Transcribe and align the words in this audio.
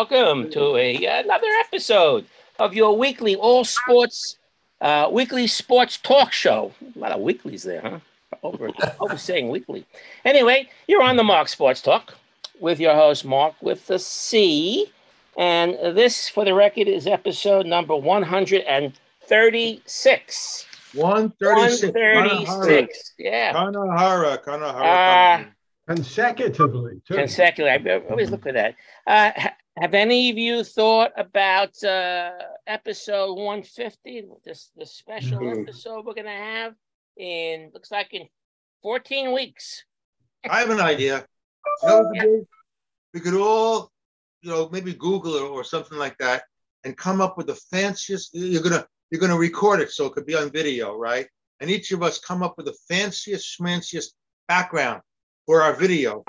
everybody. 0.00 0.24
Welcome 0.24 0.50
to 0.52 0.76
a 0.76 1.04
another 1.20 1.48
episode 1.60 2.24
of 2.58 2.72
your 2.74 2.96
weekly 2.96 3.36
all 3.36 3.64
sports, 3.64 4.38
uh, 4.80 5.08
weekly 5.10 5.46
sports 5.46 5.98
talk 5.98 6.32
show. 6.32 6.72
A 6.96 6.98
lot 6.98 7.12
of 7.12 7.20
weeklies 7.20 7.62
there, 7.62 7.82
huh? 7.82 7.98
Over, 8.42 8.70
over 9.00 9.18
saying 9.18 9.50
weekly. 9.50 9.84
Anyway, 10.24 10.70
you're 10.86 11.02
on 11.02 11.16
the 11.16 11.24
Mark 11.24 11.48
Sports 11.48 11.82
Talk 11.82 12.14
with 12.60 12.80
your 12.80 12.94
host 12.94 13.26
Mark 13.26 13.54
with 13.60 13.86
the 13.88 13.98
C, 13.98 14.86
and 15.36 15.74
this, 15.96 16.28
for 16.28 16.44
the 16.44 16.54
record, 16.54 16.86
is 16.88 17.06
episode 17.06 17.66
number 17.66 17.94
136. 17.96 20.66
136. 20.94 21.92
136. 21.92 23.12
Yeah. 23.18 23.52
Kanahara. 23.52 24.42
Kanahara. 24.42 25.40
Uh, 25.40 25.44
consecutively. 25.86 27.02
Too. 27.06 27.16
consecutively. 27.16 27.92
I 27.92 28.00
always 28.08 28.30
look 28.30 28.42
for 28.42 28.52
that. 28.52 28.76
Uh, 29.06 29.32
ha- 29.36 29.54
have 29.76 29.94
any 29.94 30.30
of 30.30 30.38
you 30.38 30.64
thought 30.64 31.12
about 31.16 31.82
uh, 31.84 32.32
episode 32.66 33.34
150, 33.34 34.24
this 34.44 34.70
the 34.76 34.86
special 34.86 35.40
Mhm. 35.40 35.62
episode 35.62 36.04
we're 36.04 36.14
gonna 36.14 36.30
have 36.30 36.74
in 37.16 37.70
looks 37.72 37.90
like 37.90 38.12
in 38.12 38.28
14 38.82 39.32
weeks? 39.32 39.84
I 40.48 40.60
have 40.60 40.70
an 40.70 40.80
idea. 40.80 41.26
You 41.82 42.10
we, 42.12 42.18
could 42.18 42.46
we 43.14 43.20
could 43.20 43.34
all, 43.34 43.92
you 44.42 44.50
know, 44.50 44.68
maybe 44.70 44.94
Google 44.94 45.34
it 45.36 45.42
or 45.42 45.64
something 45.64 45.98
like 45.98 46.16
that, 46.18 46.44
and 46.84 46.96
come 46.96 47.20
up 47.20 47.36
with 47.36 47.46
the 47.46 47.54
fanciest. 47.54 48.30
You're 48.34 48.62
gonna 48.62 48.86
you're 49.10 49.20
gonna 49.20 49.38
record 49.38 49.80
it 49.80 49.90
so 49.90 50.06
it 50.06 50.12
could 50.12 50.26
be 50.26 50.34
on 50.36 50.50
video, 50.50 50.96
right? 50.96 51.28
And 51.60 51.68
each 51.70 51.92
of 51.92 52.02
us 52.02 52.18
come 52.18 52.42
up 52.42 52.56
with 52.56 52.66
the 52.66 52.76
fanciest, 52.88 53.58
schmanciest 53.58 54.14
background 54.48 55.02
for 55.46 55.62
our 55.62 55.74
video, 55.74 56.24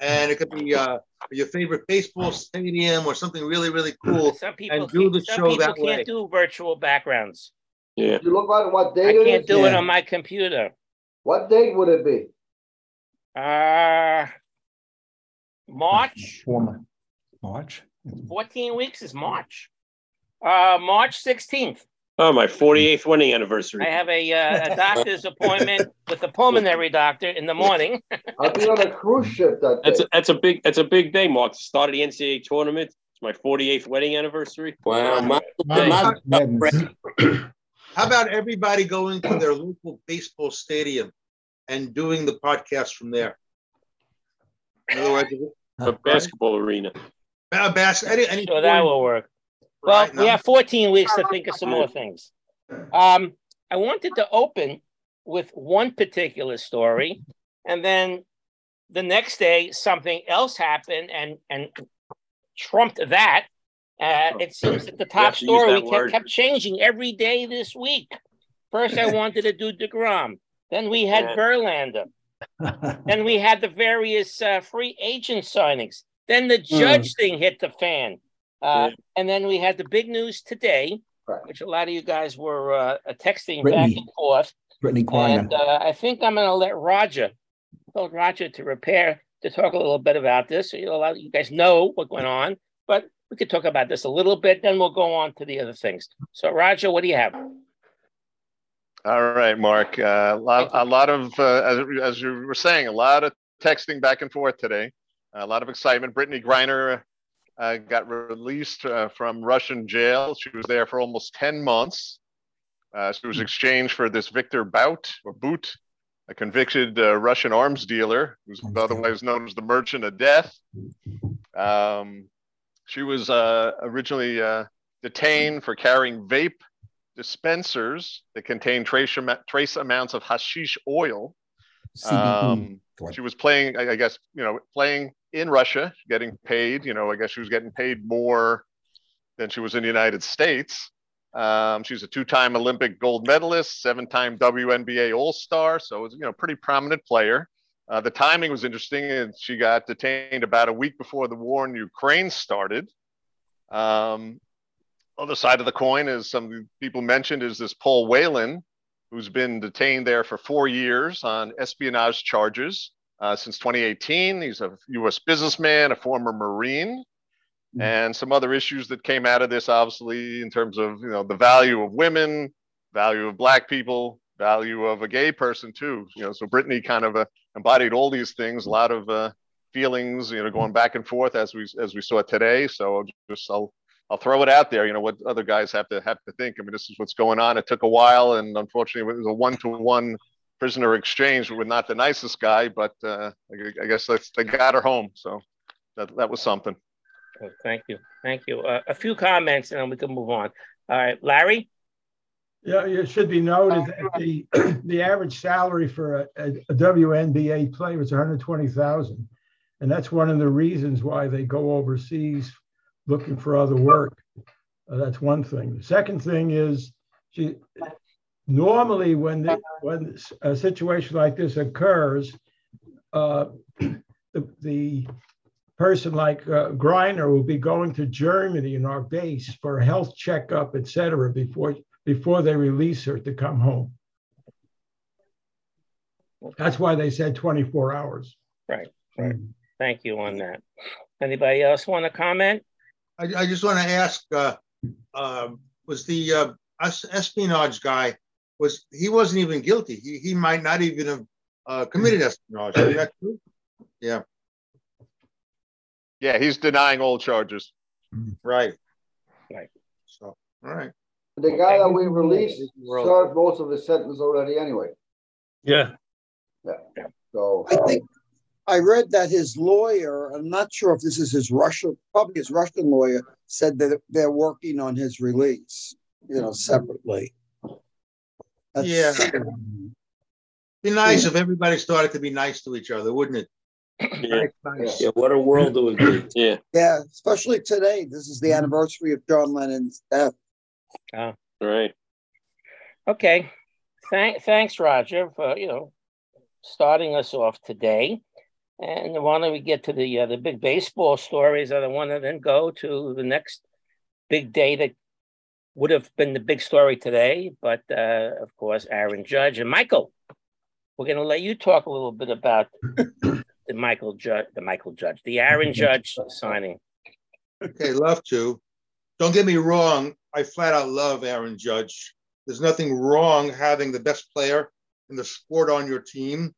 and 0.00 0.30
it 0.30 0.38
could 0.38 0.50
be 0.50 0.74
uh, 0.74 0.98
your 1.30 1.46
favorite 1.46 1.86
baseball 1.86 2.32
stadium 2.32 3.06
or 3.06 3.14
something 3.14 3.44
really, 3.44 3.70
really 3.70 3.92
cool. 4.04 4.34
Some 4.34 4.54
people 4.54 4.86
do 4.86 5.02
can't- 5.02 5.12
the 5.14 5.20
some 5.22 5.36
show 5.36 5.42
people 5.50 5.58
that 5.58 5.76
can't 5.76 5.98
way. 5.98 6.04
do 6.04 6.28
virtual 6.30 6.76
backgrounds. 6.76 7.52
Yeah. 7.96 8.18
You 8.22 8.32
look 8.32 8.48
on 8.50 8.72
what 8.72 8.92
I 8.92 8.94
date 8.94 9.16
it 9.16 9.24
can't 9.26 9.42
is? 9.42 9.46
do 9.48 9.64
it 9.66 9.74
on 9.74 9.84
my 9.86 10.02
computer. 10.02 10.70
What 11.24 11.48
date 11.50 11.76
would 11.76 11.88
it 11.88 12.04
be? 12.04 12.26
Uh 13.38 14.26
March. 15.68 16.42
Former 16.44 16.80
March. 17.42 17.82
14 18.28 18.76
weeks 18.76 19.02
is 19.02 19.14
March. 19.14 19.70
Uh 20.44 20.78
March 20.80 21.22
16th. 21.22 21.80
Oh, 22.22 22.32
my 22.32 22.46
48th 22.46 23.04
wedding 23.04 23.34
anniversary. 23.34 23.84
I 23.84 23.90
have 23.90 24.08
a, 24.08 24.32
uh, 24.32 24.72
a 24.72 24.76
doctor's 24.76 25.24
appointment 25.24 25.88
with 26.08 26.22
a 26.22 26.28
pulmonary 26.28 26.88
doctor 26.88 27.28
in 27.28 27.46
the 27.46 27.54
morning. 27.54 28.00
I'll 28.38 28.52
be 28.52 28.68
on 28.68 28.80
a 28.80 28.88
cruise 28.92 29.26
ship 29.26 29.60
that 29.60 29.80
That's 29.82 29.98
day. 29.98 30.04
a, 30.04 30.08
that's 30.12 30.28
a 30.28 30.34
big 30.34 30.62
that's 30.62 30.78
a 30.78 30.84
big 30.84 31.12
day, 31.12 31.26
Mark. 31.26 31.56
Start 31.56 31.90
of 31.90 31.94
the 31.94 32.00
NCAA 32.00 32.44
tournament. 32.44 32.90
It's 32.90 33.22
my 33.22 33.32
48th 33.32 33.88
wedding 33.88 34.16
anniversary. 34.16 34.76
Wow, 34.84 35.20
my, 35.22 35.40
Hey. 35.68 35.88
my, 35.88 36.14
Madness. 36.24 36.84
How 37.96 38.06
about 38.06 38.28
everybody 38.28 38.84
going 38.84 39.20
to 39.22 39.36
their 39.40 39.52
local 39.52 39.98
baseball 40.06 40.52
stadium 40.52 41.10
and 41.66 41.92
doing 41.92 42.24
the 42.24 42.34
podcast 42.34 42.94
from 42.94 43.10
there? 43.10 43.36
In 44.90 44.98
other 45.00 45.10
words, 45.10 45.28
A 45.80 45.90
basketball 46.04 46.54
arena. 46.54 46.92
uh, 47.50 47.72
bas- 47.72 48.04
any, 48.04 48.28
any 48.28 48.46
So 48.46 48.60
that 48.60 48.80
will 48.84 49.02
work. 49.02 49.28
Well, 49.82 50.04
Right, 50.04 50.14
we 50.14 50.26
have 50.26 50.42
14 50.42 50.92
weeks 50.92 51.14
to 51.16 51.24
think 51.28 51.48
of 51.48 51.56
some 51.56 51.70
more 51.70 51.88
things. 51.88 52.30
Um, 52.92 53.32
I 53.70 53.76
wanted 53.76 54.14
to 54.16 54.28
open 54.30 54.80
with 55.24 55.50
one 55.54 55.92
particular 55.92 56.56
story, 56.56 57.22
and 57.64 57.84
then 57.84 58.24
the 58.90 59.02
next 59.02 59.38
day 59.38 59.70
something 59.72 60.20
else 60.28 60.56
happened 60.56 61.10
and 61.10 61.38
and 61.48 61.68
trumped 62.56 63.00
that. 63.08 63.46
Uh, 64.00 64.32
it 64.40 64.54
seems 64.54 64.86
that 64.86 64.98
the 64.98 65.04
top 65.04 65.24
have 65.24 65.38
to 65.38 65.46
use 65.46 65.60
story 65.60 65.80
that 65.80 65.90
kept, 65.90 66.10
kept 66.10 66.26
changing 66.26 66.80
every 66.80 67.12
day 67.12 67.46
this 67.46 67.74
week. 67.74 68.10
First, 68.70 68.98
I 68.98 69.12
wanted 69.12 69.42
to 69.42 69.52
do 69.52 69.72
Degrom. 69.72 70.38
Then 70.70 70.90
we 70.90 71.06
had 71.06 71.24
Yeah. 71.24 71.36
Verlander. 71.36 72.04
Then 73.06 73.24
we 73.24 73.38
had 73.38 73.60
the 73.60 73.68
various 73.68 74.42
uh, 74.42 74.60
free 74.60 74.96
agent 75.00 75.44
signings. 75.44 76.02
Then 76.26 76.48
the 76.48 76.58
judge 76.58 77.14
thing 77.14 77.38
hit 77.38 77.60
the 77.60 77.68
fan. 77.68 78.18
Uh, 78.62 78.88
Yeah. 78.90 78.96
And 79.16 79.28
then 79.28 79.46
we 79.46 79.58
had 79.58 79.76
the 79.76 79.84
big 79.88 80.08
news 80.08 80.42
today, 80.42 81.00
Right. 81.26 81.40
which 81.46 81.60
a 81.60 81.66
lot 81.66 81.88
of 81.88 81.94
you 81.94 82.02
guys 82.02 82.36
were 82.36 82.72
uh, 82.74 82.98
texting 83.20 83.62
Brittney. 83.62 83.72
back 83.72 83.96
and 83.96 84.08
forth. 84.16 84.52
Brittney 84.82 85.04
Griner. 85.04 85.38
And 85.40 85.54
uh, 85.54 85.78
I 85.82 85.92
think 85.92 86.22
I'm 86.22 86.34
going 86.34 86.46
to 86.46 86.54
let 86.54 86.76
Roger, 86.76 87.30
told 87.94 88.12
Roger 88.12 88.48
to 88.48 88.64
repair, 88.64 89.22
to 89.42 89.50
talk 89.50 89.72
a 89.72 89.76
little 89.76 89.98
bit 89.98 90.16
about 90.16 90.48
this. 90.48 90.70
So 90.70 90.76
you'll 90.76 90.96
allow 90.96 91.12
you 91.12 91.30
guys 91.30 91.50
know 91.50 91.92
what 91.94 92.10
went 92.10 92.26
on, 92.26 92.56
but 92.88 93.06
we 93.30 93.36
could 93.36 93.50
talk 93.50 93.64
about 93.64 93.88
this 93.88 94.04
a 94.04 94.08
little 94.08 94.36
bit, 94.36 94.60
then 94.62 94.78
we'll 94.78 94.90
go 94.92 95.14
on 95.14 95.32
to 95.34 95.44
the 95.44 95.60
other 95.60 95.72
things. 95.72 96.08
So, 96.32 96.50
Roger, 96.50 96.90
what 96.90 97.02
do 97.02 97.08
you 97.08 97.16
have? 97.16 97.34
All 99.04 99.22
right, 99.32 99.58
Mark. 99.58 99.98
Uh, 99.98 100.34
a 100.36 100.40
lot, 100.40 100.70
a 100.72 100.84
lot 100.84 101.08
of, 101.10 101.32
uh, 101.38 101.62
as, 101.62 101.78
as 102.02 102.20
you 102.22 102.30
were 102.46 102.54
saying, 102.54 102.86
a 102.88 102.92
lot 102.92 103.24
of 103.24 103.32
texting 103.62 104.00
back 104.00 104.22
and 104.22 104.30
forth 104.30 104.58
today. 104.58 104.92
A 105.34 105.46
lot 105.46 105.62
of 105.62 105.68
excitement. 105.68 106.14
Brittney 106.14 106.44
Griner 106.44 107.02
uh, 107.58 107.76
got 107.76 108.08
released 108.08 108.84
uh, 108.84 109.08
from 109.08 109.42
Russian 109.42 109.86
jail. 109.86 110.34
She 110.34 110.50
was 110.54 110.66
there 110.66 110.86
for 110.86 111.00
almost 111.00 111.34
10 111.34 111.62
months. 111.62 112.18
Uh, 112.94 113.12
she 113.12 113.26
was 113.26 113.40
exchanged 113.40 113.94
for 113.94 114.10
this 114.10 114.28
Victor 114.28 114.64
Bout 114.64 115.10
or 115.24 115.32
Boot, 115.32 115.72
a 116.28 116.34
convicted 116.34 116.98
uh, 116.98 117.16
Russian 117.16 117.52
arms 117.52 117.86
dealer 117.86 118.38
who's 118.46 118.60
otherwise 118.76 119.22
known 119.22 119.46
as 119.46 119.54
the 119.54 119.62
Merchant 119.62 120.04
of 120.04 120.18
Death. 120.18 120.54
Um, 121.56 122.28
she 122.86 123.02
was 123.02 123.30
uh, 123.30 123.72
originally 123.80 124.42
uh, 124.42 124.64
detained 125.02 125.64
for 125.64 125.74
carrying 125.74 126.28
vape 126.28 126.60
dispensers 127.16 128.22
that 128.34 128.44
contained 128.44 128.86
trace, 128.86 129.16
trace 129.48 129.76
amounts 129.76 130.14
of 130.14 130.22
hashish 130.22 130.76
oil. 130.88 131.34
Um, 132.10 132.80
she 133.12 133.20
was 133.20 133.34
playing, 133.34 133.76
I 133.76 133.96
guess, 133.96 134.18
you 134.34 134.42
know, 134.42 134.60
playing 134.72 135.12
in 135.32 135.48
Russia, 135.50 135.92
getting 136.08 136.36
paid. 136.44 136.84
You 136.84 136.94
know, 136.94 137.10
I 137.10 137.16
guess 137.16 137.30
she 137.30 137.40
was 137.40 137.48
getting 137.48 137.70
paid 137.70 138.06
more 138.06 138.64
than 139.38 139.50
she 139.50 139.60
was 139.60 139.74
in 139.74 139.82
the 139.82 139.86
United 139.88 140.22
States. 140.22 140.90
Um, 141.34 141.82
she's 141.82 142.02
a 142.02 142.06
two-time 142.06 142.56
Olympic 142.56 143.00
gold 143.00 143.26
medalist, 143.26 143.80
seven-time 143.80 144.36
WNBA 144.36 145.16
All-Star, 145.16 145.78
so 145.78 146.04
it's 146.04 146.14
you 146.14 146.20
know 146.20 146.32
pretty 146.32 146.56
prominent 146.56 147.04
player. 147.06 147.48
Uh, 147.88 148.00
the 148.00 148.10
timing 148.10 148.50
was 148.50 148.64
interesting, 148.64 149.04
and 149.04 149.34
she 149.38 149.56
got 149.56 149.86
detained 149.86 150.44
about 150.44 150.68
a 150.68 150.72
week 150.72 150.96
before 150.98 151.28
the 151.28 151.34
war 151.34 151.64
in 151.66 151.74
Ukraine 151.74 152.30
started. 152.30 152.88
Um, 153.70 154.40
other 155.18 155.34
side 155.34 155.60
of 155.60 155.66
the 155.66 155.72
coin, 155.72 156.08
as 156.08 156.30
some 156.30 156.68
people 156.80 157.00
mentioned, 157.00 157.42
is 157.42 157.58
this 157.58 157.74
Paul 157.74 158.08
Whelan, 158.08 158.62
who's 159.10 159.28
been 159.28 159.60
detained 159.60 160.06
there 160.06 160.24
for 160.24 160.38
four 160.38 160.68
years 160.68 161.24
on 161.24 161.52
espionage 161.58 162.24
charges 162.24 162.92
uh, 163.22 163.36
since 163.36 163.56
2018. 163.58 164.42
He's 164.42 164.60
a 164.60 164.76
U.S. 164.88 165.18
businessman, 165.20 165.92
a 165.92 165.96
former 165.96 166.32
Marine, 166.32 167.04
Mhm. 167.74 167.82
and 167.82 168.14
some 168.14 168.32
other 168.32 168.52
issues 168.52 168.86
that 168.88 169.02
came 169.02 169.24
out 169.24 169.40
of 169.40 169.48
this, 169.48 169.70
obviously, 169.70 170.42
in 170.42 170.50
terms 170.50 170.76
of 170.76 171.00
you 171.00 171.08
know 171.08 171.22
the 171.22 171.36
value 171.36 171.80
of 171.82 171.92
women, 171.92 172.52
value 172.92 173.28
of 173.28 173.38
Black 173.38 173.66
people, 173.68 174.20
value 174.38 174.84
of 174.84 175.00
a 175.02 175.08
gay 175.08 175.32
person 175.32 175.72
too. 175.72 176.06
You 176.16 176.24
know, 176.24 176.32
so 176.32 176.46
Brittney 176.46 176.84
kind 176.84 177.04
of 177.06 177.16
uh, 177.16 177.24
embodied 177.56 177.94
all 177.94 178.10
these 178.10 178.32
things. 178.34 178.66
A 178.66 178.70
lot 178.70 178.90
of 178.90 179.08
uh, 179.08 179.32
feelings, 179.72 180.30
you 180.30 180.42
know, 180.42 180.50
going 180.50 180.72
back 180.72 180.96
and 180.96 181.06
forth 181.06 181.34
as 181.34 181.54
we 181.54 181.66
as 181.80 181.94
we 181.94 182.02
saw 182.02 182.20
today. 182.22 182.66
So 182.68 182.96
I'll 182.98 183.04
just 183.30 183.50
I'll 183.50 183.72
I'll 184.10 184.18
throw 184.18 184.42
it 184.42 184.48
out 184.50 184.70
there. 184.70 184.86
You 184.86 184.92
know 184.92 185.00
what 185.00 185.16
other 185.24 185.42
guys 185.44 185.72
have 185.72 185.88
to 185.88 186.02
have 186.02 186.18
to 186.26 186.32
think. 186.32 186.56
I 186.58 186.62
mean, 186.62 186.72
this 186.72 186.90
is 186.90 186.98
what's 186.98 187.14
going 187.14 187.38
on. 187.38 187.56
It 187.56 187.66
took 187.66 187.84
a 187.84 187.88
while, 187.88 188.34
and 188.34 188.54
unfortunately, 188.58 189.14
it 189.14 189.16
was 189.16 189.26
a 189.26 189.32
one 189.32 189.56
to 189.58 189.68
one 189.68 190.18
prisoner 190.62 190.94
exchange 190.94 191.50
with 191.50 191.66
not 191.66 191.88
the 191.88 191.94
nicest 191.96 192.38
guy, 192.38 192.68
but 192.68 192.94
uh, 193.02 193.32
I, 193.50 193.82
I 193.82 193.86
guess 193.88 194.06
that's, 194.06 194.30
they 194.36 194.44
got 194.44 194.74
her 194.74 194.80
home. 194.80 195.10
So 195.14 195.40
that 195.96 196.16
that 196.16 196.30
was 196.30 196.40
something. 196.40 196.76
Oh, 197.42 197.50
thank 197.64 197.82
you. 197.88 197.98
Thank 198.22 198.42
you. 198.46 198.60
Uh, 198.60 198.80
a 198.86 198.94
few 198.94 199.16
comments 199.16 199.72
and 199.72 199.80
then 199.80 199.90
we 199.90 199.96
can 199.96 200.14
move 200.14 200.30
on. 200.30 200.50
All 200.88 200.96
right, 200.96 201.18
Larry? 201.20 201.68
Yeah, 202.62 202.86
it 202.86 203.08
should 203.08 203.28
be 203.28 203.40
noted 203.40 203.86
that 203.86 204.12
the, 204.16 204.46
the 204.84 205.02
average 205.02 205.40
salary 205.40 205.88
for 205.88 206.20
a, 206.20 206.26
a, 206.36 206.50
a 206.68 206.74
WNBA 206.74 207.72
player 207.72 208.00
is 208.00 208.12
120,000. 208.12 209.28
And 209.80 209.90
that's 209.90 210.12
one 210.12 210.30
of 210.30 210.38
the 210.38 210.48
reasons 210.48 211.02
why 211.02 211.26
they 211.26 211.42
go 211.42 211.72
overseas 211.72 212.52
looking 213.08 213.36
for 213.36 213.56
other 213.56 213.74
work. 213.74 214.16
Uh, 214.88 214.94
that's 214.96 215.20
one 215.20 215.42
thing. 215.42 215.76
The 215.76 215.82
second 215.82 216.22
thing 216.22 216.52
is 216.52 216.92
she 217.32 217.56
normally 218.46 219.14
when 219.14 219.42
the, 219.42 219.60
when 219.80 220.16
a 220.42 220.56
situation 220.56 221.16
like 221.16 221.36
this 221.36 221.56
occurs, 221.56 222.36
uh, 223.12 223.46
the, 223.78 224.48
the 224.60 225.06
person 225.78 226.14
like 226.14 226.46
uh, 226.48 226.70
Griner 226.70 227.30
will 227.30 227.42
be 227.42 227.58
going 227.58 227.92
to 227.94 228.06
Germany 228.06 228.74
in 228.74 228.86
our 228.86 229.00
base 229.00 229.54
for 229.60 229.78
a 229.78 229.84
health 229.84 230.16
checkup, 230.16 230.74
et 230.76 230.86
cetera, 230.86 231.32
before 231.32 231.74
before 232.04 232.42
they 232.42 232.56
release 232.56 233.04
her 233.04 233.18
to 233.18 233.32
come 233.32 233.60
home. 233.60 233.92
That's 236.58 236.78
why 236.78 236.94
they 236.94 237.10
said 237.10 237.36
24 237.36 237.94
hours. 237.94 238.36
Right, 238.68 238.88
right. 239.16 239.36
Thank 239.78 240.04
you 240.04 240.18
on 240.20 240.38
that. 240.38 240.62
Anybody 241.20 241.62
else 241.62 241.86
want 241.86 242.04
to 242.04 242.10
comment? 242.10 242.64
I, 243.18 243.42
I 243.42 243.46
just 243.46 243.62
want 243.62 243.78
to 243.78 243.88
ask, 243.88 244.24
uh, 244.32 244.56
uh, 245.14 245.50
was 245.86 246.06
the 246.06 246.32
uh, 246.32 246.52
espionage 246.80 247.80
guy, 247.80 248.16
was 248.62 248.86
he 248.92 249.08
wasn't 249.08 249.40
even 249.40 249.60
guilty. 249.60 249.96
He, 249.96 250.18
he 250.18 250.34
might 250.34 250.62
not 250.62 250.80
even 250.82 251.06
have 251.06 251.24
uh, 251.66 251.84
committed 251.86 252.22
espionage. 252.22 252.78
Is 252.78 252.94
that 252.96 253.12
true? 253.18 253.38
Yeah, 254.00 254.22
Yeah, 256.20 256.38
he's 256.38 256.58
denying 256.58 257.00
all 257.00 257.18
charges. 257.18 257.72
right. 258.44 258.74
Right. 259.52 259.68
So, 260.06 260.36
all 260.64 260.74
right. 260.74 260.92
The 261.36 261.50
guy 261.50 261.78
that 261.78 261.88
we 261.88 262.06
released 262.06 262.62
World. 262.80 263.06
served 263.06 263.34
most 263.34 263.60
of 263.60 263.68
his 263.70 263.84
sentence 263.84 264.20
already 264.20 264.56
anyway, 264.58 264.90
Yeah. 265.64 265.96
Yeah. 266.64 267.08
So. 267.32 267.66
I 267.68 267.76
think 267.86 268.04
I 268.68 268.78
read 268.78 269.10
that 269.10 269.28
his 269.30 269.56
lawyer, 269.56 270.30
I'm 270.34 270.48
not 270.48 270.72
sure 270.72 270.94
if 270.94 271.00
this 271.00 271.18
is 271.18 271.32
his 271.32 271.50
Russian, 271.50 271.96
probably 272.12 272.34
his 272.36 272.50
Russian 272.50 272.88
lawyer, 272.88 273.22
said 273.48 273.78
that 273.80 274.00
they're 274.08 274.30
working 274.30 274.78
on 274.78 274.94
his 274.94 275.20
release, 275.20 275.96
you 276.28 276.40
know, 276.40 276.52
separately. 276.52 277.34
That's- 278.74 278.90
Yeah. 278.90 279.30
Be 280.82 280.90
nice 281.04 281.24
if 281.24 281.36
everybody 281.36 281.78
started 281.78 282.12
to 282.12 282.18
be 282.20 282.30
nice 282.30 282.62
to 282.62 282.74
each 282.76 282.90
other, 282.90 283.12
wouldn't 283.12 283.38
it? 283.38 283.48
Yeah, 284.20 284.46
Nice. 284.64 285.00
Yeah, 285.00 285.10
what 285.14 285.30
a 285.30 285.38
world 285.38 285.76
it 285.76 285.80
would 285.80 285.96
be. 285.96 286.24
yeah. 286.34 286.56
Yeah, 286.72 287.00
especially 287.10 287.60
today. 287.60 288.04
This 288.10 288.26
is 288.28 288.40
the 288.40 288.52
anniversary 288.52 289.12
of 289.12 289.24
John 289.28 289.52
Lennon's 289.52 290.02
death. 290.10 290.32
All 291.14 291.34
right. 291.60 291.92
Okay. 293.06 293.50
Thank, 294.10 294.42
thanks, 294.42 294.80
Roger, 294.80 295.30
for 295.36 295.56
you 295.56 295.68
know 295.68 295.92
starting 296.64 297.14
us 297.14 297.32
off 297.32 297.60
today. 297.62 298.20
And 298.80 299.22
why 299.22 299.38
don't 299.38 299.52
we 299.52 299.60
get 299.60 299.84
to 299.84 299.92
the 299.92 300.20
uh, 300.20 300.26
the 300.26 300.36
big 300.36 300.60
baseball 300.60 301.16
stories? 301.16 301.70
I 301.70 301.86
want 301.86 302.10
to 302.10 302.18
then 302.18 302.40
go 302.40 302.72
to 302.72 303.14
the 303.14 303.22
next 303.22 303.62
big 304.28 304.52
day 304.52 304.76
that 304.76 304.92
would 305.74 305.90
have 305.90 306.10
been 306.16 306.34
the 306.34 306.40
big 306.40 306.60
story 306.60 306.96
today, 306.96 307.52
but 307.62 307.82
uh, 307.90 308.30
of 308.40 308.54
course, 308.56 308.86
Aaron 308.90 309.24
Judge 309.24 309.58
and 309.58 309.70
Michael. 309.70 310.12
We're 310.96 311.06
going 311.06 311.16
to 311.16 311.24
let 311.24 311.40
you 311.40 311.54
talk 311.54 311.86
a 311.86 311.90
little 311.90 312.12
bit 312.12 312.28
about 312.28 312.68
the 312.82 313.44
Michael 313.74 314.12
Judge, 314.14 314.46
the 314.54 314.60
Michael 314.60 314.92
Judge, 314.92 315.22
the 315.24 315.40
Aaron 315.40 315.72
Judge 315.72 316.16
signing. 316.28 316.78
Okay, 317.62 317.92
love 317.92 318.22
to. 318.24 318.60
Don't 319.18 319.32
get 319.32 319.46
me 319.46 319.56
wrong. 319.56 320.14
I 320.34 320.42
flat 320.42 320.74
out 320.74 320.88
love 320.88 321.24
Aaron 321.24 321.56
Judge. 321.58 322.14
There's 322.46 322.60
nothing 322.60 322.94
wrong 322.94 323.50
having 323.50 323.92
the 323.92 324.00
best 324.00 324.32
player 324.34 324.70
in 325.10 325.16
the 325.16 325.24
sport 325.24 325.70
on 325.70 325.86
your 325.86 326.00
team. 326.00 326.52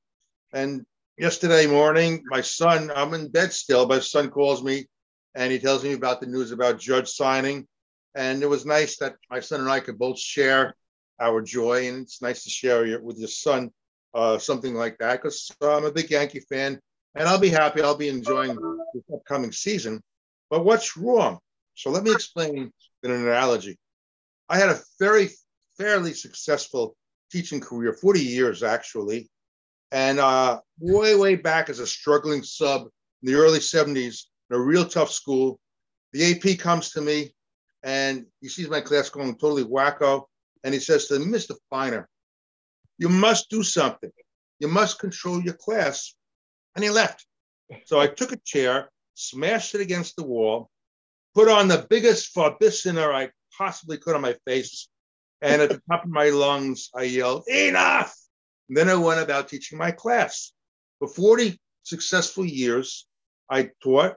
And 0.52 0.84
yesterday 1.18 1.66
morning, 1.66 2.22
my 2.26 2.40
son, 2.40 2.90
I'm 2.94 3.14
in 3.14 3.28
bed 3.28 3.52
still. 3.52 3.86
My 3.86 4.00
son 4.00 4.30
calls 4.30 4.62
me 4.62 4.86
and 5.34 5.52
he 5.52 5.58
tells 5.58 5.84
me 5.84 5.92
about 5.92 6.20
the 6.20 6.26
news 6.26 6.52
about 6.52 6.78
Judge 6.78 7.08
signing. 7.08 7.66
And 8.14 8.42
it 8.42 8.48
was 8.48 8.64
nice 8.64 8.98
that 8.98 9.16
my 9.30 9.40
son 9.40 9.60
and 9.60 9.70
I 9.70 9.80
could 9.80 9.98
both 9.98 10.18
share 10.18 10.74
our 11.20 11.42
joy. 11.42 11.88
And 11.88 12.02
it's 12.02 12.22
nice 12.22 12.44
to 12.44 12.50
share 12.50 13.00
with 13.00 13.18
your 13.18 13.28
son 13.28 13.70
uh, 14.14 14.38
something 14.38 14.74
like 14.74 14.98
that 14.98 15.20
because 15.20 15.50
I'm 15.60 15.84
a 15.84 15.92
big 15.92 16.10
Yankee 16.10 16.40
fan 16.40 16.80
and 17.14 17.28
I'll 17.28 17.40
be 17.40 17.48
happy. 17.48 17.82
I'll 17.82 17.96
be 17.96 18.08
enjoying 18.08 18.56
this 18.94 19.02
upcoming 19.12 19.52
season. 19.52 20.00
But 20.50 20.64
what's 20.64 20.96
wrong? 20.96 21.38
So 21.74 21.90
let 21.90 22.04
me 22.04 22.12
explain 22.12 22.72
in 23.02 23.10
an 23.10 23.22
analogy. 23.22 23.78
I 24.48 24.58
had 24.58 24.70
a 24.70 24.80
very 25.00 25.30
fairly 25.76 26.12
successful 26.12 26.96
teaching 27.32 27.60
career, 27.60 27.92
40 27.92 28.20
years 28.20 28.62
actually. 28.62 29.28
And 29.90 30.18
uh, 30.18 30.60
way, 30.78 31.14
way 31.14 31.34
back 31.36 31.68
as 31.68 31.78
a 31.78 31.86
struggling 31.86 32.42
sub 32.42 32.82
in 33.22 33.32
the 33.32 33.34
early 33.34 33.58
70s 33.58 34.24
in 34.50 34.56
a 34.56 34.60
real 34.60 34.84
tough 34.84 35.10
school, 35.10 35.58
the 36.12 36.32
AP 36.32 36.58
comes 36.58 36.90
to 36.90 37.00
me 37.00 37.33
and 37.84 38.24
he 38.40 38.48
sees 38.48 38.68
my 38.70 38.80
class 38.80 39.10
going 39.10 39.36
totally 39.36 39.62
wacko. 39.62 40.24
And 40.64 40.72
he 40.72 40.80
says 40.80 41.06
to 41.08 41.14
Mr. 41.14 41.54
Finer, 41.68 42.08
you 42.96 43.10
must 43.10 43.50
do 43.50 43.62
something. 43.62 44.10
You 44.58 44.68
must 44.68 44.98
control 44.98 45.42
your 45.42 45.54
class. 45.54 46.14
And 46.74 46.82
he 46.82 46.90
left. 46.90 47.26
So 47.84 48.00
I 48.00 48.06
took 48.06 48.32
a 48.32 48.40
chair, 48.44 48.88
smashed 49.14 49.74
it 49.74 49.82
against 49.82 50.16
the 50.16 50.24
wall, 50.24 50.70
put 51.34 51.48
on 51.48 51.68
the 51.68 51.86
biggest 51.90 52.34
farbissiner 52.34 53.14
I 53.14 53.30
possibly 53.56 53.98
could 53.98 54.14
on 54.14 54.22
my 54.22 54.34
face. 54.46 54.88
And 55.42 55.60
at 55.60 55.68
the 55.68 55.82
top 55.90 56.04
of 56.04 56.10
my 56.10 56.30
lungs, 56.30 56.88
I 56.94 57.02
yelled, 57.02 57.44
Enough! 57.48 58.16
And 58.68 58.78
then 58.78 58.88
I 58.88 58.94
went 58.94 59.20
about 59.20 59.48
teaching 59.48 59.76
my 59.76 59.90
class. 59.90 60.52
For 61.00 61.08
40 61.08 61.60
successful 61.82 62.46
years, 62.46 63.06
I 63.50 63.70
taught 63.82 64.16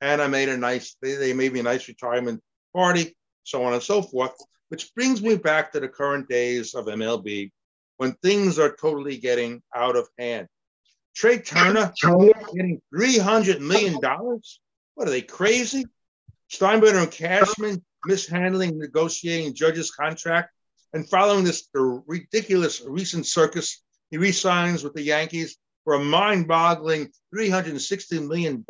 and 0.00 0.22
I 0.22 0.28
made 0.28 0.48
a 0.48 0.56
nice, 0.56 0.96
they, 1.02 1.14
they 1.16 1.34
made 1.34 1.52
me 1.52 1.60
a 1.60 1.64
nice 1.64 1.88
retirement 1.88 2.42
party, 2.74 3.16
so 3.44 3.64
on 3.64 3.72
and 3.72 3.82
so 3.82 4.02
forth, 4.02 4.34
which 4.68 4.94
brings 4.94 5.22
me 5.22 5.36
back 5.36 5.72
to 5.72 5.80
the 5.80 5.88
current 5.88 6.28
days 6.28 6.74
of 6.74 6.86
MLB 6.86 7.50
when 7.96 8.12
things 8.22 8.58
are 8.58 8.74
totally 8.74 9.16
getting 9.16 9.62
out 9.74 9.96
of 9.96 10.08
hand. 10.18 10.48
Trey 11.14 11.38
Turner 11.38 11.92
getting 12.02 12.80
$300 12.94 13.60
million? 13.60 13.94
What 13.96 15.08
are 15.08 15.10
they 15.10 15.22
crazy? 15.22 15.84
Steinbrenner 16.50 17.02
and 17.02 17.10
Cashman 17.10 17.84
mishandling 18.06 18.78
negotiating 18.78 19.54
judge's 19.54 19.90
contract 19.90 20.50
and 20.92 21.08
following 21.08 21.44
this 21.44 21.68
ridiculous 21.74 22.82
recent 22.86 23.26
circus, 23.26 23.82
he 24.10 24.18
resigns 24.18 24.84
with 24.84 24.94
the 24.94 25.02
Yankees 25.02 25.56
for 25.84 25.94
a 25.94 25.98
mind-boggling 26.04 27.10
$360 27.34 28.28
million. 28.28 28.64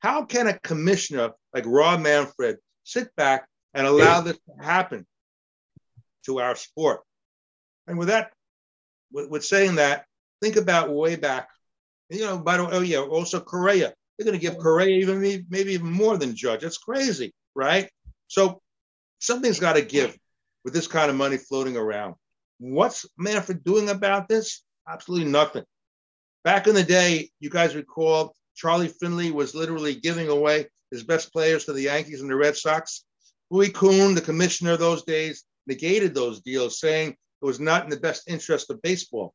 How 0.00 0.24
can 0.24 0.46
a 0.46 0.58
commissioner 0.60 1.32
like 1.52 1.64
Rob 1.66 2.00
Manfred 2.00 2.58
sit 2.88 3.14
back 3.16 3.46
and 3.74 3.86
allow 3.86 4.22
this 4.22 4.38
to 4.38 4.64
happen 4.64 5.06
to 6.24 6.40
our 6.40 6.56
sport? 6.56 7.00
And 7.86 7.98
with 7.98 8.08
that, 8.08 8.32
with, 9.12 9.28
with 9.28 9.44
saying 9.44 9.76
that, 9.76 10.06
think 10.42 10.56
about 10.56 10.90
way 10.90 11.16
back. 11.16 11.48
You 12.08 12.24
know, 12.24 12.38
by 12.38 12.56
the 12.56 12.64
way, 12.64 12.70
oh 12.72 12.80
yeah, 12.80 13.00
also 13.00 13.40
Correa. 13.40 13.92
They're 14.16 14.24
going 14.24 14.38
to 14.38 14.44
give 14.44 14.58
Correa 14.58 14.98
even 14.98 15.20
maybe 15.48 15.72
even 15.74 15.92
more 15.92 16.16
than 16.16 16.34
Judge. 16.34 16.62
That's 16.62 16.78
crazy, 16.78 17.32
right? 17.54 17.88
So 18.26 18.60
something's 19.20 19.60
got 19.60 19.74
to 19.74 19.82
give 19.82 20.16
with 20.64 20.72
this 20.72 20.88
kind 20.88 21.10
of 21.10 21.16
money 21.16 21.36
floating 21.36 21.76
around. 21.76 22.14
What's 22.58 23.06
Manfred 23.16 23.62
doing 23.62 23.90
about 23.90 24.28
this? 24.28 24.64
Absolutely 24.88 25.30
nothing. 25.30 25.64
Back 26.42 26.66
in 26.66 26.74
the 26.74 26.82
day, 26.82 27.30
you 27.38 27.50
guys 27.50 27.76
recall 27.76 28.34
Charlie 28.56 28.88
Finley 28.88 29.30
was 29.30 29.54
literally 29.54 29.94
giving 29.94 30.28
away 30.28 30.68
his 30.90 31.04
best 31.04 31.32
players 31.32 31.64
to 31.64 31.72
the 31.72 31.82
Yankees 31.82 32.20
and 32.20 32.30
the 32.30 32.36
Red 32.36 32.56
Sox. 32.56 33.04
Bowie 33.50 33.70
Kuhn, 33.70 34.14
the 34.14 34.20
commissioner 34.20 34.72
of 34.72 34.78
those 34.78 35.04
days, 35.04 35.44
negated 35.66 36.14
those 36.14 36.40
deals, 36.40 36.80
saying 36.80 37.10
it 37.10 37.44
was 37.44 37.60
not 37.60 37.84
in 37.84 37.90
the 37.90 38.00
best 38.00 38.28
interest 38.28 38.70
of 38.70 38.82
baseball. 38.82 39.34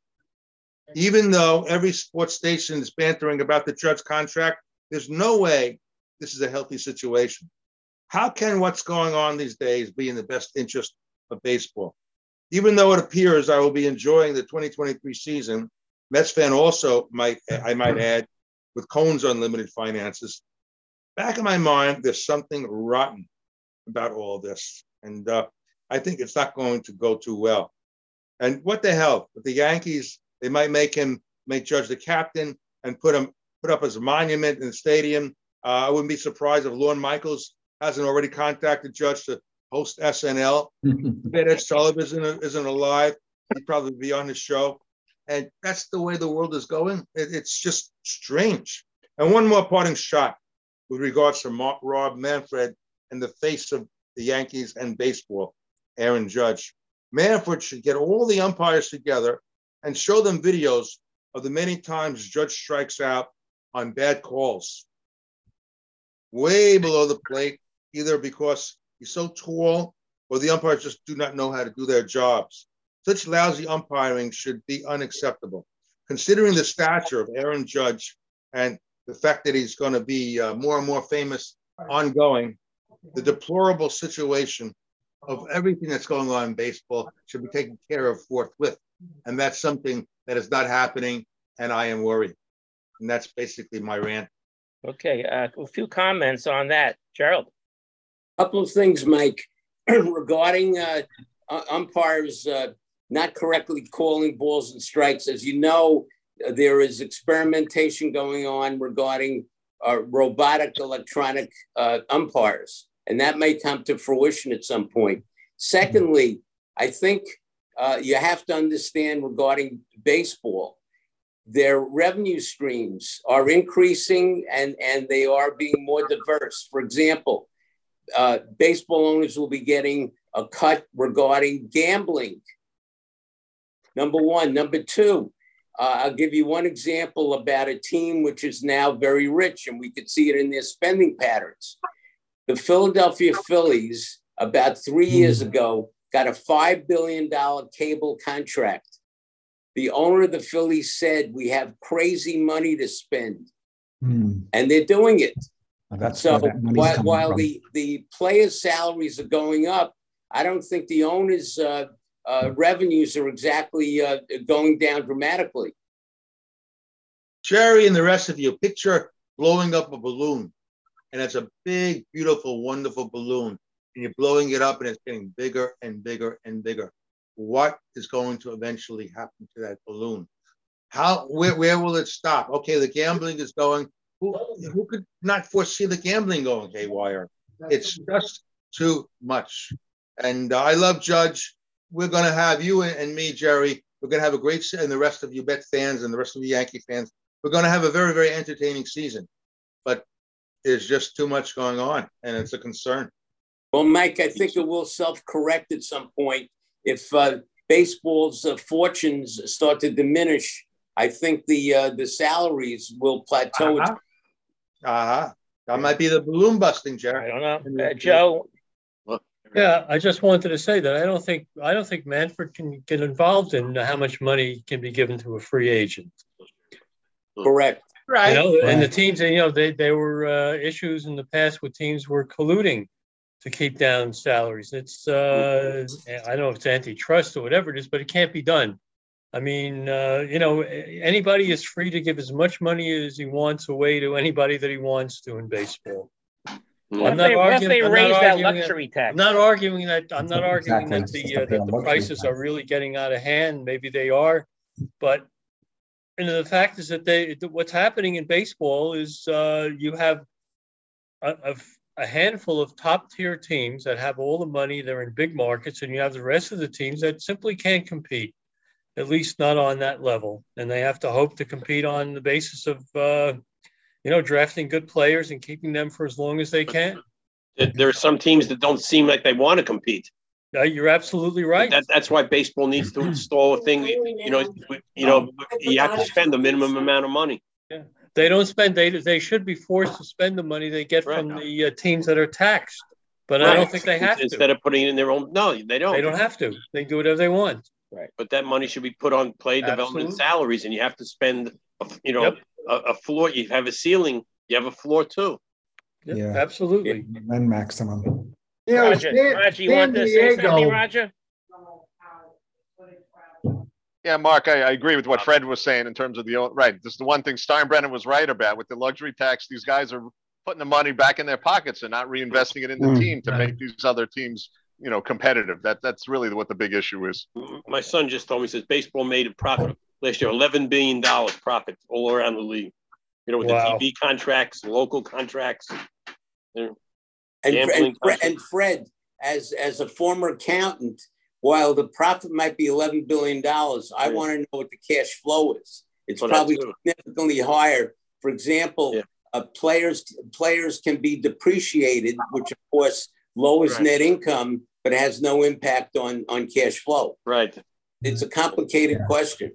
Even 0.95 1.31
though 1.31 1.63
every 1.63 1.91
sports 1.91 2.33
station 2.33 2.79
is 2.79 2.91
bantering 2.91 3.41
about 3.41 3.65
the 3.65 3.73
Judge 3.73 4.03
contract, 4.03 4.57
there's 4.91 5.09
no 5.09 5.39
way 5.39 5.79
this 6.19 6.33
is 6.35 6.41
a 6.41 6.49
healthy 6.49 6.77
situation. 6.77 7.49
How 8.07 8.29
can 8.29 8.59
what's 8.59 8.83
going 8.83 9.13
on 9.13 9.37
these 9.37 9.55
days 9.55 9.91
be 9.91 10.09
in 10.09 10.15
the 10.15 10.23
best 10.23 10.51
interest 10.55 10.93
of 11.31 11.41
baseball? 11.41 11.95
Even 12.51 12.75
though 12.75 12.93
it 12.93 12.99
appears 12.99 13.49
I 13.49 13.59
will 13.59 13.71
be 13.71 13.87
enjoying 13.87 14.33
the 14.33 14.43
2023 14.43 15.13
season, 15.13 15.71
Mets 16.11 16.31
fan 16.31 16.53
also 16.53 17.07
might, 17.11 17.39
I 17.49 17.73
might 17.73 17.97
add, 17.97 18.27
with 18.75 18.87
Cohen's 18.87 19.23
unlimited 19.23 19.69
finances. 19.71 20.43
Back 21.15 21.37
in 21.37 21.43
my 21.43 21.57
mind, 21.57 22.03
there's 22.03 22.25
something 22.25 22.65
rotten 22.67 23.27
about 23.87 24.11
all 24.11 24.39
this. 24.39 24.83
And 25.03 25.27
uh, 25.29 25.47
I 25.89 25.99
think 25.99 26.19
it's 26.19 26.35
not 26.35 26.55
going 26.55 26.81
to 26.83 26.93
go 26.93 27.17
too 27.17 27.35
well. 27.35 27.71
And 28.39 28.61
what 28.63 28.81
the 28.81 28.93
hell? 28.93 29.29
With 29.35 29.43
the 29.43 29.51
Yankees, 29.51 30.19
they 30.41 30.49
might 30.49 30.71
make 30.71 30.95
him 30.95 31.21
make 31.45 31.65
Judge 31.65 31.87
the 31.87 31.95
captain 31.95 32.57
and 32.83 32.99
put 32.99 33.15
him 33.15 33.31
put 33.61 33.71
up 33.71 33.83
as 33.83 33.95
a 33.95 34.01
monument 34.01 34.59
in 34.59 34.67
the 34.67 34.73
stadium. 34.73 35.35
Uh, 35.63 35.87
I 35.87 35.89
wouldn't 35.89 36.09
be 36.09 36.17
surprised 36.17 36.65
if 36.65 36.73
Lorne 36.73 36.99
Michaels 36.99 37.55
hasn't 37.79 38.07
already 38.07 38.27
contacted 38.27 38.93
Judge 38.93 39.23
to 39.25 39.39
host 39.71 39.99
SNL. 39.99 40.67
Bet 40.83 41.47
Ed 41.49 41.61
Sullivan 41.61 42.01
isn't, 42.01 42.43
isn't 42.43 42.65
alive. 42.65 43.15
He'd 43.53 43.65
probably 43.65 43.93
be 43.93 44.11
on 44.11 44.27
his 44.27 44.37
show. 44.37 44.79
And 45.27 45.49
that's 45.61 45.87
the 45.89 46.01
way 46.01 46.17
the 46.17 46.27
world 46.27 46.53
is 46.55 46.65
going. 46.65 47.05
It, 47.15 47.33
it's 47.33 47.57
just 47.57 47.93
strange. 48.03 48.83
And 49.17 49.31
one 49.31 49.47
more 49.47 49.65
parting 49.65 49.95
shot 49.95 50.35
with 50.89 51.01
regards 51.01 51.41
to 51.41 51.49
Mark, 51.49 51.79
Rob 51.81 52.17
Manfred 52.17 52.75
and 53.11 53.21
the 53.21 53.27
face 53.27 53.71
of 53.71 53.87
the 54.15 54.23
Yankees 54.23 54.75
and 54.75 54.97
baseball, 54.97 55.53
Aaron 55.97 56.29
Judge. 56.29 56.75
Manfred 57.11 57.61
should 57.61 57.83
get 57.83 57.95
all 57.95 58.25
the 58.25 58.41
umpires 58.41 58.89
together 58.89 59.39
and 59.83 59.97
show 59.97 60.21
them 60.21 60.41
videos 60.41 60.97
of 61.35 61.43
the 61.43 61.49
many 61.49 61.77
times 61.77 62.27
Judge 62.27 62.53
strikes 62.53 62.99
out 62.99 63.27
on 63.73 63.91
bad 63.91 64.21
calls, 64.21 64.85
way 66.31 66.77
below 66.77 67.07
the 67.07 67.19
plate, 67.27 67.59
either 67.93 68.17
because 68.17 68.77
he's 68.99 69.11
so 69.11 69.27
tall 69.27 69.93
or 70.29 70.39
the 70.39 70.49
umpires 70.49 70.83
just 70.83 71.05
do 71.05 71.15
not 71.15 71.35
know 71.35 71.51
how 71.51 71.63
to 71.63 71.73
do 71.75 71.85
their 71.85 72.03
jobs. 72.03 72.67
Such 73.05 73.27
lousy 73.27 73.67
umpiring 73.67 74.31
should 74.31 74.65
be 74.67 74.85
unacceptable. 74.85 75.65
Considering 76.07 76.55
the 76.55 76.63
stature 76.63 77.19
of 77.21 77.29
Aaron 77.35 77.65
Judge 77.65 78.17
and 78.53 78.77
the 79.07 79.13
fact 79.13 79.45
that 79.45 79.55
he's 79.55 79.75
going 79.75 79.93
to 79.93 80.03
be 80.03 80.39
uh, 80.39 80.53
more 80.55 80.77
and 80.77 80.87
more 80.87 81.01
famous 81.01 81.57
ongoing, 81.89 82.57
the 83.15 83.21
deplorable 83.21 83.89
situation 83.89 84.73
of 85.27 85.47
everything 85.51 85.89
that's 85.89 86.07
going 86.07 86.29
on 86.29 86.49
in 86.49 86.53
baseball 86.53 87.09
should 87.25 87.41
be 87.41 87.49
taken 87.49 87.77
care 87.89 88.07
of 88.07 88.23
forthwith. 88.25 88.77
And 89.25 89.39
that's 89.39 89.59
something 89.59 90.05
that 90.27 90.37
is 90.37 90.49
not 90.49 90.67
happening, 90.67 91.25
and 91.59 91.71
I 91.71 91.87
am 91.87 92.03
worried. 92.03 92.33
And 92.99 93.09
that's 93.09 93.27
basically 93.27 93.79
my 93.79 93.97
rant. 93.97 94.29
Okay, 94.87 95.23
uh, 95.23 95.47
a 95.61 95.67
few 95.67 95.87
comments 95.87 96.47
on 96.47 96.69
that. 96.69 96.97
Gerald? 97.15 97.47
A 98.37 98.43
couple 98.43 98.61
of 98.61 98.71
things, 98.71 99.05
Mike, 99.05 99.41
regarding 99.87 100.77
uh, 100.77 101.01
uh, 101.49 101.61
umpires 101.69 102.47
uh, 102.47 102.73
not 103.09 103.33
correctly 103.33 103.87
calling 103.91 104.37
balls 104.37 104.71
and 104.71 104.81
strikes. 104.81 105.27
As 105.27 105.45
you 105.45 105.59
know, 105.59 106.05
there 106.55 106.81
is 106.81 107.01
experimentation 107.01 108.11
going 108.11 108.45
on 108.47 108.79
regarding 108.79 109.45
uh, 109.85 110.01
robotic 110.03 110.73
electronic 110.79 111.51
uh, 111.75 111.99
umpires, 112.09 112.87
and 113.07 113.19
that 113.19 113.37
may 113.37 113.55
come 113.55 113.83
to 113.83 113.97
fruition 113.97 114.51
at 114.51 114.63
some 114.63 114.87
point. 114.87 115.23
Secondly, 115.57 116.41
I 116.77 116.87
think 116.87 117.23
uh, 117.77 117.99
you 118.01 118.15
have 118.15 118.45
to 118.45 118.55
understand 118.55 119.23
regarding 119.23 119.79
baseball, 120.03 120.77
their 121.45 121.79
revenue 121.79 122.39
streams 122.39 123.19
are 123.27 123.49
increasing 123.49 124.45
and, 124.51 124.75
and 124.81 125.07
they 125.09 125.25
are 125.25 125.55
being 125.55 125.75
more 125.79 126.07
diverse. 126.07 126.67
For 126.71 126.79
example, 126.79 127.49
uh, 128.15 128.39
baseball 128.57 129.07
owners 129.07 129.37
will 129.37 129.49
be 129.49 129.59
getting 129.59 130.11
a 130.33 130.47
cut 130.47 130.85
regarding 130.95 131.69
gambling. 131.71 132.41
Number 133.95 134.19
one. 134.19 134.53
Number 134.53 134.81
two, 134.81 135.31
uh, 135.79 136.01
I'll 136.03 136.13
give 136.13 136.33
you 136.33 136.45
one 136.45 136.65
example 136.65 137.33
about 137.33 137.67
a 137.67 137.79
team 137.79 138.23
which 138.23 138.43
is 138.43 138.63
now 138.63 138.91
very 138.91 139.27
rich, 139.27 139.67
and 139.67 139.79
we 139.79 139.89
could 139.89 140.09
see 140.09 140.29
it 140.29 140.35
in 140.35 140.51
their 140.51 140.61
spending 140.61 141.17
patterns. 141.19 141.77
The 142.47 142.55
Philadelphia 142.55 143.33
Phillies, 143.47 144.19
about 144.37 144.77
three 144.83 145.07
years 145.07 145.41
ago, 145.41 145.89
got 146.11 146.27
a 146.27 146.31
$5 146.31 146.87
billion 146.87 147.29
cable 147.75 148.17
contract. 148.23 148.99
The 149.75 149.89
owner 149.89 150.23
of 150.23 150.31
the 150.31 150.39
Phillies 150.39 150.95
said, 150.95 151.33
We 151.33 151.49
have 151.49 151.73
crazy 151.81 152.37
money 152.37 152.75
to 152.77 152.87
spend. 152.87 153.49
Hmm. 154.01 154.41
And 154.51 154.69
they're 154.69 154.85
doing 154.85 155.21
it. 155.21 155.33
That's 155.89 156.21
So 156.21 156.39
that 156.39 156.55
while, 156.57 156.97
while 156.97 157.35
the, 157.35 157.61
the 157.73 158.05
players' 158.15 158.61
salaries 158.61 159.19
are 159.19 159.27
going 159.27 159.67
up, 159.67 159.95
I 160.29 160.43
don't 160.43 160.61
think 160.61 160.87
the 160.87 161.03
owners' 161.03 161.57
uh, 161.57 161.85
uh, 162.25 162.51
revenues 162.55 163.15
are 163.17 163.27
exactly 163.27 164.01
uh, 164.01 164.17
going 164.45 164.77
down 164.77 165.05
dramatically. 165.05 165.73
Jerry 167.43 167.87
and 167.87 167.95
the 167.95 168.03
rest 168.03 168.29
of 168.29 168.39
you, 168.39 168.57
picture 168.57 169.11
blowing 169.37 169.75
up 169.75 169.91
a 169.91 169.97
balloon. 169.97 170.53
And 171.11 171.21
it's 171.21 171.35
a 171.35 171.47
big, 171.65 172.05
beautiful, 172.13 172.63
wonderful 172.63 173.09
balloon. 173.09 173.59
And 173.95 174.03
you're 174.03 174.13
blowing 174.17 174.51
it 174.51 174.61
up 174.61 174.79
and 174.79 174.89
it's 174.89 174.99
getting 175.05 175.33
bigger 175.37 175.73
and 175.81 176.03
bigger 176.03 176.39
and 176.45 176.63
bigger. 176.63 176.91
What 177.35 177.77
is 177.95 178.07
going 178.07 178.37
to 178.39 178.53
eventually 178.53 179.11
happen 179.15 179.47
to 179.55 179.61
that 179.63 179.77
balloon? 179.85 180.27
How 180.89 181.25
where, 181.27 181.55
where 181.55 181.79
will 181.79 181.95
it 181.95 182.07
stop? 182.07 182.49
Okay, 182.49 182.79
the 182.79 182.87
gambling 182.87 183.39
is 183.39 183.51
going. 183.51 183.87
Who, 184.21 184.37
who 184.71 184.85
could 184.85 185.05
not 185.21 185.47
foresee 185.47 185.85
the 185.85 185.97
gambling 185.97 186.45
going 186.45 186.71
haywire? 186.71 187.29
It's 187.69 187.97
just 187.97 188.43
too 188.75 189.09
much. 189.21 189.73
And 190.23 190.53
uh, 190.53 190.63
I 190.63 190.73
love 190.73 191.01
Judge. 191.01 191.55
We're 191.93 192.07
going 192.07 192.25
to 192.25 192.33
have 192.33 192.63
you 192.63 192.81
and, 192.81 192.95
and 192.97 193.15
me, 193.15 193.31
Jerry. 193.31 193.83
We're 194.01 194.09
going 194.09 194.19
to 194.19 194.25
have 194.25 194.33
a 194.33 194.39
great, 194.39 194.63
se- 194.63 194.83
and 194.83 194.91
the 194.91 194.97
rest 194.97 195.23
of 195.23 195.33
you 195.33 195.45
Met 195.45 195.63
fans 195.71 196.03
and 196.03 196.11
the 196.13 196.17
rest 196.17 196.35
of 196.35 196.41
the 196.41 196.49
Yankee 196.49 196.83
fans. 196.89 197.11
We're 197.43 197.51
going 197.51 197.63
to 197.63 197.69
have 197.69 197.83
a 197.83 197.91
very, 197.91 198.13
very 198.13 198.31
entertaining 198.31 198.85
season. 198.85 199.27
But 199.85 200.03
there's 200.65 200.87
just 200.87 201.15
too 201.15 201.27
much 201.27 201.55
going 201.55 201.79
on, 201.79 202.07
and 202.23 202.35
it's 202.35 202.53
a 202.53 202.57
concern. 202.57 203.09
Well, 203.71 203.83
Mike, 203.83 204.19
I 204.19 204.29
think 204.29 204.55
it 204.55 204.67
will 204.67 204.85
self-correct 204.85 205.71
at 205.71 205.83
some 205.83 206.09
point. 206.19 206.49
If 206.83 207.13
uh, 207.13 207.37
baseball's 207.69 208.43
uh, 208.43 208.57
fortunes 208.57 209.39
start 209.53 209.79
to 209.81 209.91
diminish, 209.91 210.65
I 210.97 211.07
think 211.09 211.45
the 211.47 211.73
uh, 211.73 211.89
the 211.91 212.05
salaries 212.05 212.93
will 212.99 213.21
plateau. 213.21 213.79
Uh-huh. 213.79 213.95
Uh-huh. 214.83 215.33
That 215.67 215.79
might 215.79 215.97
be 215.97 216.07
the 216.07 216.21
balloon 216.21 216.59
busting, 216.59 216.97
Jerry. 216.97 217.31
I 217.31 217.39
don't 217.39 217.75
know. 217.75 217.85
Uh, 217.85 217.93
Joe? 217.93 218.47
Yeah, 219.55 219.85
I 219.87 219.99
just 219.99 220.21
wanted 220.21 220.49
to 220.49 220.57
say 220.57 220.79
that 220.79 220.95
I 220.95 221.05
don't 221.05 221.23
think 221.23 221.47
I 221.61 221.73
don't 221.73 221.85
think 221.85 222.05
Manfred 222.05 222.53
can 222.53 222.83
get 222.87 223.01
involved 223.01 223.53
in 223.53 223.75
how 223.75 223.97
much 223.97 224.19
money 224.19 224.63
can 224.65 224.81
be 224.81 224.91
given 224.91 225.19
to 225.19 225.35
a 225.35 225.39
free 225.39 225.69
agent. 225.69 226.11
Correct. 227.37 227.81
You 228.07 228.13
Right. 228.13 228.35
and 228.35 228.81
the 228.81 228.87
teams, 228.87 229.21
you 229.21 229.37
know, 229.37 229.49
they 229.49 229.71
there 229.71 229.95
were 229.95 230.25
uh, 230.25 230.53
issues 230.53 231.05
in 231.05 231.15
the 231.15 231.23
past 231.23 231.61
where 231.61 231.71
teams 231.71 232.07
were 232.07 232.25
colluding 232.25 232.87
to 233.41 233.49
keep 233.49 233.77
down 233.77 234.13
salaries. 234.13 234.73
It's 234.73 235.07
uh, 235.07 235.85
I 236.09 236.29
don't 236.29 236.39
know 236.39 236.49
if 236.49 236.57
it's 236.57 236.65
antitrust 236.65 237.37
or 237.37 237.43
whatever 237.43 237.69
it 237.71 237.79
is, 237.79 237.87
but 237.87 238.01
it 238.01 238.07
can't 238.07 238.33
be 238.33 238.41
done. 238.41 238.79
I 239.31 239.39
mean, 239.39 239.89
uh, 239.89 240.25
you 240.29 240.37
know, 240.37 240.61
anybody 240.61 241.51
is 241.51 241.63
free 241.63 241.89
to 241.89 242.01
give 242.01 242.19
as 242.19 242.31
much 242.31 242.61
money 242.61 242.91
as 243.05 243.17
he 243.17 243.25
wants 243.25 243.67
away 243.67 243.99
to 243.99 244.15
anybody 244.15 244.57
that 244.57 244.69
he 244.69 244.77
wants 244.77 245.21
to 245.21 245.37
in 245.37 245.47
baseball. 245.47 246.11
What 246.99 247.11
I'm 247.11 247.17
not 247.17 247.27
they, 247.27 247.33
arguing- 247.33 247.69
they 247.69 247.81
raise 247.81 248.11
that 248.11 248.23
arguing 248.31 248.43
that- 248.43 248.59
luxury 248.59 248.87
tax? 248.87 249.11
I'm 249.11 249.15
not 249.17 249.35
arguing 249.35 249.87
that, 249.87 250.05
I'm 250.11 250.27
not 250.27 250.43
arguing 250.43 250.91
Exactly. 250.93 251.21
that 251.23 251.27
the, 251.49 251.57
uh, 251.57 251.59
that 251.59 251.71
the 251.71 251.81
prices 251.81 252.19
tax. 252.19 252.25
are 252.27 252.37
really 252.39 252.63
getting 252.63 252.95
out 252.95 253.11
of 253.11 253.21
hand. 253.21 253.65
Maybe 253.65 253.89
they 253.89 254.09
are. 254.09 254.45
But, 254.99 255.27
and 256.17 256.27
the 256.29 256.45
fact 256.45 256.79
is 256.79 256.87
that 256.89 257.05
they, 257.05 257.35
what's 257.49 257.71
happening 257.71 258.15
in 258.15 258.25
baseball 258.25 258.93
is 258.93 259.27
uh, 259.27 259.69
you 259.77 259.95
have 259.95 260.23
a, 261.21 261.35
a, 261.43 261.55
a 261.97 262.05
handful 262.05 262.61
of 262.61 262.75
top 262.75 263.09
tier 263.11 263.37
teams 263.37 263.83
that 263.85 263.97
have 263.99 264.19
all 264.19 264.37
the 264.37 264.45
money, 264.45 264.81
they're 264.81 265.01
in 265.03 265.11
big 265.13 265.35
markets, 265.35 265.81
and 265.81 265.93
you 265.93 265.99
have 265.99 266.13
the 266.13 266.21
rest 266.23 266.51
of 266.51 266.59
the 266.59 266.67
teams 266.67 267.01
that 267.01 267.21
simply 267.21 267.55
can't 267.55 267.87
compete, 267.87 268.33
at 268.97 269.09
least 269.09 269.39
not 269.39 269.57
on 269.57 269.79
that 269.79 270.01
level. 270.03 270.43
And 270.57 270.69
they 270.69 270.81
have 270.81 270.99
to 271.01 271.11
hope 271.11 271.35
to 271.37 271.45
compete 271.45 271.85
on 271.85 272.13
the 272.13 272.21
basis 272.21 272.67
of, 272.67 272.83
uh, 272.95 273.33
you 274.03 274.11
know, 274.11 274.21
drafting 274.21 274.67
good 274.67 274.87
players 274.87 275.31
and 275.31 275.41
keeping 275.41 275.73
them 275.73 275.89
for 275.89 276.05
as 276.05 276.17
long 276.17 276.39
as 276.39 276.51
they 276.51 276.65
can. 276.65 277.01
There- 277.57 277.71
There 277.73 277.87
are 277.89 277.93
some 277.93 278.17
teams 278.17 278.47
that 278.47 278.59
don't 278.59 278.81
seem 278.81 279.07
like 279.07 279.23
they 279.23 279.33
want 279.33 279.59
to 279.59 279.63
compete. 279.63 280.09
Uh, 280.55 280.61
You're 280.61 280.87
absolutely 280.89 281.43
right. 281.43 281.69
That, 281.71 281.85
that's 281.87 282.09
why 282.11 282.23
baseball 282.23 282.67
needs 282.67 282.91
to 282.91 283.01
install 283.01 283.55
a 283.55 283.61
thing, 283.61 283.85
you 283.85 284.29
know, 284.29 284.53
you 284.95 285.05
know, 285.07 285.31
you 285.59 285.79
have 285.79 285.95
to 285.97 286.05
spend 286.05 286.31
the 286.31 286.37
minimum 286.37 286.77
amount 286.77 287.05
of 287.05 287.11
money. 287.11 287.41
Yeah. 287.71 287.83
They 288.15 288.29
don't 288.29 288.45
spend, 288.45 288.75
they, 288.75 288.91
they 288.91 289.17
should 289.19 289.45
be 289.45 289.55
forced 289.55 289.97
to 289.97 290.03
spend 290.03 290.37
the 290.37 290.43
money 290.43 290.69
they 290.69 290.85
get 290.85 291.03
from 291.03 291.29
the 291.39 291.65
uh, 291.65 291.71
teams 291.71 292.05
that 292.05 292.19
are 292.19 292.27
taxed. 292.27 292.83
But 293.27 293.41
I 293.41 293.55
don't 293.55 293.71
think 293.71 293.83
they 293.85 293.97
have 293.97 294.19
Instead 294.19 294.29
to. 294.29 294.35
Instead 294.35 294.49
of 294.51 294.61
putting 294.61 294.83
it 294.83 294.89
in 294.89 294.95
their 294.95 295.09
own, 295.09 295.31
no, 295.33 295.53
they 295.55 295.79
don't. 295.79 295.93
They 295.93 296.01
don't 296.01 296.17
have 296.17 296.37
to. 296.39 296.53
They 296.73 296.83
do 296.83 296.97
whatever 296.97 297.15
they 297.17 297.29
want. 297.29 297.67
Right. 297.89 298.09
But 298.17 298.29
that 298.31 298.45
money 298.45 298.67
should 298.67 298.83
be 298.83 298.91
put 298.91 299.13
on 299.13 299.33
play 299.33 299.61
development 299.61 300.07
Absolutely. 300.09 300.15
salaries 300.17 300.65
and 300.65 300.73
you 300.73 300.81
have 300.81 300.95
to 300.97 301.05
spend, 301.05 301.51
you 302.03 302.13
know, 302.13 302.23
Yep. 302.23 302.37
A, 302.69 302.75
a 302.75 302.93
floor, 302.93 303.29
you 303.29 303.47
have 303.49 303.67
a 303.67 303.71
ceiling, 303.71 304.23
you 304.47 304.55
have 304.55 304.65
a 304.65 304.71
floor 304.71 305.03
too. 305.05 305.39
Yeah, 306.05 306.15
Yeah. 306.15 306.37
Absolutely. 306.37 307.05
And 307.29 307.49
maximum. 307.49 308.33
You 308.67 308.75
know, 308.75 308.89
Roger, 308.91 309.15
San- 309.15 309.33
Roger, 309.35 309.63
you 309.63 309.71
want 309.71 309.93
to 309.95 310.07
San 310.07 310.35
say 310.37 310.41
something, 310.43 310.69
Roger? 310.69 311.11
Yeah, 314.03 314.17
Mark, 314.17 314.49
I, 314.49 314.63
I 314.63 314.71
agree 314.71 314.97
with 314.97 315.07
what 315.07 315.21
Fred 315.21 315.45
was 315.45 315.63
saying 315.63 315.87
in 315.87 315.93
terms 315.93 316.17
of 316.17 316.25
the, 316.25 316.35
right, 316.53 316.75
this 316.83 316.93
is 316.93 316.97
the 316.97 317.05
one 317.05 317.23
thing 317.23 317.35
Steinbrenner 317.37 317.89
was 317.89 318.05
right 318.05 318.29
about 318.29 318.57
with 318.57 318.67
the 318.67 318.75
luxury 318.75 319.13
tax. 319.13 319.47
These 319.49 319.63
guys 319.63 319.93
are 319.93 320.01
putting 320.45 320.59
the 320.59 320.65
money 320.65 320.91
back 320.91 321.19
in 321.19 321.25
their 321.25 321.37
pockets 321.37 321.83
and 321.83 321.91
not 321.91 322.07
reinvesting 322.09 322.63
it 322.65 322.71
in 322.71 322.79
the 322.79 322.87
Mm. 322.87 322.99
team 322.99 323.21
to 323.21 323.31
Right. 323.31 323.39
make 323.49 323.57
these 323.57 323.85
other 323.85 324.05
teams, 324.05 324.49
you 324.77 324.89
know, 324.89 324.99
competitive. 324.99 325.61
That, 325.63 325.79
that's 325.81 326.09
really 326.09 326.33
what 326.33 326.49
the 326.49 326.55
big 326.55 326.73
issue 326.73 327.07
is. 327.07 327.27
My 327.65 327.79
son 327.79 328.09
just 328.09 328.27
told 328.27 328.41
me, 328.41 328.47
he 328.47 328.51
says 328.51 328.63
baseball 328.67 329.05
made 329.05 329.25
it 329.25 329.37
profit 329.37 329.77
last 330.03 330.21
year, 330.21 330.29
eleven 330.29 330.67
billion 330.67 330.99
dollars 331.01 331.35
profit 331.37 331.77
all 331.89 332.11
around 332.11 332.35
the 332.35 332.41
league. 332.41 332.73
You 333.25 333.31
know, 333.31 333.37
with 333.39 333.49
Wow. 333.49 333.77
the 333.79 333.85
TV 333.85 333.93
contracts, 333.99 334.63
local 334.65 335.01
contracts. 335.01 335.69
And, 336.55 336.75
and, 337.45 337.97
Fre- 338.01 338.11
and 338.21 338.39
Fred, 338.41 338.87
as 339.21 339.53
as 339.53 339.79
a 339.79 339.87
former 339.87 340.29
accountant, 340.29 341.01
while 341.41 341.73
the 341.73 341.87
profit 341.87 342.31
might 342.31 342.57
be 342.57 342.67
eleven 342.67 343.05
billion 343.05 343.41
dollars, 343.41 343.91
I 343.97 344.07
Yeah. 344.07 344.13
want 344.13 344.31
to 344.33 344.37
know 344.39 344.45
what 344.59 344.69
the 344.69 344.77
cash 344.89 345.11
flow 345.21 345.53
is. 345.53 345.83
It's 346.07 346.21
Well, 346.21 346.29
probably 346.29 346.57
significantly 346.85 347.39
higher. 347.39 347.95
For 348.21 348.29
example, 348.29 348.95
Yeah. 348.95 349.01
uh, 349.33 349.43
players 349.55 350.03
players 350.33 350.79
can 350.81 350.97
be 350.97 351.15
depreciated, 351.15 352.17
which 352.31 352.51
of 352.51 352.57
course 352.71 353.07
lowers 353.35 353.73
Right. 353.75 353.83
net 353.83 354.01
income, 354.01 354.67
but 354.83 354.93
has 354.93 355.21
no 355.21 355.43
impact 355.43 355.95
on 355.97 356.25
on 356.27 356.47
cash 356.47 356.79
flow. 356.79 357.17
Right, 357.25 357.57
It's 358.03 358.21
a 358.21 358.27
complicated 358.27 358.99
question. 359.07 359.51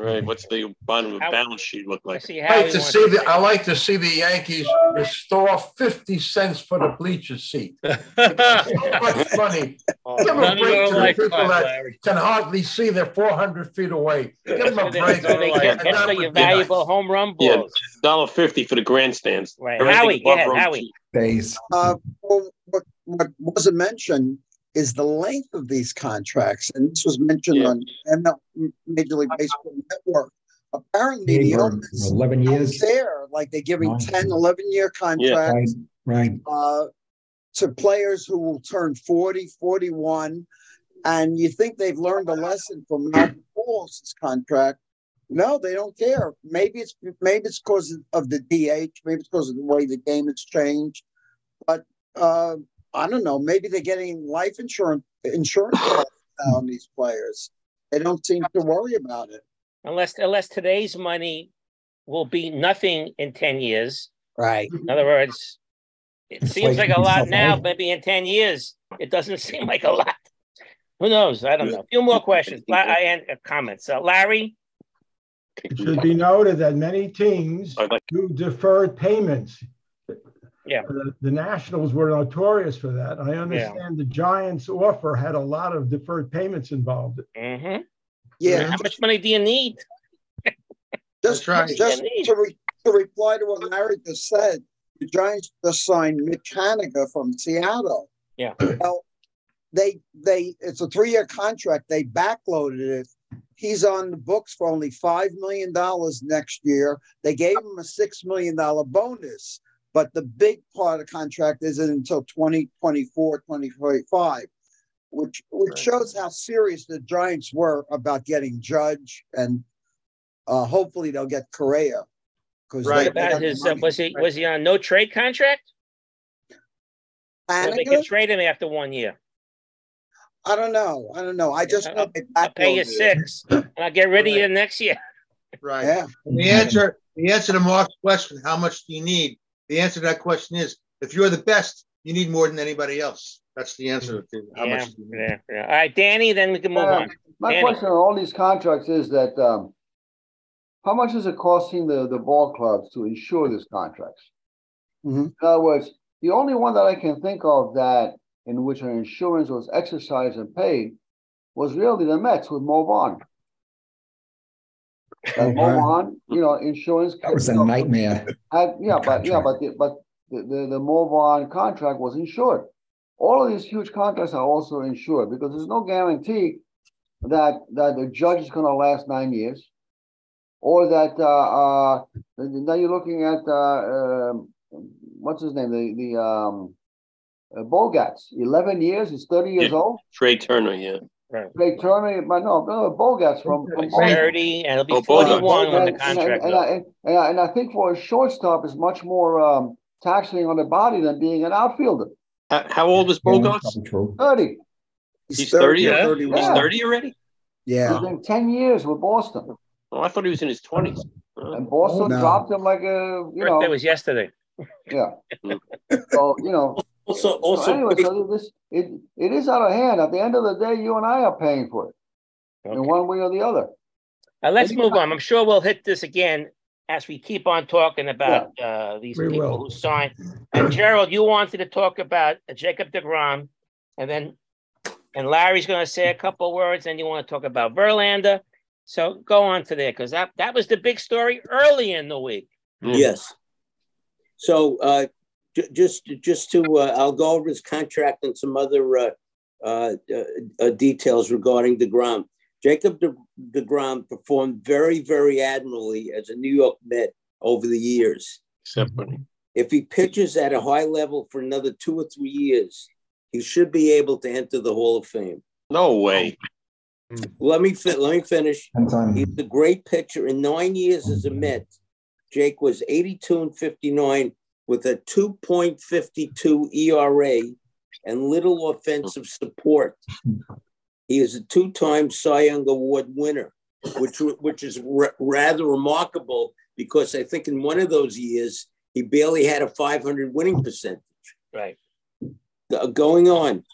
Right. 0.00 0.24
What's 0.24 0.46
the 0.48 0.74
bottom 0.82 1.12
of 1.14 1.20
the 1.20 1.28
balance 1.30 1.60
sheet 1.60 1.86
look 1.86 2.00
I 2.06 2.08
like? 2.08 2.22
see 2.22 2.40
I 2.40 2.46
Howie 2.46 2.62
like 2.62 2.70
to 2.72 2.78
wants 2.78 2.92
see 2.92 3.08
the, 3.08 3.24
I 3.26 3.38
like 3.38 3.64
to 3.64 3.76
see 3.76 3.96
the 3.96 4.08
Yankees 4.08 4.66
restore 4.94 5.58
fifty 5.76 6.18
cents 6.18 6.60
for 6.60 6.78
the 6.78 6.88
bleacher 6.98 7.38
seat. 7.38 7.76
So 7.84 7.94
much 7.96 9.36
money. 9.36 9.78
Give 10.18 10.26
them 10.26 10.38
a 10.38 10.40
None 10.40 10.52
of 10.52 10.58
break 10.58 10.76
our 10.76 10.86
to 10.86 10.92
the 10.92 10.98
lifetime, 10.98 11.14
people 11.30 11.48
that 11.48 11.62
Larry. 11.64 11.98
can 12.04 12.16
hardly 12.16 12.62
see. 12.62 12.90
They're 12.90 13.06
four 13.06 13.30
hundred 13.30 13.74
feet 13.74 13.92
away. 13.92 14.34
Give 14.46 14.58
them 14.58 14.78
a 14.78 14.90
break. 14.90 15.22
they, 15.22 15.28
so 15.28 15.38
they 15.38 15.50
like- 15.50 15.62
get 15.62 15.70
And 15.72 15.80
that 15.80 15.86
extra 15.94 16.06
would 16.14 16.22
your 16.22 16.32
be 16.32 16.40
nice. 16.40 16.50
valuable 16.52 16.84
home 16.86 17.10
run 17.10 17.34
Yeah. 17.38 17.56
balls. 17.56 17.72
Dollar 18.02 18.26
fifty 18.26 18.64
for 18.64 18.74
the 18.74 18.82
grandstands. 18.82 19.56
Right. 19.58 19.80
Everything 19.80 19.96
Howie, 20.00 20.18
go 20.20 20.30
above 20.32 20.38
ahead, 20.38 20.48
row 20.48 20.54
Howie. 20.56 20.80
two. 20.80 20.90
Days. 21.20 21.58
Uh, 21.72 21.94
well, 22.22 22.48
what 22.66 22.84
what 23.06 23.28
wasn't 23.40 23.76
mentioned 23.76 24.38
is 24.74 24.94
the 24.94 25.04
length 25.04 25.52
of 25.54 25.68
these 25.68 25.92
contracts, 25.92 26.70
and 26.74 26.90
this 26.90 27.04
was 27.04 27.18
mentioned 27.18 27.58
Yeah. 27.58 27.68
on 27.68 27.82
ML, 28.06 28.40
Major 28.86 29.16
League 29.16 29.30
Baseball 29.36 29.74
Network. 29.90 30.32
Apparently, 30.72 31.38
the 31.38 31.54
owners 31.56 32.10
Eleven 32.10 32.44
don't 32.44 32.54
years. 32.60 32.78
care, 32.80 33.26
like 33.32 33.50
they're 33.50 33.60
giving 33.62 33.90
Nine. 33.90 33.98
10, 33.98 34.30
11 34.30 34.70
year 34.70 34.84
Right, 34.86 34.94
contracts 34.94 35.74
right. 36.06 36.40
uh, 36.46 36.86
to 37.54 37.68
players 37.68 38.24
who 38.26 38.38
will 38.38 38.60
turn 38.60 38.94
40, 38.94 39.48
41. 39.58 40.46
And 41.04 41.38
you 41.38 41.48
think 41.48 41.76
they've 41.78 41.98
learned 41.98 42.28
a 42.28 42.34
lesson 42.34 42.84
from 42.86 43.10
Malcolm 43.10 43.42
Pujols' 43.56 44.14
contract. 44.20 44.78
No, 45.28 45.58
they 45.58 45.74
don't 45.74 45.96
care. 45.96 46.34
Maybe 46.44 46.80
it's 46.80 46.94
maybe 47.20 47.46
it's 47.46 47.60
because 47.60 47.96
of 48.12 48.28
the 48.30 48.38
DH. 48.40 49.00
Maybe 49.04 49.20
it's 49.20 49.28
because 49.28 49.48
of 49.48 49.56
the 49.56 49.62
way 49.64 49.86
the 49.86 49.96
game 49.96 50.26
has 50.28 50.40
changed. 50.40 51.02
But 51.66 51.84
uh, 52.16 52.56
I 52.94 53.08
don't 53.08 53.24
know. 53.24 53.38
Maybe 53.38 53.68
they're 53.68 53.80
getting 53.80 54.26
life 54.26 54.58
insurance 54.58 55.04
insurance 55.24 55.78
on 56.54 56.66
these 56.66 56.88
players. 56.96 57.50
They 57.90 57.98
don't 57.98 58.24
seem 58.24 58.42
to 58.54 58.60
worry 58.62 58.94
about 58.94 59.30
it. 59.30 59.40
Unless 59.84 60.18
unless 60.18 60.48
today's 60.48 60.96
money 60.96 61.50
will 62.06 62.24
be 62.24 62.50
nothing 62.50 63.12
in 63.18 63.32
10 63.32 63.60
years. 63.60 64.10
Right. 64.36 64.68
In 64.72 64.88
other 64.90 65.04
words, 65.04 65.58
it 66.28 66.42
It's 66.42 66.52
seems 66.52 66.76
like 66.78 66.88
like 66.88 66.96
a 66.96 67.00
lot 67.00 67.28
now, 67.28 67.54
out. 67.54 67.62
maybe 67.62 67.90
in 67.90 68.00
10 68.00 68.26
years, 68.26 68.74
it 68.98 69.10
doesn't 69.10 69.38
seem 69.48 69.66
like 69.66 69.84
a 69.84 69.90
lot. 69.92 70.14
Who 70.98 71.08
knows? 71.08 71.44
I 71.44 71.56
don't 71.56 71.70
know. 71.70 71.80
A 71.80 71.86
few 71.86 72.02
more 72.02 72.20
questions. 72.20 72.62
I 72.70 73.00
and 73.06 73.22
uh, 73.30 73.36
comments. 73.42 73.88
Uh, 73.88 74.00
Larry, 74.00 74.56
It 75.64 75.78
should 75.78 76.02
be 76.02 76.14
noted 76.14 76.58
that 76.58 76.74
many 76.76 77.08
teams 77.08 77.74
do 78.08 78.28
deferred 78.34 78.96
payments. 78.96 79.62
Yeah. 80.70 80.82
The, 80.86 81.12
the 81.20 81.30
Nationals 81.32 81.92
were 81.92 82.10
notorious 82.10 82.76
for 82.76 82.92
that. 82.92 83.18
I 83.20 83.34
understand 83.34 83.98
the 83.98 84.04
Giants 84.04 84.68
offer 84.68 85.16
had 85.16 85.34
a 85.34 85.40
lot 85.40 85.74
of 85.74 85.90
deferred 85.90 86.30
payments 86.30 86.70
involved. 86.70 87.20
mhm. 87.36 87.82
Yeah. 88.38 88.70
how 88.70 88.76
much 88.82 89.00
money 89.00 89.18
do 89.18 89.28
you 89.28 89.38
need? 89.40 89.76
Just, 91.22 91.44
That's 91.44 91.48
right. 91.48 91.68
just 91.76 92.02
Yeah. 92.02 92.22
to, 92.24 92.34
re, 92.40 92.56
to 92.86 92.92
reply 92.92 93.36
to 93.38 93.44
what 93.44 93.68
Larry 93.70 93.96
just 94.06 94.26
said, 94.28 94.62
the 95.00 95.06
Giants 95.06 95.52
just 95.64 95.84
signed 95.84 96.18
Mitch 96.22 96.52
Haniger 96.54 97.10
from 97.12 97.32
Seattle. 97.34 98.08
Yeah. 98.38 98.54
Well, 98.80 99.04
they 99.72 100.00
they 100.14 100.54
it's 100.60 100.80
a 100.80 100.88
three 100.88 101.10
year 101.10 101.26
contract. 101.26 101.84
They 101.88 102.04
backloaded 102.04 102.80
it. 103.00 103.08
He's 103.56 103.84
on 103.84 104.10
the 104.10 104.16
books 104.16 104.54
for 104.54 104.68
only 104.70 104.90
five 104.90 105.30
million 105.38 105.72
dollars 105.74 106.22
next 106.22 106.60
year. 106.64 106.98
They 107.22 107.34
gave 107.34 107.58
him 107.58 107.78
a 107.78 107.84
six 107.84 108.24
million 108.24 108.56
dollar 108.56 108.84
bonus, 108.84 109.60
but 109.92 110.12
the 110.14 110.22
big 110.22 110.60
part 110.74 111.00
of 111.00 111.06
the 111.06 111.12
contract 111.12 111.62
isn't 111.62 111.90
until 111.90 112.22
2024, 112.24 113.38
2025, 113.40 114.44
which 115.10 115.42
which 115.50 115.70
Right. 115.70 115.78
shows 115.78 116.16
how 116.16 116.28
serious 116.28 116.86
the 116.86 117.00
Giants 117.00 117.52
were 117.52 117.84
about 117.90 118.24
getting 118.24 118.60
Judge 118.60 119.24
and 119.34 119.64
uh, 120.46 120.64
hopefully 120.64 121.10
they'll 121.10 121.26
get 121.26 121.50
Correa. 121.52 122.04
Because 122.68 122.86
Right. 122.86 123.06
What 123.06 123.08
about 123.08 123.42
his? 123.42 123.64
Uh, 123.64 123.74
was 123.80 123.96
he 123.96 124.14
was 124.18 124.34
he 124.34 124.44
on 124.44 124.62
no 124.62 124.78
trade 124.78 125.12
contract? 125.12 125.62
Or 127.48 127.72
they 127.74 127.84
can 127.84 128.04
trade 128.04 128.30
him 128.30 128.38
after 128.38 128.68
one 128.68 128.92
year. 128.92 129.18
I 130.44 130.54
don't 130.54 130.72
know. 130.72 131.10
I 131.14 131.22
don't 131.22 131.36
know. 131.36 131.52
I 131.52 131.66
just 131.66 131.92
know 131.94 132.08
they 132.14 132.22
I'll 132.36 132.50
pay 132.50 132.76
you 132.76 132.84
six, 132.84 133.44
and 133.50 133.68
I'll 133.76 133.90
get 133.90 134.08
rid 134.08 134.26
of 134.28 134.32
you 134.32 134.46
next 134.48 134.80
year. 134.80 134.96
Right. 135.60 135.84
Yeah. 135.84 136.06
And 136.26 136.38
the 136.38 136.48
answer, 136.48 136.98
the 137.16 137.32
answer 137.32 137.52
to 137.52 137.60
Mark's 137.60 137.94
question, 138.00 138.40
how 138.44 138.56
much 138.56 138.86
do 138.86 138.94
you 138.94 139.02
need? 139.02 139.39
The 139.70 139.78
answer 139.80 140.00
to 140.00 140.06
that 140.06 140.18
question 140.18 140.56
is, 140.56 140.76
if 141.00 141.14
you're 141.14 141.30
the 141.30 141.38
best, 141.38 141.86
you 142.02 142.12
need 142.12 142.28
more 142.28 142.48
than 142.48 142.58
anybody 142.58 143.00
else. 143.00 143.40
That's 143.56 143.76
the 143.76 143.88
answer 143.90 144.22
to 144.32 144.42
how 144.56 144.64
Yeah, 144.64 144.76
much. 144.78 144.88
you 144.98 145.04
need. 145.08 145.18
yeah, 145.20 145.36
yeah. 145.48 145.62
All 145.62 145.68
right, 145.68 145.94
Danny. 145.94 146.32
Then 146.32 146.50
we 146.52 146.58
can 146.58 146.72
move 146.74 146.88
Uh, 146.88 147.02
on. 147.02 147.10
My 147.38 147.52
Danny. 147.52 147.62
question 147.62 147.86
on 147.86 147.92
all 147.92 148.14
these 148.16 148.32
contracts 148.32 148.88
is 148.88 149.08
that, 149.10 149.38
um, 149.38 149.72
how 150.84 150.94
much 150.94 151.14
is 151.14 151.24
it 151.26 151.36
costing 151.36 151.86
the, 151.86 152.08
the 152.08 152.18
ball 152.18 152.52
clubs 152.52 152.90
to 152.94 153.04
insure 153.04 153.48
these 153.48 153.64
contracts? 153.72 154.32
Mhm. 155.06 155.26
In 155.26 155.34
other 155.40 155.62
words, 155.62 155.88
the 156.20 156.30
only 156.32 156.54
one 156.54 156.74
that 156.74 156.86
I 156.86 156.96
can 156.96 157.20
think 157.20 157.44
of 157.44 157.74
that, 157.74 158.16
in 158.46 158.64
which 158.64 158.82
an 158.82 158.90
insurance 158.90 159.50
was 159.50 159.70
exercised 159.72 160.36
and 160.36 160.52
paid, 160.54 160.96
was 161.54 161.74
really 161.74 162.06
the 162.06 162.18
Mets 162.18 162.50
with 162.50 162.62
Mo 162.62 162.84
Vaughn. 162.86 163.20
That 165.36 165.54
Mo 165.54 165.62
wow. 165.62 165.80
Vaughn, 165.80 166.20
you 166.28 166.40
know, 166.40 166.54
insurance. 166.54 167.16
That 167.22 167.34
was 167.34 167.48
a 167.48 167.54
nightmare. 167.54 168.26
Had, 168.52 168.76
yeah, 168.80 168.98
but, 169.04 169.24
yeah, 169.24 169.40
but, 169.42 169.60
the- 169.60 169.74
but 169.78 169.96
the, 170.30 170.42
the, 170.42 170.66
the 170.70 170.78
Mo 170.78 171.46
contract 171.50 172.00
was 172.00 172.16
insured. 172.16 172.64
All 173.18 173.44
of 173.44 173.52
these 173.52 173.64
huge 173.64 173.92
contracts 173.92 174.32
are 174.32 174.44
also 174.44 174.80
insured 174.80 175.30
because 175.30 175.50
there's 175.52 175.66
no 175.66 175.82
guarantee 175.82 176.58
that, 177.22 177.60
that 177.74 177.96
the 177.96 178.06
judge 178.06 178.40
is 178.42 178.50
gonna 178.50 178.74
last 178.74 179.08
nine 179.08 179.32
years. 179.32 179.68
Or 180.62 180.88
that, 180.88 181.14
uh, 181.18 181.94
uh, 181.94 182.04
now 182.38 182.74
you're 182.74 182.90
looking 182.90 183.24
at, 183.24 183.40
uh, 183.46 184.30
um, 184.30 184.48
what's 185.18 185.42
his 185.42 185.54
name, 185.54 185.70
the, 185.70 185.94
the, 185.96 186.20
um, 186.20 186.74
uh, 187.56 187.62
Bogaerts, 187.62 188.26
eleven 188.38 188.80
years, 188.80 189.10
he's 189.10 189.26
thirty 189.28 189.52
years 189.52 189.72
Yeah. 189.72 189.78
old. 189.78 190.00
Trey 190.12 190.36
Turner, 190.36 190.74
yeah. 190.74 190.98
Ray 191.54 191.76
Turner, 191.76 192.22
but 192.22 192.40
no, 192.40 192.64
no, 192.64 192.96
Bogaerts 192.98 193.42
from. 193.42 193.66
from 193.74 193.90
Thirty, 193.90 194.64
and 194.64 194.74
he'll 194.74 194.96
Oh, 194.96 195.00
be 195.00 195.06
Bogart. 195.06 195.28
forty-one 195.40 195.72
when 195.72 195.72
the 195.72 195.78
And- 195.78 195.88
and- 195.88 196.00
contract 196.00 196.44
and. 196.44 196.54
I, 196.54 196.66
and, 196.66 196.84
and, 197.04 197.18
I, 197.18 197.30
and 197.30 197.40
I 197.40 197.48
think 197.48 197.72
for 197.72 197.92
a 197.92 197.96
shortstop 197.96 198.64
is 198.64 198.74
much 198.76 199.04
more 199.04 199.40
um, 199.40 199.76
taxing 200.02 200.46
on 200.46 200.56
the 200.56 200.64
body 200.64 201.00
than 201.00 201.18
being 201.20 201.44
an 201.44 201.52
outfielder. 201.52 202.06
How, 202.50 202.66
how 202.68 202.86
old 202.88 203.10
is 203.10 203.20
Yeah, 203.24 203.32
Bogaerts? 203.32 203.60
probably 203.62 203.82
true. 203.90 204.14
Thirty. 204.18 204.56
He's 205.28 205.50
30, 205.50 205.82
yeah? 205.82 206.14
He's 206.16 206.46
thirty 206.48 206.82
already? 206.82 207.14
Yeah. 207.64 207.92
He's 207.92 208.00
been 208.00 208.22
ten 208.22 208.50
years 208.50 208.84
with 208.84 209.00
Boston, 209.00 209.54
Oh, 209.92 210.00
I 210.00 210.08
thought 210.08 210.24
he 210.24 210.30
was 210.30 210.42
in 210.42 210.48
his 210.48 210.60
twenties. 210.60 211.04
and 211.36 211.70
Boston 211.70 212.02
Oh, 212.02 212.06
no. 212.08 212.18
dropped 212.20 212.50
him 212.50 212.62
like 212.62 212.80
a 212.80 213.30
you 213.32 213.32
Birthday 213.44 213.64
know 213.66 213.70
was 213.70 213.84
yesterday. 213.84 214.30
yeah. 214.90 215.10
So 216.10 216.34
you 216.38 216.50
know. 216.50 216.76
Also, 217.10 217.28
So 217.30 217.34
also, 217.38 217.72
anyway, 217.74 217.94
so 218.02 218.24
this 218.30 218.50
it 218.70 218.90
it 219.16 219.32
is 219.32 219.48
out 219.48 219.62
of 219.62 219.72
hand. 219.72 220.00
At 220.00 220.10
the 220.12 220.20
end 220.20 220.34
of 220.34 220.44
the 220.44 220.54
day, 220.54 220.74
you 220.82 220.96
and 220.96 221.06
I 221.06 221.20
are 221.24 221.36
paying 221.38 221.68
for 221.68 221.88
it 221.90 221.94
in 222.70 222.82
one 222.86 223.06
way 223.06 223.18
or 223.20 223.30
the 223.30 223.40
other. 223.40 223.68
Uh, 224.42 224.50
let's 224.50 224.72
move 224.72 224.92
on. 224.94 225.12
I'm 225.12 225.18
sure 225.18 225.44
we'll 225.44 225.60
hit 225.60 225.84
this 225.84 226.02
again 226.02 226.48
as 226.88 227.06
we 227.06 227.18
keep 227.18 227.46
on 227.46 227.66
talking 227.66 228.08
about 228.08 228.58
uh, 228.58 228.98
these 228.98 229.18
We 229.18 229.28
people 229.28 229.48
will. 229.50 229.58
who 229.58 229.70
signed. 229.70 230.12
And 230.52 230.72
Gerald, 230.72 231.12
you 231.12 231.22
wanted 231.24 231.58
to 231.58 231.66
talk 231.66 231.98
about 231.98 232.36
Jacob 232.54 232.90
DeGrom, 232.90 233.48
and 233.98 234.08
then 234.10 234.36
and 235.14 235.28
Larry's 235.28 235.66
going 235.66 235.84
to 235.84 235.90
say 235.90 236.08
a 236.10 236.14
couple 236.14 236.54
words, 236.54 236.86
and 236.86 236.98
you 236.98 237.04
want 237.06 237.26
to 237.26 237.30
talk 237.30 237.44
about 237.44 237.74
Verlander. 237.74 238.40
So 238.84 239.14
go 239.24 239.42
on 239.42 239.62
to 239.64 239.74
there 239.76 239.92
because 239.92 240.10
that 240.12 240.30
that 240.36 240.54
was 240.54 240.66
the 240.66 240.76
big 240.76 240.98
story 241.00 241.40
early 241.48 241.92
in 241.92 242.08
the 242.08 242.18
week. 242.18 242.48
yes. 242.82 243.34
So, 244.36 244.78
uh, 244.78 245.02
ju- 245.02 245.10
just, 245.72 246.04
just 246.20 246.50
to, 246.52 246.62
uh, 246.78 246.94
I'll 246.96 247.12
go 247.12 247.32
over 247.32 247.48
his 247.48 247.60
contract 247.60 248.24
and 248.24 248.36
some 248.36 248.56
other, 248.56 248.96
uh, 248.98 249.10
uh, 249.64 249.96
uh, 250.14 250.22
uh, 250.60 250.70
details 250.70 251.30
regarding 251.30 251.78
DeGrom. 251.78 252.24
Jacob 252.62 253.00
De- 253.00 253.14
DeGrom 253.52 254.08
performed 254.08 254.62
very, 254.64 255.00
very 255.00 255.40
admirably 255.40 256.12
as 256.12 256.28
a 256.28 256.36
New 256.36 256.54
York 256.54 256.76
Met 256.86 257.12
over 257.40 257.66
the 257.66 257.78
years. 257.78 258.40
Except 258.64 258.90
when 258.94 259.26
If 259.54 259.70
he 259.70 259.82
pitches 259.82 260.36
at 260.36 260.52
a 260.52 260.60
high 260.60 260.84
level 260.84 261.26
for 261.30 261.40
another 261.40 261.72
two 261.72 261.98
or 261.98 262.04
three 262.14 262.30
years, 262.30 262.88
he 263.32 263.40
should 263.40 263.70
be 263.72 263.92
able 263.92 264.18
to 264.18 264.30
enter 264.30 264.60
the 264.60 264.74
Hall 264.74 264.96
of 264.98 265.06
Fame. 265.06 265.42
no 265.70 265.96
way. 265.96 266.36
Let 267.40 267.60
me 267.60 267.74
fi- 267.74 267.96
let 267.96 268.12
me 268.14 268.22
finish. 268.22 268.70
He's 269.16 269.36
a 269.38 269.42
great 269.42 269.84
pitcher. 269.84 270.28
In 270.28 270.40
nine 270.40 270.76
years 270.76 271.08
as 271.08 271.24
a 271.24 271.30
Met, 271.30 271.66
Jake 272.32 272.62
was 272.62 272.84
82 272.88 273.42
and 273.42 273.56
59 273.58 274.32
with 274.70 274.86
a 274.86 274.94
2.52 274.94 276.72
ERA 276.72 277.40
and 278.04 278.22
little 278.22 278.70
offensive 278.70 279.26
support. 279.26 279.98
He 281.08 281.18
is 281.18 281.34
a 281.34 281.42
two-time 281.42 282.08
Cy 282.08 282.42
Young 282.42 282.68
Award 282.68 283.06
winner, 283.08 283.52
which 283.96 284.20
which 284.20 284.62
is 284.62 284.80
ra- 284.84 285.16
rather 285.18 285.66
remarkable 285.66 286.54
because 286.76 287.16
I 287.16 287.24
think 287.24 287.48
in 287.48 287.64
one 287.64 287.80
of 287.80 287.90
those 287.90 288.16
years 288.16 288.68
he 288.94 289.02
barely 289.02 289.44
had 289.44 289.62
a 289.62 289.66
500 289.66 290.32
winning 290.32 290.62
percentage. 290.62 291.00
Right. 291.52 291.76
Uh, 292.72 292.86
going 292.86 293.28
on. 293.28 293.64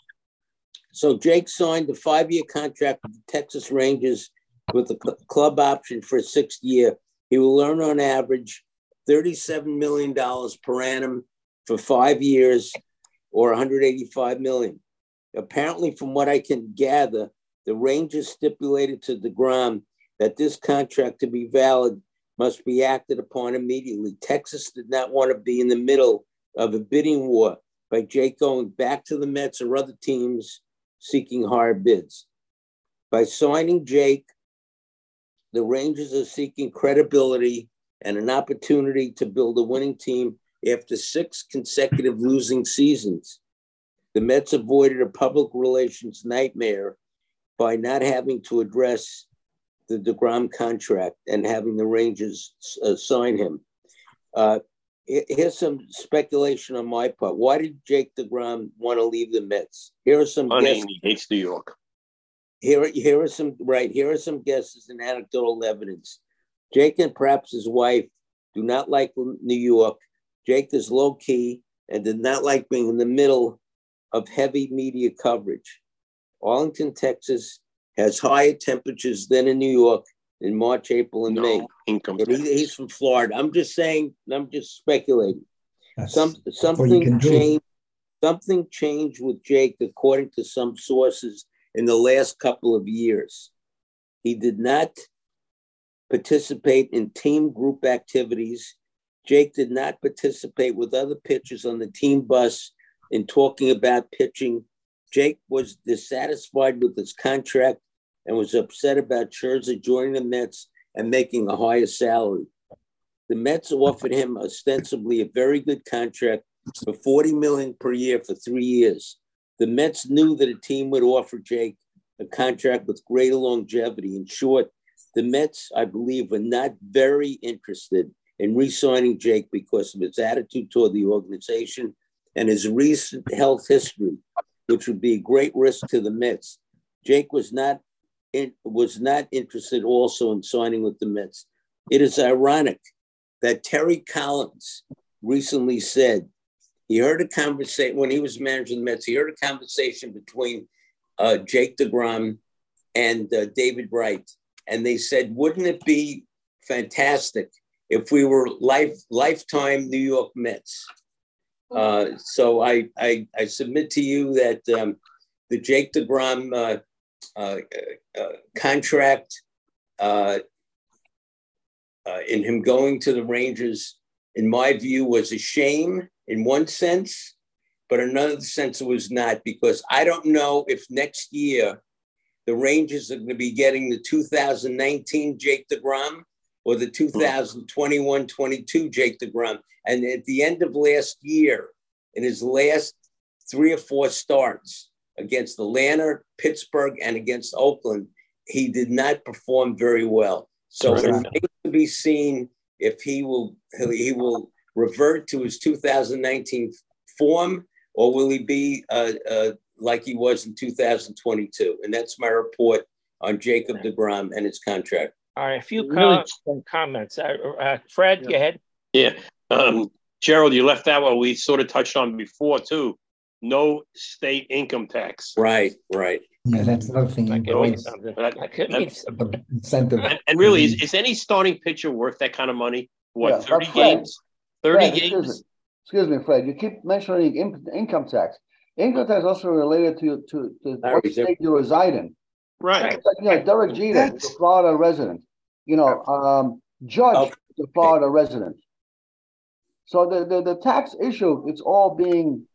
So 0.94 1.18
Jake 1.18 1.50
signed 1.50 1.90
a 1.90 1.94
five-year 1.94 2.44
contract 2.50 3.00
with 3.02 3.12
the 3.12 3.22
Texas 3.28 3.70
Rangers 3.70 4.30
with 4.72 4.90
a 4.90 4.96
cl- 5.04 5.18
club 5.28 5.60
option 5.60 6.00
for 6.00 6.16
a 6.16 6.22
sixth 6.22 6.60
year. 6.62 6.96
He 7.28 7.36
will 7.36 7.60
earn 7.60 7.82
on 7.82 8.00
average 8.00 8.64
$37 9.08 9.66
million 9.66 10.14
per 10.62 10.82
annum 10.82 11.24
for 11.66 11.78
five 11.78 12.22
years 12.22 12.72
or 13.30 13.50
185 13.50 14.40
million. 14.40 14.80
Apparently, 15.36 15.94
from 15.94 16.14
what 16.14 16.28
I 16.28 16.40
can 16.40 16.72
gather, 16.74 17.30
the 17.66 17.74
Rangers 17.74 18.28
stipulated 18.28 19.02
to 19.02 19.16
DeGrom 19.16 19.82
that 20.18 20.36
this 20.36 20.56
contract 20.56 21.20
to 21.20 21.26
be 21.26 21.46
valid 21.46 22.00
must 22.38 22.64
be 22.64 22.84
acted 22.84 23.18
upon 23.18 23.54
immediately. 23.54 24.16
Texas 24.20 24.70
did 24.70 24.88
not 24.88 25.12
want 25.12 25.30
to 25.30 25.38
be 25.38 25.60
in 25.60 25.68
the 25.68 25.76
middle 25.76 26.24
of 26.56 26.74
a 26.74 26.78
bidding 26.78 27.26
war 27.26 27.58
by 27.90 28.02
Jake 28.02 28.38
going 28.38 28.68
back 28.68 29.04
to 29.04 29.18
the 29.18 29.26
Mets 29.26 29.60
or 29.60 29.76
other 29.76 29.94
teams 30.02 30.62
seeking 30.98 31.46
higher 31.46 31.74
bids. 31.74 32.26
By 33.10 33.24
signing 33.24 33.84
Jake, 33.84 34.26
the 35.52 35.62
Rangers 35.62 36.12
are 36.12 36.24
seeking 36.24 36.70
credibility 36.70 37.68
and 38.02 38.16
an 38.16 38.30
opportunity 38.30 39.10
to 39.12 39.26
build 39.26 39.58
a 39.58 39.62
winning 39.62 39.96
team 39.96 40.36
after 40.66 40.96
six 40.96 41.42
consecutive 41.42 42.18
losing 42.18 42.64
seasons. 42.64 43.40
The 44.14 44.20
Mets 44.20 44.52
avoided 44.52 45.00
a 45.00 45.06
public 45.06 45.50
relations 45.52 46.24
nightmare 46.24 46.96
by 47.58 47.76
not 47.76 48.02
having 48.02 48.42
to 48.44 48.60
address 48.60 49.26
the 49.88 49.98
DeGrom 49.98 50.50
contract 50.52 51.16
and 51.26 51.46
having 51.46 51.76
the 51.76 51.86
Rangers 51.86 52.54
uh, 52.84 52.96
sign 52.96 53.36
him. 53.36 53.60
Uh, 54.34 54.58
here's 55.06 55.58
some 55.58 55.78
speculation 55.88 56.76
on 56.76 56.86
my 56.86 57.08
part. 57.08 57.36
Why 57.36 57.58
did 57.58 57.78
Jake 57.86 58.14
DeGrom 58.16 58.70
want 58.78 58.98
to 58.98 59.04
leave 59.04 59.32
the 59.32 59.42
Mets? 59.42 59.92
Here 60.04 60.20
are 60.20 60.26
some 60.26 60.48
guesses. 60.48 60.84
he 60.88 61.00
hates 61.02 61.30
New 61.30 61.36
York. 61.36 61.74
Here, 62.60 62.90
here 62.92 63.20
are 63.20 63.28
some 63.28 63.54
right. 63.60 63.90
Here 63.90 64.10
are 64.10 64.18
some 64.18 64.42
guesses 64.42 64.88
and 64.88 65.00
anecdotal 65.00 65.62
evidence. 65.64 66.20
Jake 66.74 66.98
and 66.98 67.14
perhaps 67.14 67.52
his 67.52 67.68
wife 67.68 68.06
do 68.54 68.62
not 68.62 68.90
like 68.90 69.12
New 69.16 69.56
York. 69.58 69.98
Jake 70.46 70.70
is 70.72 70.90
low 70.90 71.14
key 71.14 71.60
and 71.88 72.04
did 72.04 72.18
not 72.18 72.44
like 72.44 72.68
being 72.68 72.88
in 72.88 72.96
the 72.98 73.06
middle 73.06 73.60
of 74.12 74.28
heavy 74.28 74.68
media 74.70 75.10
coverage. 75.10 75.80
Arlington, 76.42 76.94
Texas 76.94 77.60
has 77.96 78.18
higher 78.18 78.54
temperatures 78.54 79.26
than 79.28 79.48
in 79.48 79.58
New 79.58 79.70
York 79.70 80.04
in 80.40 80.54
March, 80.54 80.90
April, 80.90 81.26
and 81.26 81.36
May. 81.36 81.58
No, 81.58 81.68
income 81.86 82.18
And 82.20 82.28
he- 82.36 82.58
he's 82.58 82.74
from 82.74 82.88
Florida. 82.88 83.34
I'm 83.36 83.52
just 83.52 83.74
saying, 83.74 84.14
I'm 84.30 84.50
just 84.50 84.76
speculating. 84.76 85.46
That's- 85.96 86.12
Some 86.12 86.36
something 86.50 87.18
changed. 87.20 87.62
Something 88.22 88.66
changed 88.70 89.22
with 89.22 89.42
Jake, 89.42 89.76
according 89.80 90.30
to 90.36 90.44
some 90.44 90.76
sources, 90.76 91.46
in 91.74 91.84
the 91.84 91.94
last 91.96 92.38
couple 92.38 92.74
of 92.74 92.88
years. 92.88 93.50
He 94.22 94.34
did 94.34 94.58
not 94.58 94.96
participate 96.10 96.90
in 96.92 97.10
team 97.10 97.52
group 97.52 97.84
activities. 97.84 98.76
Jake 99.26 99.54
did 99.54 99.70
not 99.70 100.00
participate 100.00 100.76
with 100.76 100.94
other 100.94 101.16
pitchers 101.16 101.64
on 101.64 101.78
the 101.78 101.88
team 101.88 102.22
bus 102.22 102.72
in 103.10 103.26
talking 103.26 103.70
about 103.70 104.12
pitching. 104.12 104.64
Jake 105.12 105.38
was 105.48 105.76
dissatisfied 105.86 106.82
with 106.82 106.96
his 106.96 107.12
contract 107.12 107.78
and 108.26 108.36
was 108.36 108.54
upset 108.54 108.98
about 108.98 109.30
Scherzer 109.30 109.80
joining 109.80 110.14
the 110.14 110.24
Mets 110.24 110.68
and 110.94 111.10
making 111.10 111.48
a 111.48 111.56
higher 111.56 111.86
salary. 111.86 112.46
The 113.28 113.36
Mets 113.36 113.72
offered 113.72 114.12
him 114.12 114.36
ostensibly 114.38 115.20
a 115.20 115.30
very 115.32 115.60
good 115.60 115.84
contract 115.84 116.44
for 116.84 116.92
40 116.92 117.34
million 117.34 117.74
per 117.78 117.92
year 117.92 118.20
for 118.24 118.34
three 118.34 118.64
years. 118.64 119.18
The 119.58 119.66
Mets 119.66 120.08
knew 120.08 120.36
that 120.36 120.48
a 120.48 120.54
team 120.54 120.90
would 120.90 121.02
offer 121.02 121.38
Jake 121.38 121.76
a 122.20 122.24
contract 122.24 122.86
with 122.86 123.04
greater 123.04 123.36
longevity. 123.36 124.16
In 124.16 124.26
short, 124.26 124.68
the 125.16 125.22
Mets, 125.22 125.72
I 125.74 125.86
believe, 125.86 126.30
were 126.30 126.38
not 126.38 126.74
very 126.80 127.30
interested 127.42 128.10
in 128.38 128.54
re-signing 128.54 129.18
Jake 129.18 129.48
because 129.50 129.94
of 129.94 130.02
his 130.02 130.18
attitude 130.18 130.70
toward 130.70 130.92
the 130.92 131.06
organization 131.06 131.96
and 132.36 132.50
his 132.50 132.68
recent 132.68 133.32
health 133.34 133.66
history, 133.66 134.18
which 134.66 134.86
would 134.86 135.00
be 135.00 135.14
a 135.14 135.18
great 135.18 135.52
risk 135.54 135.86
to 135.88 136.02
the 136.02 136.10
Mets. 136.10 136.58
Jake 137.04 137.32
was 137.32 137.50
not 137.50 137.80
in, 138.34 138.52
was 138.62 139.00
not 139.00 139.26
interested 139.32 139.84
also 139.84 140.32
in 140.32 140.42
signing 140.42 140.82
with 140.82 140.98
the 140.98 141.06
Mets. 141.06 141.46
It 141.90 142.02
is 142.02 142.18
ironic 142.18 142.80
that 143.40 143.64
Terry 143.64 143.98
Collins 143.98 144.82
recently 145.22 145.80
said 145.80 146.28
he 146.88 146.98
heard 146.98 147.22
a 147.22 147.28
conversation 147.28 147.96
when 147.96 148.10
he 148.10 148.20
was 148.20 148.38
managing 148.38 148.80
the 148.80 148.84
Mets. 148.84 149.06
He 149.06 149.14
heard 149.14 149.32
a 149.32 149.46
conversation 149.46 150.12
between 150.12 150.68
uh, 151.18 151.38
Jake 151.38 151.78
DeGrom 151.78 152.36
and 152.94 153.32
uh, 153.32 153.46
David 153.54 153.88
Wright, 153.90 154.30
and 154.68 154.84
they 154.84 154.98
said, 154.98 155.34
"Wouldn't 155.34 155.66
it 155.66 155.84
be 155.84 156.24
fantastic 156.62 157.50
if 157.88 158.10
we 158.10 158.24
were 158.24 158.48
life 158.60 158.98
lifetime 159.10 159.88
New 159.88 159.98
York 159.98 160.32
Mets?" 160.34 160.86
Uh, 161.70 162.16
so 162.18 162.62
I, 162.62 162.88
I 162.96 163.26
I 163.36 163.46
submit 163.46 163.90
to 163.90 164.00
you 164.00 164.34
that 164.34 164.68
um, 164.78 164.96
the 165.50 165.60
Jake 165.60 165.92
DeGrom 165.92 166.54
uh, 166.54 166.78
uh, 167.36 167.58
uh, 168.18 168.32
contract 168.56 169.42
uh, 169.98 170.38
uh, 172.06 172.20
in 172.28 172.42
him 172.42 172.62
going 172.62 173.00
to 173.00 173.12
the 173.12 173.24
Rangers, 173.24 173.98
in 174.34 174.48
my 174.48 174.72
view, 174.72 175.04
was 175.04 175.32
a 175.32 175.38
shame 175.38 176.08
in 176.28 176.44
one 176.44 176.66
sense, 176.66 177.34
but 177.88 178.00
in 178.00 178.10
another 178.10 178.40
sense, 178.40 178.80
it 178.80 178.86
was 178.86 179.10
not 179.10 179.42
because 179.44 179.82
I 179.90 180.04
don't 180.04 180.26
know 180.26 180.64
if 180.68 180.84
next 180.90 181.32
year 181.32 181.82
the 182.46 182.54
Rangers 182.54 183.10
are 183.10 183.16
going 183.16 183.28
to 183.28 183.34
be 183.34 183.50
getting 183.50 183.90
the 183.90 183.98
2019 183.98 185.38
Jake 185.38 185.66
DeGrom 185.68 186.22
or 186.64 186.76
the 186.76 186.88
2021 186.88 188.26
22 188.26 188.88
Jake 188.88 189.18
DeGrom. 189.18 189.58
And 189.86 190.04
at 190.04 190.24
the 190.24 190.42
end 190.42 190.62
of 190.62 190.74
last 190.74 191.18
year, 191.22 191.68
in 192.14 192.22
his 192.22 192.42
last 192.42 192.94
three 193.50 193.72
or 193.72 193.78
four 193.78 194.08
starts 194.08 194.90
against 195.18 195.58
Atlanta, 195.58 196.20
Pittsburgh, 196.38 196.94
and 197.02 197.16
against 197.16 197.54
Oakland, 197.56 198.08
he 198.46 198.68
did 198.68 198.90
not 198.90 199.24
perform 199.24 199.76
very 199.76 200.04
well. 200.04 200.48
So 200.68 200.94
it 200.94 201.04
remains 201.04 201.48
to 201.64 201.70
be 201.70 201.86
seen 201.86 202.48
if 202.78 203.00
he 203.00 203.22
will 203.22 203.56
he 203.90 204.12
will 204.12 204.50
revert 204.74 205.26
to 205.28 205.42
his 205.42 205.58
2019 205.58 206.72
form 207.18 207.66
or 207.94 208.12
will 208.12 208.28
he 208.28 208.40
be 208.40 208.84
uh, 208.90 209.12
uh, 209.28 209.52
like 209.78 210.04
he 210.04 210.14
was 210.14 210.46
in 210.46 210.54
2022? 210.54 211.78
And 211.82 211.92
that's 211.92 212.18
my 212.18 212.28
report 212.28 212.82
on 213.20 213.38
Jacob 213.40 213.78
DeGrom 213.78 214.30
and 214.34 214.44
his 214.46 214.58
contract. 214.58 215.14
All 215.36 215.44
right, 215.46 215.60
a 215.60 215.62
few 215.62 215.88
Really? 215.90 216.24
com- 216.46 216.62
comments. 216.68 217.18
Uh, 217.18 217.36
uh, 217.60 217.78
Fred, 217.90 218.26
go 218.26 218.34
ahead. 218.34 218.58
Yeah. 218.92 219.12
Um, 219.50 219.90
Gerald, 220.20 220.54
you 220.54 220.64
left 220.64 220.88
out 220.88 221.02
what 221.02 221.18
we 221.18 221.34
sort 221.34 221.60
of 221.60 221.68
touched 221.68 221.96
on 221.96 222.16
before 222.16 222.58
too. 222.58 222.98
No 223.42 223.82
state 223.94 224.46
income 224.48 224.86
tax. 224.86 225.34
Right, 225.36 225.74
right. 225.94 226.20
Yeah, 226.46 226.62
that's 226.62 226.88
another 226.88 227.08
thing. 227.10 227.26
That 227.26 227.38
you 227.38 227.42
could 227.42 227.46
mean 227.48 227.54
always- 227.56 227.84
could 228.54 228.70
mean 228.70 228.90
something. 228.90 229.30
the 229.30 229.44
incentive. 229.52 230.00
And, 230.00 230.18
and 230.26 230.38
really, 230.38 230.64
is, 230.64 230.82
is 230.82 230.94
any 230.94 231.12
starting 231.14 231.58
pitcher 231.58 231.90
worth 231.90 232.18
that 232.20 232.32
kind 232.32 232.50
of 232.50 232.56
money? 232.56 232.88
What, 233.12 233.30
Yeah, 233.30 233.38
30 233.40 233.66
but 233.66 233.72
Fred- 233.74 233.96
games? 233.96 234.18
30 234.62 234.76
Fred, 234.78 234.88
excuse 234.94 235.10
games? 235.10 235.28
me. 235.28 235.44
Excuse 235.84 236.08
me, 236.08 236.24
Fred, 236.24 236.46
you 236.46 236.54
keep 236.54 236.84
mentioning 236.84 237.36
in- 237.36 237.66
income 237.74 238.06
tax. 238.08 238.38
Income 238.76 239.06
tax 239.06 239.20
is 239.20 239.24
also 239.24 239.48
related 239.48 239.98
to, 240.00 240.22
to, 240.30 240.54
to 240.62 240.78
Larry, 240.82 240.94
what 240.96 241.06
is 241.06 241.16
there- 241.16 241.24
state 241.26 241.38
you 241.40 241.54
reside 241.56 241.94
in. 241.94 242.14
Right. 242.60 242.92
It's 242.94 243.04
like, 243.04 243.16
you 243.20 243.24
know, 243.28 243.44
Derek 243.44 243.74
Jeter, 243.74 244.16
is 244.16 244.24
a 244.24 244.30
Florida 244.30 244.74
resident, 244.76 245.20
you 245.66 245.76
know, 245.76 246.02
um, 246.04 246.62
Judge, 246.86 247.16
Okay. 247.16 247.32
is 247.58 247.64
a 247.68 247.72
Florida 247.74 248.08
resident. 248.08 248.56
So 249.84 250.08
the, 250.08 250.24
the, 250.24 250.42
the 250.42 250.56
tax 250.56 250.94
issue, 251.00 251.46
it's 251.48 251.60
all 251.60 251.94
being, 251.94 252.46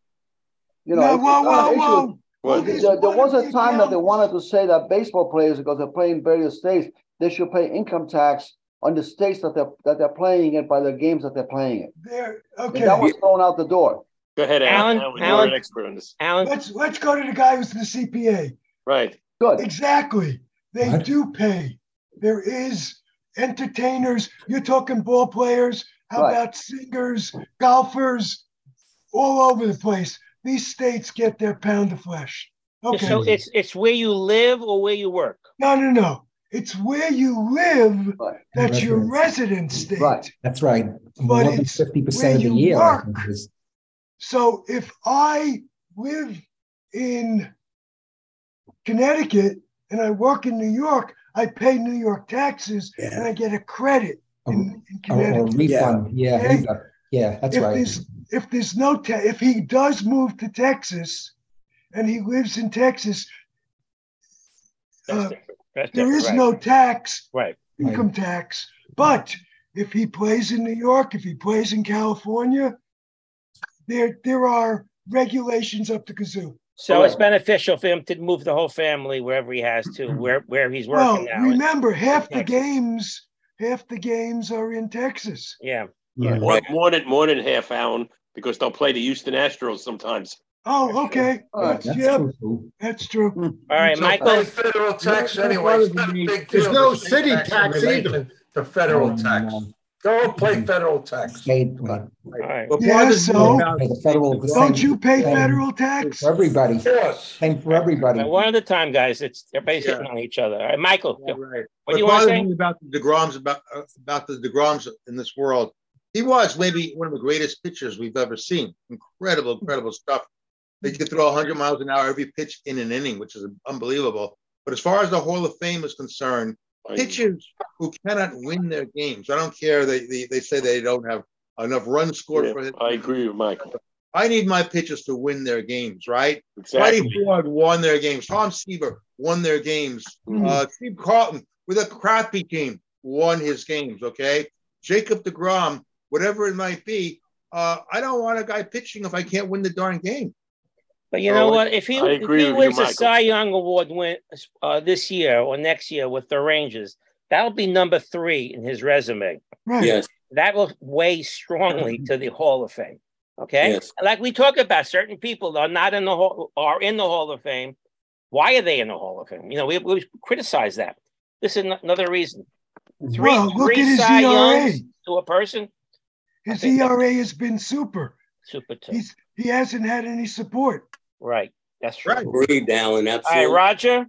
you 0.86 0.95
know. 0.95 1.01
No, 1.01 1.17
whoa, 1.17 1.41
whoa, 1.43 1.71
issue. 1.71 1.79
whoa. 1.79 2.19
What? 2.41 2.65
There, 2.65 2.79
there 2.81 2.95
was 3.15 3.34
a 3.36 3.51
time 3.51 3.77
that 3.77 3.91
they 3.91 3.95
wanted 3.95 4.31
to 4.34 4.41
say 4.41 4.65
that 4.65 4.89
baseball 4.89 5.29
players, 5.29 5.60
because 5.60 5.77
they're 5.77 5.86
playing 5.88 6.17
in 6.17 6.23
various 6.23 6.57
states, 6.57 6.88
they 7.19 7.29
should 7.29 7.51
pay 7.51 7.69
income 7.71 8.07
tax 8.10 8.55
on 8.81 8.95
the 8.95 9.03
states 9.03 9.41
that 9.41 9.53
they're, 9.53 9.69
that 9.86 9.99
they're 9.99 10.10
playing 10.10 10.55
it 10.55 10.67
by 10.67 10.79
the 10.79 10.91
games 10.91 11.21
that 11.21 11.36
they're 11.36 11.43
playing 11.43 11.84
it. 11.84 11.93
There, 12.03 12.41
And 12.57 12.69
okay. 12.75 12.86
that 12.86 12.99
was 12.99 13.13
thrown 13.19 13.39
out 13.39 13.57
the 13.57 13.67
door. 13.67 14.03
Go 14.38 14.44
ahead, 14.44 14.62
Alan, 14.62 14.98
Alan. 15.00 15.22
Alan, 15.22 15.39
you're 15.48 15.48
an 15.50 15.54
expert 15.54 15.86
on 15.86 15.96
this. 15.96 16.15
Alan, 16.20 16.48
Let's, 16.48 16.72
let's 16.72 16.98
go 16.98 17.20
to 17.20 17.28
the 17.28 17.34
guy 17.34 17.58
who's 17.58 17.72
the 17.72 17.80
CPA. 17.82 18.56
Right. 18.86 19.17
Good. 19.41 19.60
Exactly. 19.60 20.39
They 20.74 20.89
What? 20.89 21.04
do 21.06 21.32
pay. 21.34 21.78
There 22.17 22.39
is 22.41 22.96
entertainers. 23.38 24.30
You're 24.48 24.62
talking 24.62 25.02
ball 25.02 25.28
players. 25.28 25.84
How 26.10 26.24
Right. 26.24 26.32
about 26.34 26.56
singers, 26.56 27.34
golfers, 27.60 28.46
all 29.13 29.52
over 29.52 29.65
the 29.67 29.78
place. 29.78 30.17
These 30.44 30.67
states 30.67 31.12
get 31.12 31.38
their 31.39 31.56
pound 31.56 31.91
of 31.91 32.02
flesh. 32.02 32.50
Okay. 32.84 33.06
so 33.08 33.22
it's 33.22 33.48
it's 33.54 33.76
where 33.76 33.91
you 33.94 34.12
live 34.12 34.62
or 34.63 34.82
where 34.82 34.96
you 34.96 35.10
work. 35.10 35.38
no, 35.60 35.76
no, 35.76 35.91
no. 35.91 36.24
It's 36.52 36.74
where 36.76 37.12
you 37.12 37.39
live 37.54 37.96
Right. 38.20 38.39
that's 38.56 38.82
your 38.84 38.98
Residence. 38.98 39.12
resident 39.12 39.72
state. 39.72 40.00
Right. 40.02 40.32
That's 40.44 40.62
right. 40.62 40.86
But 41.17 41.24
More 41.24 41.44
than 41.44 41.62
it's 41.62 41.78
fifty 41.78 42.02
percent 42.02 42.38
of 42.38 42.41
the 42.41 42.48
you 42.50 42.56
year. 42.56 42.78
Work. 42.78 43.06
Think 44.21 44.34
it 44.34 44.36
is. 44.36 44.63
So 44.63 44.63
if 44.67 44.91
I 45.05 45.63
live 45.97 46.39
in 46.93 47.53
Connecticut 48.86 49.57
and 49.89 50.01
I 50.01 50.12
work 50.12 50.45
in 50.45 50.57
New 50.57 50.69
York, 50.69 51.13
I 51.36 51.45
pay 51.45 51.77
New 51.77 51.93
York 51.93 52.27
taxes 52.27 52.93
and 52.97 53.23
I 53.23 53.34
get 53.34 53.53
a 53.53 53.60
credit 53.60 54.21
in, 54.47 54.81
in 54.89 54.99
Or, 55.10 55.17
or 55.19 55.47
Connecticut. 55.47 55.57
refund. 55.57 56.17
Yeah, 56.19 56.36
Okay. 56.38 56.63
yeah, 57.12 57.39
that's 57.39 57.55
if 57.55 57.63
right. 57.63 57.75
there's 57.75 58.05
if 58.31 58.49
there's 58.49 58.75
no 58.77 58.95
ta- 58.97 59.19
if 59.23 59.39
he 59.39 59.60
does 59.62 60.03
move 60.03 60.38
to 60.38 60.47
Texas 60.49 61.34
and 61.93 62.10
he 62.10 62.21
lives 62.21 62.57
in 62.57 62.69
Texas, 62.69 63.27
That's 65.07 65.19
uh, 65.19 65.29
different. 65.29 65.60
That's 65.75 65.91
there 65.93 66.05
different, 66.05 66.23
is 66.23 66.27
right. 66.29 66.36
no 66.38 66.53
tax, 66.55 67.29
right. 67.34 67.55
income 67.79 68.12
tax. 68.12 68.67
But 68.95 69.36
if 69.75 69.91
he 69.93 70.05
plays 70.05 70.51
in 70.51 70.63
New 70.63 70.73
York, 70.75 71.13
if 71.15 71.23
he 71.23 71.34
plays 71.36 71.71
in 71.73 71.84
California, 71.84 72.77
there 73.91 74.19
there 74.23 74.47
are 74.47 74.86
regulations 75.10 75.89
up 75.91 76.06
to 76.08 76.13
kazoo. 76.13 76.56
So 76.75 77.04
it's 77.04 77.15
beneficial 77.15 77.77
for 77.77 77.88
him 77.88 78.04
to 78.06 78.15
move 78.17 78.43
the 78.43 78.54
whole 78.56 78.69
family 78.69 79.21
wherever 79.21 79.51
he 79.54 79.62
has 79.62 79.86
to, 79.97 80.08
where 80.13 80.43
where 80.47 80.71
he's 80.71 80.88
working 80.88 81.25
Well, 81.25 81.41
now. 81.43 81.43
remember, 81.43 81.91
half 81.91 82.27
the 82.30 82.43
games, 82.43 83.27
half 83.60 83.88
the 83.88 83.99
games 83.99 84.51
are 84.51 84.73
in 84.73 84.89
Texas. 84.89 85.56
Yeah. 85.62 85.88
More, 86.15 86.60
more 86.69 86.89
than 86.91 87.08
more 87.08 87.27
than 87.27 87.39
half, 87.39 87.71
Alan, 87.71 88.10
because 88.36 88.58
they'll 88.58 88.71
play 88.71 88.91
the 88.93 89.01
Houston 89.01 89.34
Astros 89.36 89.80
sometimes. 89.80 90.38
Oh, 90.65 91.06
okay. 91.06 91.41
All 91.54 91.63
right, 91.63 91.73
That's, 91.82 91.86
That's 91.86 91.97
yeah, 91.97 92.17
true, 92.39 92.71
that's 92.80 93.08
true. 93.08 93.32
Hmm. 93.32 93.49
All 93.71 93.77
right, 93.77 93.97
So 93.97 94.04
Michael. 94.04 94.27
pay 94.27 94.43
federal 94.43 94.93
tax 94.93 95.36
No, 95.38 95.43
no, 95.43 95.49
anyway. 95.49 95.73
It's 95.86 95.93
not 95.95 96.10
a 96.10 96.13
big 96.13 96.49
there's 96.49 96.67
no 96.71 96.93
city 96.93 97.32
in 97.32 97.43
tax 97.45 97.75
relation 97.82 98.08
either. 98.08 98.27
To 98.56 98.65
federal 98.65 99.12
Oh, 99.12 99.17
tax. 99.17 99.54
No. 100.04 100.28
Go 100.28 100.32
pay 100.34 100.62
federal 100.66 101.02
tax. 101.02 101.42
State, 101.42 101.72
right. 101.80 102.02
But 102.70 102.82
Yeah, 102.82 102.94
part 102.94 103.04
of 103.08 103.14
the 103.14 103.20
so- 103.20 103.34
deal 103.34 103.56
about- 103.56 103.80
Pay 103.80 103.88
the 103.88 103.96
federal, 104.04 104.40
the 104.40 104.48
Don't 104.48 104.76
same- 104.78 104.90
you 104.90 104.98
pay 104.98 105.22
same 105.22 105.36
federal 105.36 105.72
tax? 105.72 106.20
For 106.20 106.30
everybody, 106.32 106.76
Of 106.78 106.84
course. 106.84 107.24
same 107.40 107.62
for 107.62 107.74
everybody. 107.74 108.20
All 108.20 108.26
right, 108.26 108.32
One 108.32 108.48
at 108.48 108.56
a 108.56 108.62
time, 108.62 108.92
guys. 108.92 109.22
It's 109.22 109.46
everybody's 109.54 109.86
Yeah. 109.86 109.92
hitting 109.98 110.08
on 110.08 110.18
each 110.20 110.38
other. 110.40 110.56
All 110.56 110.66
right, 110.68 110.80
Michael. 110.80 111.20
Yeah, 111.26 111.34
right. 111.38 111.66
What 111.86 111.94
do 111.94 112.00
you 112.00 112.06
But 112.06 112.12
want 112.14 112.24
to 112.24 112.28
say? 112.30 112.52
about 112.54 112.78
the 112.82 113.00
Degroms 113.00 113.36
about 113.38 113.62
uh, 113.76 113.82
about 114.02 114.28
the 114.28 114.38
Degroms 114.38 114.88
in 115.08 115.16
this 115.16 115.36
world. 115.38 115.72
He 116.14 116.22
was 116.22 116.58
maybe 116.58 116.94
one 116.98 117.08
of 117.08 117.14
the 117.14 117.20
greatest 117.20 117.64
pitchers 117.64 117.98
we've 117.98 118.18
ever 118.18 118.36
seen. 118.36 118.74
Incredible, 118.90 119.60
incredible 119.60 119.92
stuff. 119.94 120.26
They 120.82 120.92
could 120.92 121.10
throw 121.10 121.28
100 121.28 121.56
miles 121.58 121.80
an 121.80 121.90
hour 121.90 122.08
every 122.08 122.26
pitch 122.36 122.60
in 122.66 122.80
an 122.80 122.92
inning, 122.92 123.18
which 123.20 123.36
is 123.36 123.46
unbelievable. 123.68 124.38
But 124.66 124.74
as 124.74 124.80
far 124.80 125.04
as 125.04 125.10
the 125.10 125.20
Hall 125.20 125.46
of 125.46 125.54
Fame 125.62 125.84
is 125.84 125.94
concerned, 125.94 126.56
pitchers 126.89 127.48
who 127.80 127.91
cannot 128.06 128.32
win 128.34 128.70
their 128.70 128.86
games, 128.86 129.30
I 129.30 129.36
don't 129.36 129.58
care. 129.58 129.86
They 129.86 130.06
they, 130.06 130.28
they 130.30 130.39
say 130.39 130.60
they 130.60 130.82
don't 130.82 131.10
have 131.10 131.24
enough 131.60 131.84
runs 131.86 132.20
scored 132.20 132.46
Yeah, 132.46 132.54
for 132.54 132.60
it. 132.62 132.76
I 132.80 132.91
agree 132.91 133.28
with 133.28 133.36
Michael. 133.36 133.74
I 134.13 134.28
need 134.28 134.48
my 134.48 134.63
pitchers 134.63 135.04
to 135.04 135.15
win 135.15 135.44
their 135.44 135.62
games, 135.62 136.08
right? 136.08 136.44
Exactly. 136.58 137.00
Freddie 137.00 137.24
Ford 137.24 137.48
won 137.48 137.82
their 137.82 137.98
games. 138.00 138.26
Tom 138.26 138.52
Seaver 138.52 139.02
won 139.17 139.41
their 139.41 139.60
games. 139.60 140.04
Mhm. 140.28 140.46
Uh, 140.46 140.67
Steve 140.70 140.98
Carlton, 140.98 141.46
with 141.67 141.78
a 141.78 141.86
crappy 141.86 142.44
team, 142.44 142.82
won 143.04 143.39
his 143.39 143.63
games. 143.63 144.04
Okay, 144.04 144.48
Jacob 144.84 145.24
Degrom, 145.24 145.82
whatever 146.10 146.48
it 146.48 146.56
might 146.56 146.84
be. 146.84 147.22
Uh, 147.54 147.80
I 147.91 148.00
don't 148.02 148.22
want 148.22 148.39
a 148.39 148.44
guy 148.44 148.63
pitching 148.63 149.06
if 149.06 149.13
I 149.13 149.24
can't 149.24 149.50
win 149.50 149.62
the 149.62 149.70
darn 149.70 149.98
game. 150.00 150.34
But 151.12 151.21
you 151.21 151.34
know 151.34 151.50
Oh, 151.50 151.52
what? 151.52 151.74
If 151.74 151.88
he, 151.88 151.97
if 151.97 152.21
he 152.21 152.26
with 152.28 152.39
you, 152.41 152.56
wins 152.56 152.78
a 152.78 152.84
Michael. 152.84 152.93
Cy 152.95 153.19
Young 153.19 153.52
Award 153.54 153.89
win 153.89 154.17
uh, 154.62 154.80
this 154.80 155.12
year 155.12 155.39
or 155.39 155.58
next 155.58 155.91
year 155.91 156.08
with 156.08 156.30
the 156.30 156.39
Rangers, 156.39 156.95
that'll 157.30 157.52
be 157.52 157.67
number 157.67 158.00
three 158.00 158.45
in 158.45 158.63
his 158.63 158.82
resume. 158.82 159.41
Right. 159.65 159.84
Yes. 159.86 160.08
That 160.32 160.56
will 160.56 160.71
weigh 160.80 161.24
strongly 161.24 161.97
to 162.08 162.17
the 162.17 162.28
Hall 162.28 162.63
of 162.63 162.71
Fame. 162.71 163.00
Okay, 163.39 163.71
Yes. 163.71 163.91
like 164.02 164.19
we 164.19 164.32
talk 164.32 164.58
about, 164.58 164.86
certain 164.88 165.17
people 165.17 165.58
are 165.58 165.67
not 165.67 165.93
in 165.93 166.06
the 166.06 166.15
hall, 166.15 166.52
are 166.56 166.80
in 166.80 166.95
the 166.97 167.04
Hall 167.04 167.32
of 167.32 167.41
Fame. 167.41 167.76
Why 168.30 168.56
are 168.56 168.62
they 168.62 168.80
in 168.80 168.88
the 168.88 168.97
Hall 168.97 169.19
of 169.19 169.30
Fame? 169.30 169.52
You 169.52 169.58
know, 169.58 169.65
we 169.65 169.80
we 169.80 170.06
criticize 170.21 170.76
that. 170.76 170.95
This 171.41 171.58
is 171.58 171.65
another 171.82 172.10
reason. 172.10 172.45
Three, 173.02 173.32
Well, 173.32 173.47
look 173.47 173.74
three 173.74 173.82
at 173.82 173.88
his 173.88 174.00
Cy 174.00 174.21
ERA. 174.21 174.32
Youngs 174.69 174.82
to 175.08 175.17
a 175.17 175.24
person, 175.24 175.69
His 176.45 176.63
ERA 176.63 177.12
has 177.13 177.34
been 177.34 177.58
super. 177.58 178.15
super 178.43 178.76
two. 178.76 178.91
He's 178.91 179.15
he 179.36 179.47
hasn't 179.50 179.86
had 179.88 180.06
any 180.06 180.28
support. 180.28 180.86
Right, 181.21 181.51
that's 181.81 181.97
true. 181.97 182.13
Right. 182.13 182.23
Agreed, 182.25 182.69
Alan. 182.69 183.07
All 183.07 183.13
right, 183.13 183.23
Absolutely. 183.25 183.55
Roger. 183.55 184.05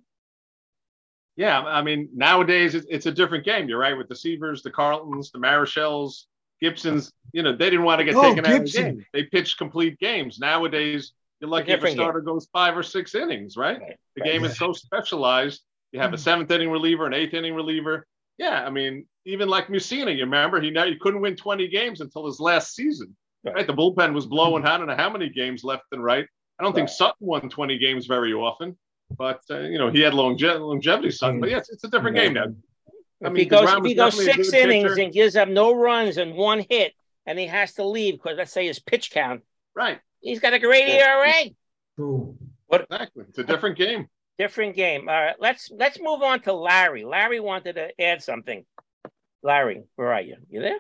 Yeah, 1.37 1.61
I 1.61 1.83
mean, 1.83 2.09
nowadays 2.15 2.75
it's, 2.75 2.87
it's 2.91 3.07
a 3.07 3.13
different 3.13 3.45
game. 3.45 3.69
You're 3.69 3.79
right 3.79 3.97
with 3.97 4.09
the 4.09 4.15
Seavers, 4.15 4.63
the 4.63 4.71
Carltons, 4.71 5.31
the 5.31 5.39
Marichals, 5.39 6.25
Gibsons. 6.61 7.13
You 7.33 7.43
know, 7.43 7.57
they 7.57 7.71
didn't 7.71 7.85
want 7.85 8.01
to 8.01 8.05
get 8.05 8.15
Oh, 8.15 8.23
taken 8.23 8.45
out 8.45 8.61
of 8.61 8.65
the 8.65 8.71
game. 8.71 9.07
They 9.13 9.25
pitched 9.25 9.57
complete 9.57 9.99
games. 9.99 10.39
Nowadays, 10.39 11.13
you're 11.41 11.49
lucky 11.49 11.63
if 11.63 11.69
a 11.69 11.77
different 11.77 11.97
game. 11.97 12.05
starter 12.05 12.21
goes 12.21 12.49
five 12.53 12.77
or 12.77 12.83
six 12.83 13.15
innings, 13.15 13.57
right? 13.57 13.81
Right, 13.81 13.97
The 14.17 14.23
right. 14.23 14.33
game 14.33 14.45
is 14.45 14.59
so 14.59 14.73
specialized. 14.73 15.63
You 15.93 16.01
have 16.01 16.13
a 16.13 16.17
hmm. 16.17 16.23
seventh 16.23 16.51
inning 16.51 16.71
reliever, 16.71 17.07
an 17.07 17.15
eighth 17.15 17.35
inning 17.35 17.55
reliever. 17.55 18.07
Yeah, 18.39 18.65
I 18.65 18.71
mean, 18.71 19.07
even 19.25 19.49
like 19.49 19.69
Mussina, 19.69 20.15
you 20.15 20.25
remember 20.25 20.61
he 20.61 20.71
now 20.71 20.87
he 20.87 20.97
couldn't 20.99 21.21
win 21.21 21.37
20 21.37 21.69
games 21.69 22.01
until 22.01 22.27
his 22.27 22.41
last 22.41 22.75
season. 22.75 23.17
Right. 23.45 23.55
Right. 23.57 23.67
The 23.67 23.75
bullpen 23.75 24.15
was 24.15 24.27
blowing. 24.27 24.65
I 24.65 24.79
don't 24.79 24.87
know 24.87 24.97
how 24.97 25.11
many 25.11 25.29
games 25.29 25.65
left 25.65 25.85
and 25.93 26.03
right. 26.03 26.27
I 26.63 26.65
don't 26.65 26.75
think 26.77 26.89
Sutton 26.89 27.17
won 27.27 27.49
20 27.49 27.77
games 27.79 28.07
very 28.07 28.33
often, 28.33 28.77
but 29.19 29.41
uh, 29.51 29.63
you 29.63 29.79
know 29.79 29.91
he 29.91 30.01
had 30.01 30.15
longe- 30.15 30.45
longevity. 30.45 31.11
Sutton, 31.11 31.41
but 31.41 31.51
yeah, 31.51 31.57
it's, 31.57 31.71
it's 31.71 31.83
a 31.83 31.89
different 31.89 32.15
game 32.15 32.35
now. 32.35 32.45
I 32.45 33.27
If 33.27 33.33
mean, 33.33 33.37
he 33.37 33.45
goes, 33.47 33.69
if 33.69 33.85
he 33.85 33.95
goes 33.95 34.25
six 34.25 34.53
innings 34.53 34.91
pitcher. 34.91 35.03
and 35.03 35.13
gives 35.13 35.35
up 35.35 35.49
no 35.49 35.75
runs 35.75 36.19
and 36.19 36.35
one 36.35 36.65
hit, 36.71 36.93
and 37.27 37.37
he 37.37 37.49
has 37.49 37.73
to 37.75 37.85
leave 37.85 38.15
because 38.15 38.39
let's 38.39 38.53
say 38.53 38.65
his 38.65 38.79
pitch 38.79 39.11
count, 39.11 39.43
right? 39.75 39.99
he's 40.21 40.39
got 40.39 40.53
a 40.53 40.61
great 40.61 40.89
ERA. 40.89 41.33
True. 41.97 42.37
Exactly. 42.71 43.25
It's 43.29 43.39
a 43.39 43.45
different 43.45 43.77
game. 43.77 44.07
Different 44.39 44.77
game. 44.77 45.09
All 45.09 45.21
right, 45.21 45.35
let's 45.41 45.69
let's 45.77 45.99
move 46.01 46.23
on 46.23 46.43
to 46.43 46.53
Larry. 46.53 47.05
Larry 47.05 47.41
wanted 47.41 47.73
to 47.75 48.01
add 48.01 48.23
something. 48.23 48.65
Larry, 49.43 49.83
where 49.97 50.13
are 50.13 50.23
you? 50.23 50.37
You 50.49 50.61
there? 50.61 50.79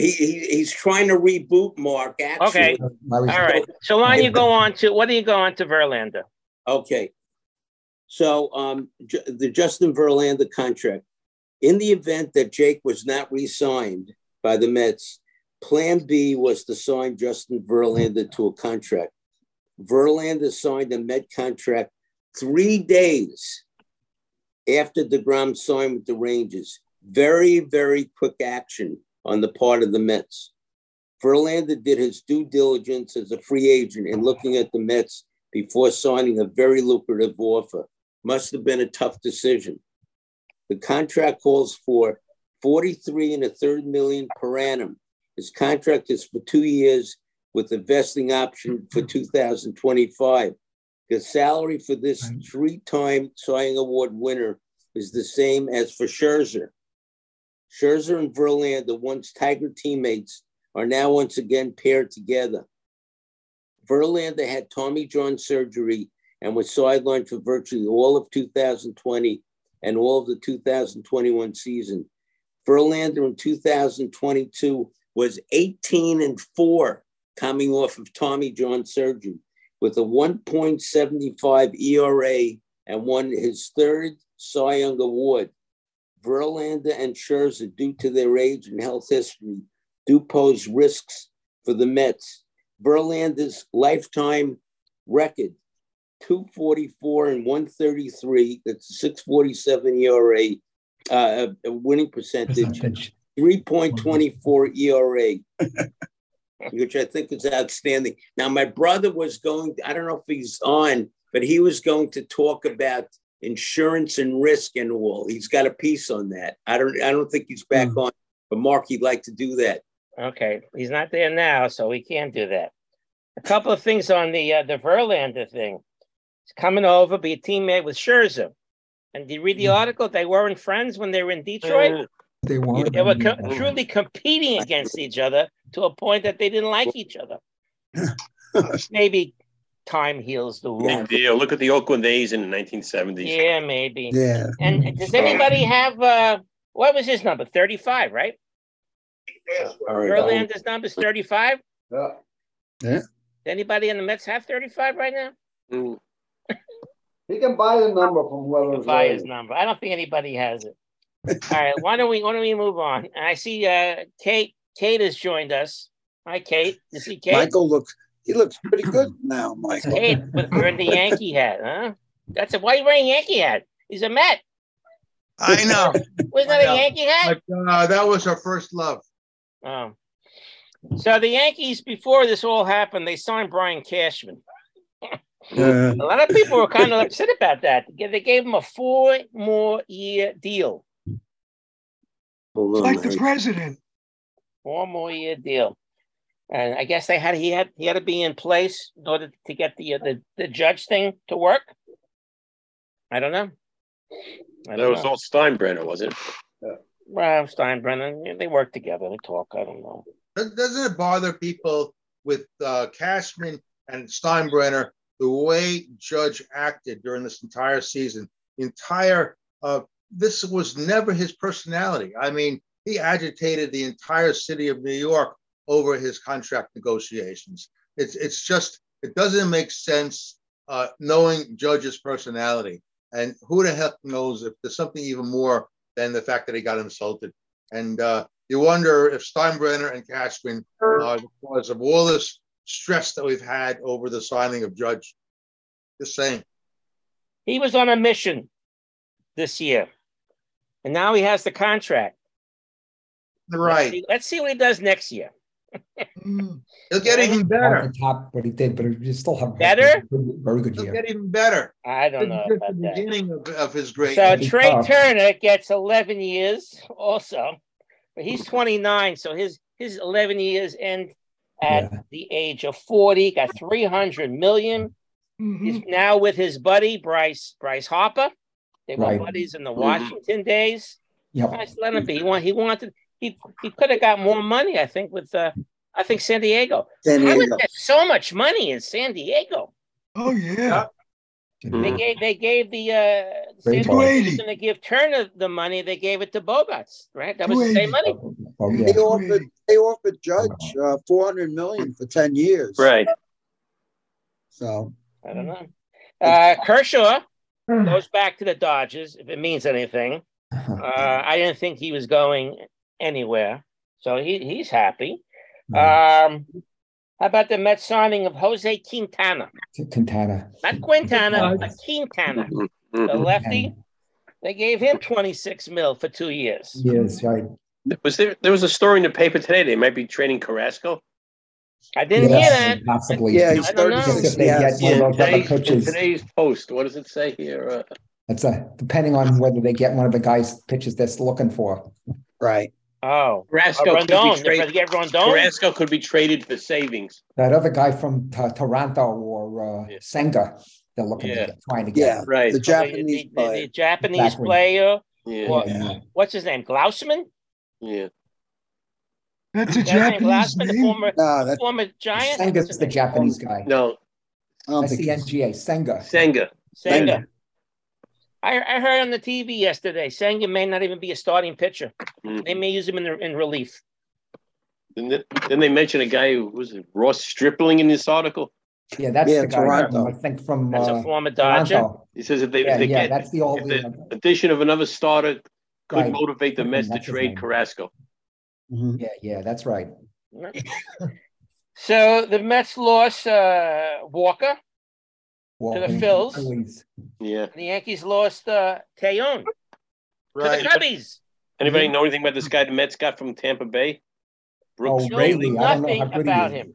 He, 0.00 0.10
he, 0.12 0.40
he's 0.56 0.72
trying 0.72 1.08
to 1.08 1.18
reboot 1.18 1.76
Mark, 1.78 2.20
actually. 2.20 2.48
Okay. 2.48 2.78
Larry's- 3.06 3.34
All 3.34 3.42
right. 3.42 3.64
So 3.82 3.98
why 3.98 4.16
don't 4.16 4.24
you 4.24 4.30
go 4.30 4.50
on 4.50 4.72
to 4.74 4.90
what 4.92 5.08
do 5.08 5.14
you 5.14 5.22
go 5.22 5.36
on 5.38 5.54
to 5.56 5.66
Verlander? 5.66 6.22
Okay. 6.66 7.12
So 8.06 8.52
um, 8.52 8.88
Ju- 9.06 9.22
the 9.26 9.50
Justin 9.50 9.94
Verlander 9.94 10.50
contract. 10.50 11.04
In 11.62 11.78
the 11.78 11.92
event 11.92 12.32
that 12.34 12.52
Jake 12.52 12.80
was 12.84 13.04
not 13.04 13.30
re-signed 13.30 14.14
by 14.42 14.56
the 14.56 14.66
Mets, 14.68 15.20
Plan 15.62 15.98
B 16.06 16.34
was 16.36 16.64
to 16.64 16.74
sign 16.74 17.18
Justin 17.18 17.60
Verlander 17.60 18.30
to 18.32 18.46
a 18.46 18.52
contract. 18.54 19.12
Verlander 19.82 20.50
signed 20.50 20.92
a 20.92 20.98
Met 20.98 21.26
contract 21.34 21.90
three 22.38 22.78
days 22.78 23.64
after 24.68 25.04
DeGrom 25.04 25.54
signed 25.56 25.94
with 25.96 26.06
the 26.06 26.14
Rangers. 26.14 26.80
Very, 27.06 27.60
very 27.60 28.10
quick 28.16 28.36
action 28.42 28.98
on 29.24 29.40
the 29.40 29.48
part 29.48 29.82
of 29.82 29.92
the 29.92 29.98
Mets. 29.98 30.52
Verlander 31.22 31.82
did 31.82 31.98
his 31.98 32.22
due 32.22 32.44
diligence 32.44 33.16
as 33.16 33.30
a 33.30 33.40
free 33.40 33.70
agent 33.70 34.08
in 34.08 34.22
looking 34.22 34.56
at 34.56 34.72
the 34.72 34.78
Mets 34.78 35.24
before 35.52 35.90
signing 35.90 36.40
a 36.40 36.44
very 36.44 36.80
lucrative 36.80 37.34
offer. 37.38 37.86
Must 38.24 38.52
have 38.52 38.64
been 38.64 38.80
a 38.80 38.86
tough 38.86 39.20
decision. 39.20 39.80
The 40.68 40.76
contract 40.76 41.42
calls 41.42 41.74
for 41.74 42.20
43 42.62 43.34
and 43.34 43.44
a 43.44 43.48
third 43.48 43.86
million 43.86 44.28
per 44.40 44.58
annum. 44.58 44.98
His 45.36 45.50
contract 45.50 46.10
is 46.10 46.24
for 46.24 46.40
two 46.40 46.64
years 46.64 47.16
with 47.54 47.72
a 47.72 47.78
vesting 47.78 48.32
option 48.32 48.86
for 48.90 49.02
2025. 49.02 50.54
The 51.08 51.20
salary 51.20 51.78
for 51.78 51.96
this 51.96 52.30
three-time 52.50 53.32
Cy 53.34 53.74
Award 53.74 54.14
winner 54.14 54.60
is 54.94 55.10
the 55.10 55.24
same 55.24 55.68
as 55.68 55.92
for 55.92 56.06
Scherzer. 56.06 56.68
Scherzer 57.70 58.18
and 58.18 58.34
Verlander, 58.34 58.98
once 58.98 59.32
Tiger 59.32 59.70
teammates, 59.74 60.42
are 60.74 60.86
now 60.86 61.10
once 61.10 61.38
again 61.38 61.72
paired 61.72 62.10
together. 62.10 62.66
Verlander 63.86 64.46
had 64.46 64.70
Tommy 64.70 65.06
John 65.06 65.38
surgery 65.38 66.10
and 66.40 66.54
was 66.54 66.70
sidelined 66.70 67.28
for 67.28 67.38
virtually 67.38 67.86
all 67.86 68.16
of 68.16 68.30
2020 68.30 69.42
and 69.82 69.96
all 69.96 70.20
of 70.20 70.26
the 70.26 70.36
2021 70.36 71.54
season. 71.54 72.08
Verlander 72.66 73.26
in 73.26 73.36
2022 73.36 74.90
was 75.14 75.40
18 75.50 76.22
and 76.22 76.40
4 76.56 77.02
coming 77.36 77.70
off 77.70 77.98
of 77.98 78.12
Tommy 78.12 78.50
John 78.52 78.84
surgery 78.84 79.38
with 79.80 79.96
a 79.96 80.02
1.75 80.02 81.80
ERA 81.80 82.56
and 82.86 83.04
won 83.04 83.30
his 83.30 83.70
third 83.74 84.12
Cy 84.36 84.76
Young 84.76 85.00
Award. 85.00 85.50
Verlander 86.24 86.94
and 86.98 87.14
Scherzer, 87.14 87.74
due 87.74 87.94
to 87.94 88.10
their 88.10 88.36
age 88.36 88.68
and 88.68 88.82
health 88.82 89.06
history, 89.08 89.62
do 90.06 90.20
pose 90.20 90.66
risks 90.66 91.28
for 91.64 91.74
the 91.74 91.86
Mets. 91.86 92.44
Verlander's 92.82 93.66
lifetime 93.72 94.56
record 95.06 95.54
244 96.22 97.28
and 97.28 97.46
133, 97.46 98.62
that's 98.64 98.90
a 98.90 98.94
647 98.94 99.96
ERA, 99.96 100.48
uh, 101.10 101.46
a 101.64 101.72
winning 101.72 102.10
percentage, 102.10 102.80
Percentage. 102.80 103.14
3.24 103.38 104.76
ERA, 104.76 105.68
which 106.72 106.96
I 106.96 107.04
think 107.04 107.32
is 107.32 107.46
outstanding. 107.46 108.16
Now, 108.36 108.48
my 108.48 108.66
brother 108.66 109.12
was 109.12 109.38
going, 109.38 109.76
I 109.84 109.92
don't 109.92 110.06
know 110.06 110.18
if 110.18 110.24
he's 110.26 110.60
on, 110.62 111.08
but 111.32 111.42
he 111.42 111.58
was 111.60 111.80
going 111.80 112.10
to 112.10 112.22
talk 112.22 112.64
about 112.64 113.06
insurance 113.42 114.18
and 114.18 114.42
risk 114.42 114.76
and 114.76 114.90
all. 114.90 115.26
He's 115.28 115.48
got 115.48 115.66
a 115.66 115.70
piece 115.70 116.10
on 116.10 116.30
that. 116.30 116.56
I 116.66 116.78
don't 116.78 117.00
I 117.02 117.10
don't 117.12 117.30
think 117.30 117.46
he's 117.48 117.64
back 117.64 117.88
hmm. 117.88 117.98
on, 117.98 118.12
but 118.48 118.58
Mark, 118.58 118.86
he'd 118.88 119.02
like 119.02 119.22
to 119.24 119.32
do 119.32 119.56
that. 119.56 119.82
Okay, 120.18 120.60
he's 120.76 120.90
not 120.90 121.10
there 121.10 121.30
now, 121.30 121.68
so 121.68 121.88
we 121.88 122.02
can't 122.02 122.34
do 122.34 122.48
that. 122.48 122.72
A 123.38 123.40
couple 123.42 123.72
of 123.72 123.82
things 123.82 124.10
on 124.10 124.32
the 124.32 124.54
uh, 124.54 124.62
the 124.64 124.78
Verlander 124.78 125.50
thing. 125.50 125.80
He's 126.44 126.52
coming 126.56 126.84
over, 126.84 127.18
be 127.18 127.32
a 127.32 127.38
teammate 127.38 127.84
with 127.84 127.96
Scherzer. 127.96 128.52
And 129.14 129.26
did 129.26 129.34
you 129.34 129.42
read 129.42 129.58
the 129.58 129.66
hmm. 129.66 129.72
article? 129.72 130.08
They 130.08 130.26
weren't 130.26 130.58
friends 130.58 130.98
when 130.98 131.10
they 131.10 131.22
were 131.22 131.32
in 131.32 131.42
Detroit. 131.42 131.92
Uh, 131.92 132.06
they 132.42 132.58
weren't. 132.58 132.92
They 132.92 133.02
were 133.02 133.14
co- 133.14 133.36
hmm. 133.36 133.54
truly 133.54 133.84
competing 133.84 134.60
against 134.60 134.98
each 134.98 135.18
other 135.18 135.48
to 135.72 135.84
a 135.84 135.94
point 135.94 136.24
that 136.24 136.38
they 136.38 136.50
didn't 136.50 136.70
like 136.70 136.94
each 136.94 137.16
other. 137.16 137.38
Maybe 138.90 139.34
time 139.90 140.20
heals 140.20 140.60
the 140.60 140.70
Big 140.70 140.86
wound. 140.86 141.08
deal. 141.08 141.36
Look 141.36 141.52
at 141.52 141.58
the 141.58 141.70
Oakland 141.70 142.06
A's 142.06 142.32
in 142.32 142.40
the 142.42 142.56
1970s. 142.56 143.26
Yeah, 143.26 143.60
maybe. 143.60 144.10
Yeah. 144.12 144.46
And 144.60 144.96
does 144.98 145.12
anybody 145.14 145.62
have 145.64 146.00
uh 146.00 146.38
what 146.72 146.94
was 146.94 147.06
his 147.06 147.24
number? 147.24 147.44
35, 147.44 148.12
right? 148.12 148.34
All 149.88 149.96
right. 149.96 150.10
Verlander's 150.10 150.64
number 150.64 150.86
is 150.86 150.94
35. 150.94 151.58
Yeah. 151.90 152.08
Yeah. 152.82 153.00
Anybody 153.44 153.88
in 153.88 153.96
the 153.96 154.02
Mets 154.02 154.24
have 154.26 154.44
35 154.46 154.96
right 154.96 155.12
now? 155.12 155.30
Mm. 155.72 155.98
He 157.28 157.38
can 157.38 157.56
buy 157.56 157.78
the 157.78 157.88
number 157.88 158.22
from 158.28 158.44
whoever's 158.44 158.84
Buy 158.86 159.08
his 159.08 159.24
number. 159.24 159.54
I 159.54 159.64
don't 159.64 159.78
think 159.80 159.92
anybody 159.92 160.34
has 160.34 160.64
it. 160.64 160.76
All 161.52 161.58
right, 161.58 161.74
why 161.80 161.96
don't 161.96 162.10
we 162.10 162.22
why 162.22 162.32
don't 162.32 162.40
we 162.40 162.54
move 162.54 162.78
on? 162.78 163.08
I 163.20 163.34
see 163.34 163.66
uh 163.66 164.04
Kate 164.22 164.54
Kate 164.76 165.00
has 165.00 165.14
joined 165.16 165.52
us. 165.52 165.90
Hi 166.26 166.40
Kate. 166.40 166.78
You 166.92 167.00
see 167.00 167.18
Kate? 167.18 167.34
Michael 167.34 167.68
looks, 167.68 167.94
he 168.24 168.34
looks 168.34 168.58
pretty 168.64 168.82
good 168.84 169.14
now, 169.22 169.54
Michael. 169.54 169.92
Hey, 169.92 170.16
with 170.16 170.50
wearing 170.50 170.76
the 170.76 170.84
Yankee 170.96 171.32
hat, 171.32 171.60
huh? 171.62 171.92
That's 172.28 172.54
a 172.54 172.58
why 172.58 172.74
you 172.74 172.84
wearing 172.84 173.04
a 173.04 173.08
Yankee 173.08 173.38
hat? 173.38 173.64
He's 173.88 174.02
a 174.02 174.08
Met. 174.08 174.40
I 175.38 175.64
know. 175.64 175.92
Wasn't 176.30 176.48
that 176.50 176.60
I 176.60 176.62
a 176.62 176.66
know. 176.66 176.74
Yankee 176.74 177.06
hat? 177.06 177.40
But, 177.48 177.68
uh, 177.68 177.86
that 177.86 178.06
was 178.06 178.24
her 178.24 178.36
first 178.36 178.74
love. 178.74 179.00
Oh. 179.64 179.92
So 180.96 181.18
the 181.18 181.28
Yankees, 181.28 181.82
before 181.82 182.26
this 182.26 182.44
all 182.44 182.64
happened, 182.64 183.06
they 183.06 183.16
signed 183.16 183.50
Brian 183.50 183.82
Cashman. 183.82 184.42
Yeah. 185.52 185.92
A 185.92 186.04
lot 186.04 186.22
of 186.22 186.36
people 186.36 186.58
were 186.58 186.68
kind 186.68 186.92
of 186.92 187.00
upset 187.00 187.28
about 187.34 187.62
that. 187.62 187.86
They 187.98 188.20
gave 188.20 188.44
him 188.44 188.54
a 188.54 188.60
four 188.60 189.18
more 189.32 189.82
year 189.88 190.32
deal. 190.38 190.84
It's 191.06 191.18
like 192.54 193.00
the 193.00 193.16
president. 193.16 193.78
Four 194.62 194.86
more 194.86 195.10
year 195.10 195.36
deal. 195.36 195.76
And 196.52 196.74
I 196.74 196.84
guess 196.84 197.06
they 197.06 197.18
had 197.18 197.36
he 197.36 197.50
had 197.50 197.70
he 197.76 197.86
had 197.86 197.94
to 197.94 198.00
be 198.00 198.22
in 198.22 198.34
place 198.34 198.90
in 198.96 199.06
order 199.06 199.30
to 199.46 199.54
get 199.54 199.74
the 199.76 199.94
uh, 199.94 199.98
the, 199.98 200.22
the 200.36 200.48
judge 200.48 200.86
thing 200.86 201.12
to 201.28 201.36
work. 201.36 201.62
I 203.10 203.20
don't 203.20 203.32
know. 203.32 203.50
I 204.68 204.70
That 204.72 204.76
don't 204.76 204.90
was 204.92 205.04
know. 205.04 205.10
all 205.10 205.16
Steinbrenner, 205.16 205.84
was 205.84 206.00
it? 206.00 206.12
Yeah. 206.62 206.74
Well, 207.06 207.44
Steinbrenner, 207.46 208.22
yeah, 208.24 208.34
they 208.38 208.46
work 208.46 208.72
together. 208.72 209.08
They 209.10 209.16
talk. 209.24 209.48
I 209.54 209.64
don't 209.64 209.82
know. 209.82 210.04
Does- 210.36 210.54
Doesn't 210.54 210.92
it 210.92 210.98
bother 210.98 211.32
people 211.32 211.94
with 212.24 212.46
uh, 212.64 212.88
Cashman 212.98 213.60
and 213.88 214.08
Steinbrenner 214.08 214.90
the 215.18 215.28
way 215.30 215.86
Judge 215.98 216.42
acted 216.54 217.02
during 217.02 217.22
this 217.22 217.42
entire 217.42 217.80
season? 217.80 218.28
Entire 218.58 219.36
uh, 219.62 219.80
this 220.10 220.44
was 220.44 220.76
never 220.76 221.12
his 221.12 221.32
personality. 221.32 222.12
I 222.20 222.30
mean, 222.32 222.60
he 222.84 222.98
agitated 222.98 223.70
the 223.70 223.84
entire 223.84 224.32
city 224.32 224.66
of 224.68 224.82
New 224.82 224.92
York 224.92 225.36
over 225.70 225.96
his 225.96 226.18
contract 226.18 226.68
negotiations. 226.74 227.70
It's 227.96 228.16
it's 228.16 228.44
just 228.44 228.80
it 229.02 229.14
doesn't 229.14 229.48
make 229.48 229.70
sense 229.70 230.38
uh, 230.68 230.88
knowing 230.98 231.56
Judge's 231.56 231.98
personality. 231.98 232.82
And 233.12 233.34
who 233.42 233.62
the 233.62 233.72
heck 233.72 233.94
knows 234.04 234.42
if 234.42 234.52
there's 234.62 234.76
something 234.76 235.02
even 235.02 235.26
more 235.26 235.68
than 235.96 236.12
the 236.12 236.22
fact 236.22 236.46
that 236.46 236.54
he 236.54 236.60
got 236.62 236.78
insulted. 236.78 237.32
And 237.72 238.00
uh, 238.00 238.26
you 238.48 238.58
wonder 238.60 239.08
if 239.08 239.22
Steinbrenner 239.24 239.92
and 239.94 240.06
Cashman 240.06 240.64
are 240.80 241.18
the 241.18 241.26
cause 241.44 241.70
of 241.70 241.80
all 241.80 242.06
this 242.06 242.40
stress 242.66 243.14
that 243.14 243.24
we've 243.24 243.40
had 243.40 243.78
over 243.82 244.10
the 244.10 244.20
signing 244.20 244.64
of 244.64 244.76
Judge. 244.76 245.14
Just 246.00 246.14
saying. 246.14 246.42
He 247.46 247.58
was 247.58 247.74
on 247.74 247.88
a 247.88 247.96
mission 247.96 248.48
this 249.36 249.60
year, 249.60 249.88
and 250.84 250.92
now 250.94 251.14
he 251.14 251.22
has 251.22 251.42
the 251.42 251.50
contract. 251.52 252.16
Let's 253.50 253.60
Right. 253.60 253.90
see, 253.90 254.04
let's 254.08 254.26
see 254.26 254.40
what 254.40 254.52
he 254.52 254.56
does 254.56 254.80
next 254.80 255.10
year. 255.10 255.30
Mm. 256.26 256.60
He'll 256.90 257.00
get 257.00 257.18
even 257.20 257.42
Off 257.42 257.48
better. 257.48 257.88
the 257.92 257.98
top, 257.98 258.28
what 258.32 258.44
he 258.44 258.50
did, 258.50 258.76
but 258.76 258.84
you 259.00 259.12
still 259.12 259.36
have 259.36 259.58
Better? 259.58 260.02
Very 260.10 260.62
good 260.62 260.74
year. 260.76 260.84
He'll 260.86 260.94
year. 260.94 261.02
get 261.02 261.10
even 261.10 261.30
better. 261.30 261.74
I 261.86 262.08
don't 262.08 262.24
is 262.24 262.28
know 262.28 262.44
just 262.48 262.56
about 262.56 262.76
the 262.76 262.82
that. 262.82 262.94
beginning 262.96 263.30
of, 263.30 263.48
of 263.54 263.72
his 263.72 263.88
So 263.88 263.94
greatness. 263.94 264.46
Trey 264.48 264.70
tough. 264.70 264.86
Turner 264.86 265.32
gets 265.40 265.70
11 265.70 266.20
years 266.20 266.80
also, 266.96 267.56
but 268.16 268.24
he's 268.24 268.44
29, 268.44 269.16
so 269.16 269.34
his 269.34 269.58
his 269.78 269.96
11 269.98 270.38
years 270.40 270.76
end 270.78 271.12
at 271.62 271.84
Yeah. 271.92 271.98
the 272.10 272.28
age 272.30 272.64
of 272.64 272.76
40. 272.76 273.30
Got 273.32 273.56
300 273.58 274.30
million. 274.30 274.94
Mhm. 275.40 275.60
He's 275.64 275.82
now 275.86 276.18
with 276.18 276.36
his 276.36 276.58
buddy 276.58 276.98
Bryce 276.98 277.54
Bryce 277.60 277.86
Harper. 277.86 278.28
They 278.88 278.96
were 278.96 279.04
Right. 279.04 279.18
buddies 279.20 279.54
in 279.54 279.64
the 279.64 279.72
Washington 279.72 280.42
days. 280.42 280.98
Yep. 281.32 281.50
Nice, 281.52 281.76
let 281.80 281.94
him 281.94 282.04
be. 282.04 282.16
He 282.18 282.22
want, 282.24 282.42
he 282.44 282.52
wanted 282.52 282.92
he 283.20 283.38
he 283.62 283.70
could 283.70 283.90
have 283.90 284.00
got 284.00 284.18
more 284.18 284.42
money. 284.42 284.78
I 284.78 284.86
think 284.86 285.12
with 285.12 285.34
uh 285.34 285.52
I 285.94 286.02
think 286.02 286.20
San 286.20 286.40
Diego. 286.40 286.88
San 287.04 287.22
How 287.22 287.32
is 287.32 287.38
Diego. 287.38 287.56
there 287.58 287.66
so 287.70 288.06
much 288.06 288.32
money 288.32 288.70
in 288.70 288.80
San 288.80 289.12
Diego? 289.12 289.72
Oh 290.16 290.30
yeah. 290.30 290.86
They 291.62 291.92
gave 291.92 292.20
they 292.20 292.34
gave 292.34 292.70
the 292.70 292.90
uh 292.92 293.24
San 293.60 293.72
Diego 293.74 293.88
ball. 293.90 293.98
was 293.98 294.36
gonna 294.38 294.56
give 294.56 294.80
Turner 294.80 295.28
the 295.36 295.48
money. 295.48 295.82
They 295.82 295.96
gave 295.96 296.22
it 296.22 296.32
to 296.32 296.40
Bogaerts, 296.40 297.08
right? 297.14 297.36
That 297.36 297.48
was 297.50 297.58
the 297.58 297.74
same 297.74 297.90
money. 297.90 298.14
Oh, 298.58 298.72
They 298.76 298.94
offered, 298.94 299.42
they 299.68 299.76
offered 299.76 300.18
Judge 300.22 300.74
uh, 300.82 300.96
four 301.06 301.26
hundred 301.26 301.52
million 301.52 301.92
for 301.92 302.06
ten 302.06 302.34
years. 302.34 302.76
Right. 302.78 303.06
So, 304.48 304.92
I 305.24 305.32
don't 305.32 305.46
know. 305.46 305.66
Uh, 306.20 306.54
Kershaw 306.64 307.20
goes 307.68 308.08
back 308.08 308.38
to 308.38 308.44
the 308.44 308.54
Dodgers 308.54 309.16
if 309.16 309.28
it 309.28 309.38
means 309.38 309.66
anything. 309.66 310.22
Uh, 310.52 311.22
I 311.24 311.36
didn't 311.36 311.58
think 311.58 311.78
he 311.78 311.92
was 311.92 312.06
going 312.06 312.56
anywhere, 313.00 313.64
so 314.00 314.16
he 314.18 314.38
he's 314.38 314.68
happy. 314.70 315.22
Um, 315.74 316.46
how 317.18 317.26
about 317.26 317.48
the 317.48 317.58
Mets 317.58 317.84
signing 317.84 318.26
of 318.26 318.34
Jose 318.34 318.78
Quintana? 318.78 319.50
Quintana. 319.90 320.50
Not 320.62 320.80
Quintana, 320.80 321.56
but 321.58 321.70
Quintana, 321.84 322.48
the 322.50 322.68
Mhm. 322.98 323.24
lefty. 323.24 323.74
They 324.42 324.54
gave 324.54 324.80
him 324.80 324.98
26 324.98 325.68
mil 325.68 325.94
for 325.94 326.08
two 326.08 326.30
years. 326.30 326.72
Yes, 326.82 327.22
right. 327.22 327.44
Was 328.02 328.16
there? 328.16 328.36
There 328.42 328.52
was 328.52 328.62
a 328.62 328.68
story 328.68 328.98
in 328.98 329.02
the 329.02 329.10
paper 329.10 329.38
today. 329.38 329.62
They 329.62 329.76
might 329.76 329.94
be 329.94 330.06
trading 330.06 330.40
Carrasco. 330.40 331.00
I 331.96 332.04
didn't 332.04 332.30
Yes, 332.30 332.40
hear 332.66 332.74
that. 332.76 332.84
Possibly. 332.86 333.32
yeah, 333.38 333.54
he's 333.54 333.68
I 333.68 333.72
don't 333.72 333.90
know. 333.90 334.00
thirty-six. 334.00 334.32
If 334.32 334.38
they 334.38 334.46
Yes. 334.46 334.80
get 334.80 335.00
one 335.00 335.10
of 335.10 335.16
Today's, 335.16 335.50
in 335.70 335.80
today's 335.84 336.24
post. 336.36 336.70
What 336.70 336.84
does 336.84 336.96
it 336.96 337.06
say 337.06 337.34
here? 337.36 337.68
Uh, 337.70 337.82
that's 338.28 338.44
a, 338.44 338.70
depending 338.76 339.14
on 339.14 339.38
whether 339.38 339.60
they 339.60 339.72
get 339.72 339.94
one 339.94 340.06
of 340.06 340.12
the 340.12 340.20
guys 340.20 340.60
pitches 340.64 340.94
that's 340.94 341.20
looking 341.20 341.50
for. 341.50 341.90
Right. 342.40 342.72
Oh, 343.02 343.46
Carrasco 343.50 343.90
oh 343.90 343.96
could 343.96 344.08
be 344.08 344.14
Rondon. 344.14 344.44
Traded. 344.44 344.74
trying 344.74 344.86
to 344.88 344.92
Rondon. 344.92 345.20
Carrasco 345.32 345.72
could 345.72 345.90
be 345.90 345.98
traded 345.98 346.44
for 346.44 346.56
savings. 346.56 347.22
That 347.36 347.52
other 347.54 347.70
guy 347.70 347.92
from 347.92 348.28
T- 348.30 348.42
Toronto 348.54 349.12
or 349.12 349.84
uh, 349.84 349.86
Yeah. 349.88 349.98
Senga, 350.00 350.58
they're 350.96 351.06
looking 351.06 351.30
Yeah. 351.30 351.46
to 351.46 351.52
get, 351.52 351.58
trying 351.68 351.86
to 351.86 351.92
Yeah. 351.98 352.18
get. 352.18 352.28
Right. 352.28 352.52
The 352.52 352.58
The, 352.58 352.64
Japanese 352.64 353.06
the- 353.06 353.28
the 353.28 353.34
player. 353.34 353.66
Japanese 353.68 354.20
Exactly. 354.20 354.46
player. 354.46 354.98
Yeah. 355.26 355.48
Well, 355.48 355.64
Yeah. 355.66 355.98
What's 356.12 356.32
his 356.32 356.44
name? 356.44 356.62
Gausman? 356.64 357.24
Yeah. 357.80 358.08
That's 359.54 359.76
a 359.76 359.82
that 359.82 359.88
his 359.88 359.92
name 359.94 360.10
Japanese 360.20 360.54
the 360.54 360.64
name. 360.66 360.82
former, 360.82 361.12
No, 361.16 361.44
that's, 361.44 361.58
former 361.58 361.86
giant? 361.98 362.38
Senga's 362.40 362.54
What's 362.54 362.68
his 362.68 362.78
the 362.78 362.84
name? 362.84 362.90
Japanese 362.92 363.38
guy. 363.38 363.64
No. 363.66 363.96
I 364.68 364.72
don't 364.72 364.82
That's 364.82 364.92
think 364.94 365.06
the 365.06 365.12
he's- 365.12 365.24
NGA, 365.24 365.52
Senga. 365.56 366.04
Senga. 366.04 366.50
Senga. 366.74 367.24
I, 368.42 368.60
I 368.60 368.80
heard 368.80 369.02
on 369.02 369.10
the 369.10 369.18
TV 369.18 369.58
yesterday, 369.58 370.08
Senga 370.08 370.48
may 370.48 370.66
not 370.66 370.82
even 370.82 370.98
be 370.98 371.10
a 371.12 371.16
starting 371.16 371.56
pitcher. 371.56 371.92
Mhm. 372.24 372.44
They 372.44 372.54
may 372.54 372.70
use 372.70 372.88
him 372.88 372.96
in, 372.98 373.04
the, 373.04 373.18
in 373.18 373.36
relief. 373.36 373.82
Then, 374.96 375.22
then 375.48 375.60
they 375.60 375.68
mentioned 375.68 376.02
a 376.02 376.06
guy 376.06 376.34
who 376.34 376.46
was 376.46 376.72
it 376.72 376.86
Ross 376.94 377.22
Stripling 377.24 377.78
in 377.80 377.88
this 377.88 378.08
article. 378.08 378.52
Yeah, 378.98 379.10
that's 379.10 379.30
Yeah, 379.30 379.42
the 379.42 379.46
guy, 379.46 379.64
Toronto. 379.64 380.06
I 380.06 380.12
think 380.12 380.40
from 380.40 380.70
That's 380.70 380.88
a 380.88 380.94
uh, 380.94 381.02
former 381.02 381.30
Dodger. 381.30 381.74
Toronto. 381.76 382.08
He 382.14 382.22
says 382.22 382.42
if 382.42 382.50
they, 382.50 382.64
Yeah, 382.64 382.72
if 382.72 382.78
they 382.78 382.86
yeah, 382.86 383.00
get 383.02 383.10
that's 383.10 383.30
the 383.30 383.42
old. 383.42 383.60
if 383.60 383.66
the 383.68 384.06
addition 384.10 384.50
of 384.50 384.60
another 384.60 384.86
starter 384.86 385.40
could 385.88 385.98
Right. 386.04 386.12
motivate 386.12 386.56
the 386.56 386.64
Mets 386.64 386.88
to 386.88 386.98
trade 386.98 387.28
name. 387.28 387.36
Carrasco. 387.36 387.92
Mhm. 388.72 389.00
Yeah, 389.00 389.08
yeah, 389.22 389.42
that's 389.42 389.66
right. 389.66 389.88
So 391.76 392.26
the 392.26 392.38
Mets 392.40 392.76
lost 392.76 393.26
uh, 393.26 394.00
Walker. 394.04 394.58
Walker. 395.60 395.86
Phils. 395.88 396.34
Phillies. 396.34 396.84
Yeah. 397.20 397.46
The 397.54 397.64
Yankees 397.64 398.02
lost 398.02 398.48
uh, 398.48 398.78
Taillon 399.00 399.44
to 399.44 399.44
the 400.34 400.66
Cubbies. 400.68 401.18
Anybody 401.60 401.88
know 401.88 402.00
anything 402.02 402.22
about 402.22 402.34
this 402.34 402.48
guy 402.48 402.64
the 402.64 402.72
Mets 402.72 402.96
got 402.96 403.18
from 403.18 403.34
Tampa 403.34 403.66
Bay? 403.66 404.00
Brooks 404.78 405.04
Oh, 405.04 405.08
Know 405.08 405.18
Raley, 405.18 405.56
I 405.58 405.74
don't 405.74 405.82
know 405.82 405.88
nothing 405.88 406.00
how 406.00 406.06
good 406.08 406.20
about 406.22 406.50
he 406.52 406.56
is. 406.56 406.66
him. 406.66 406.74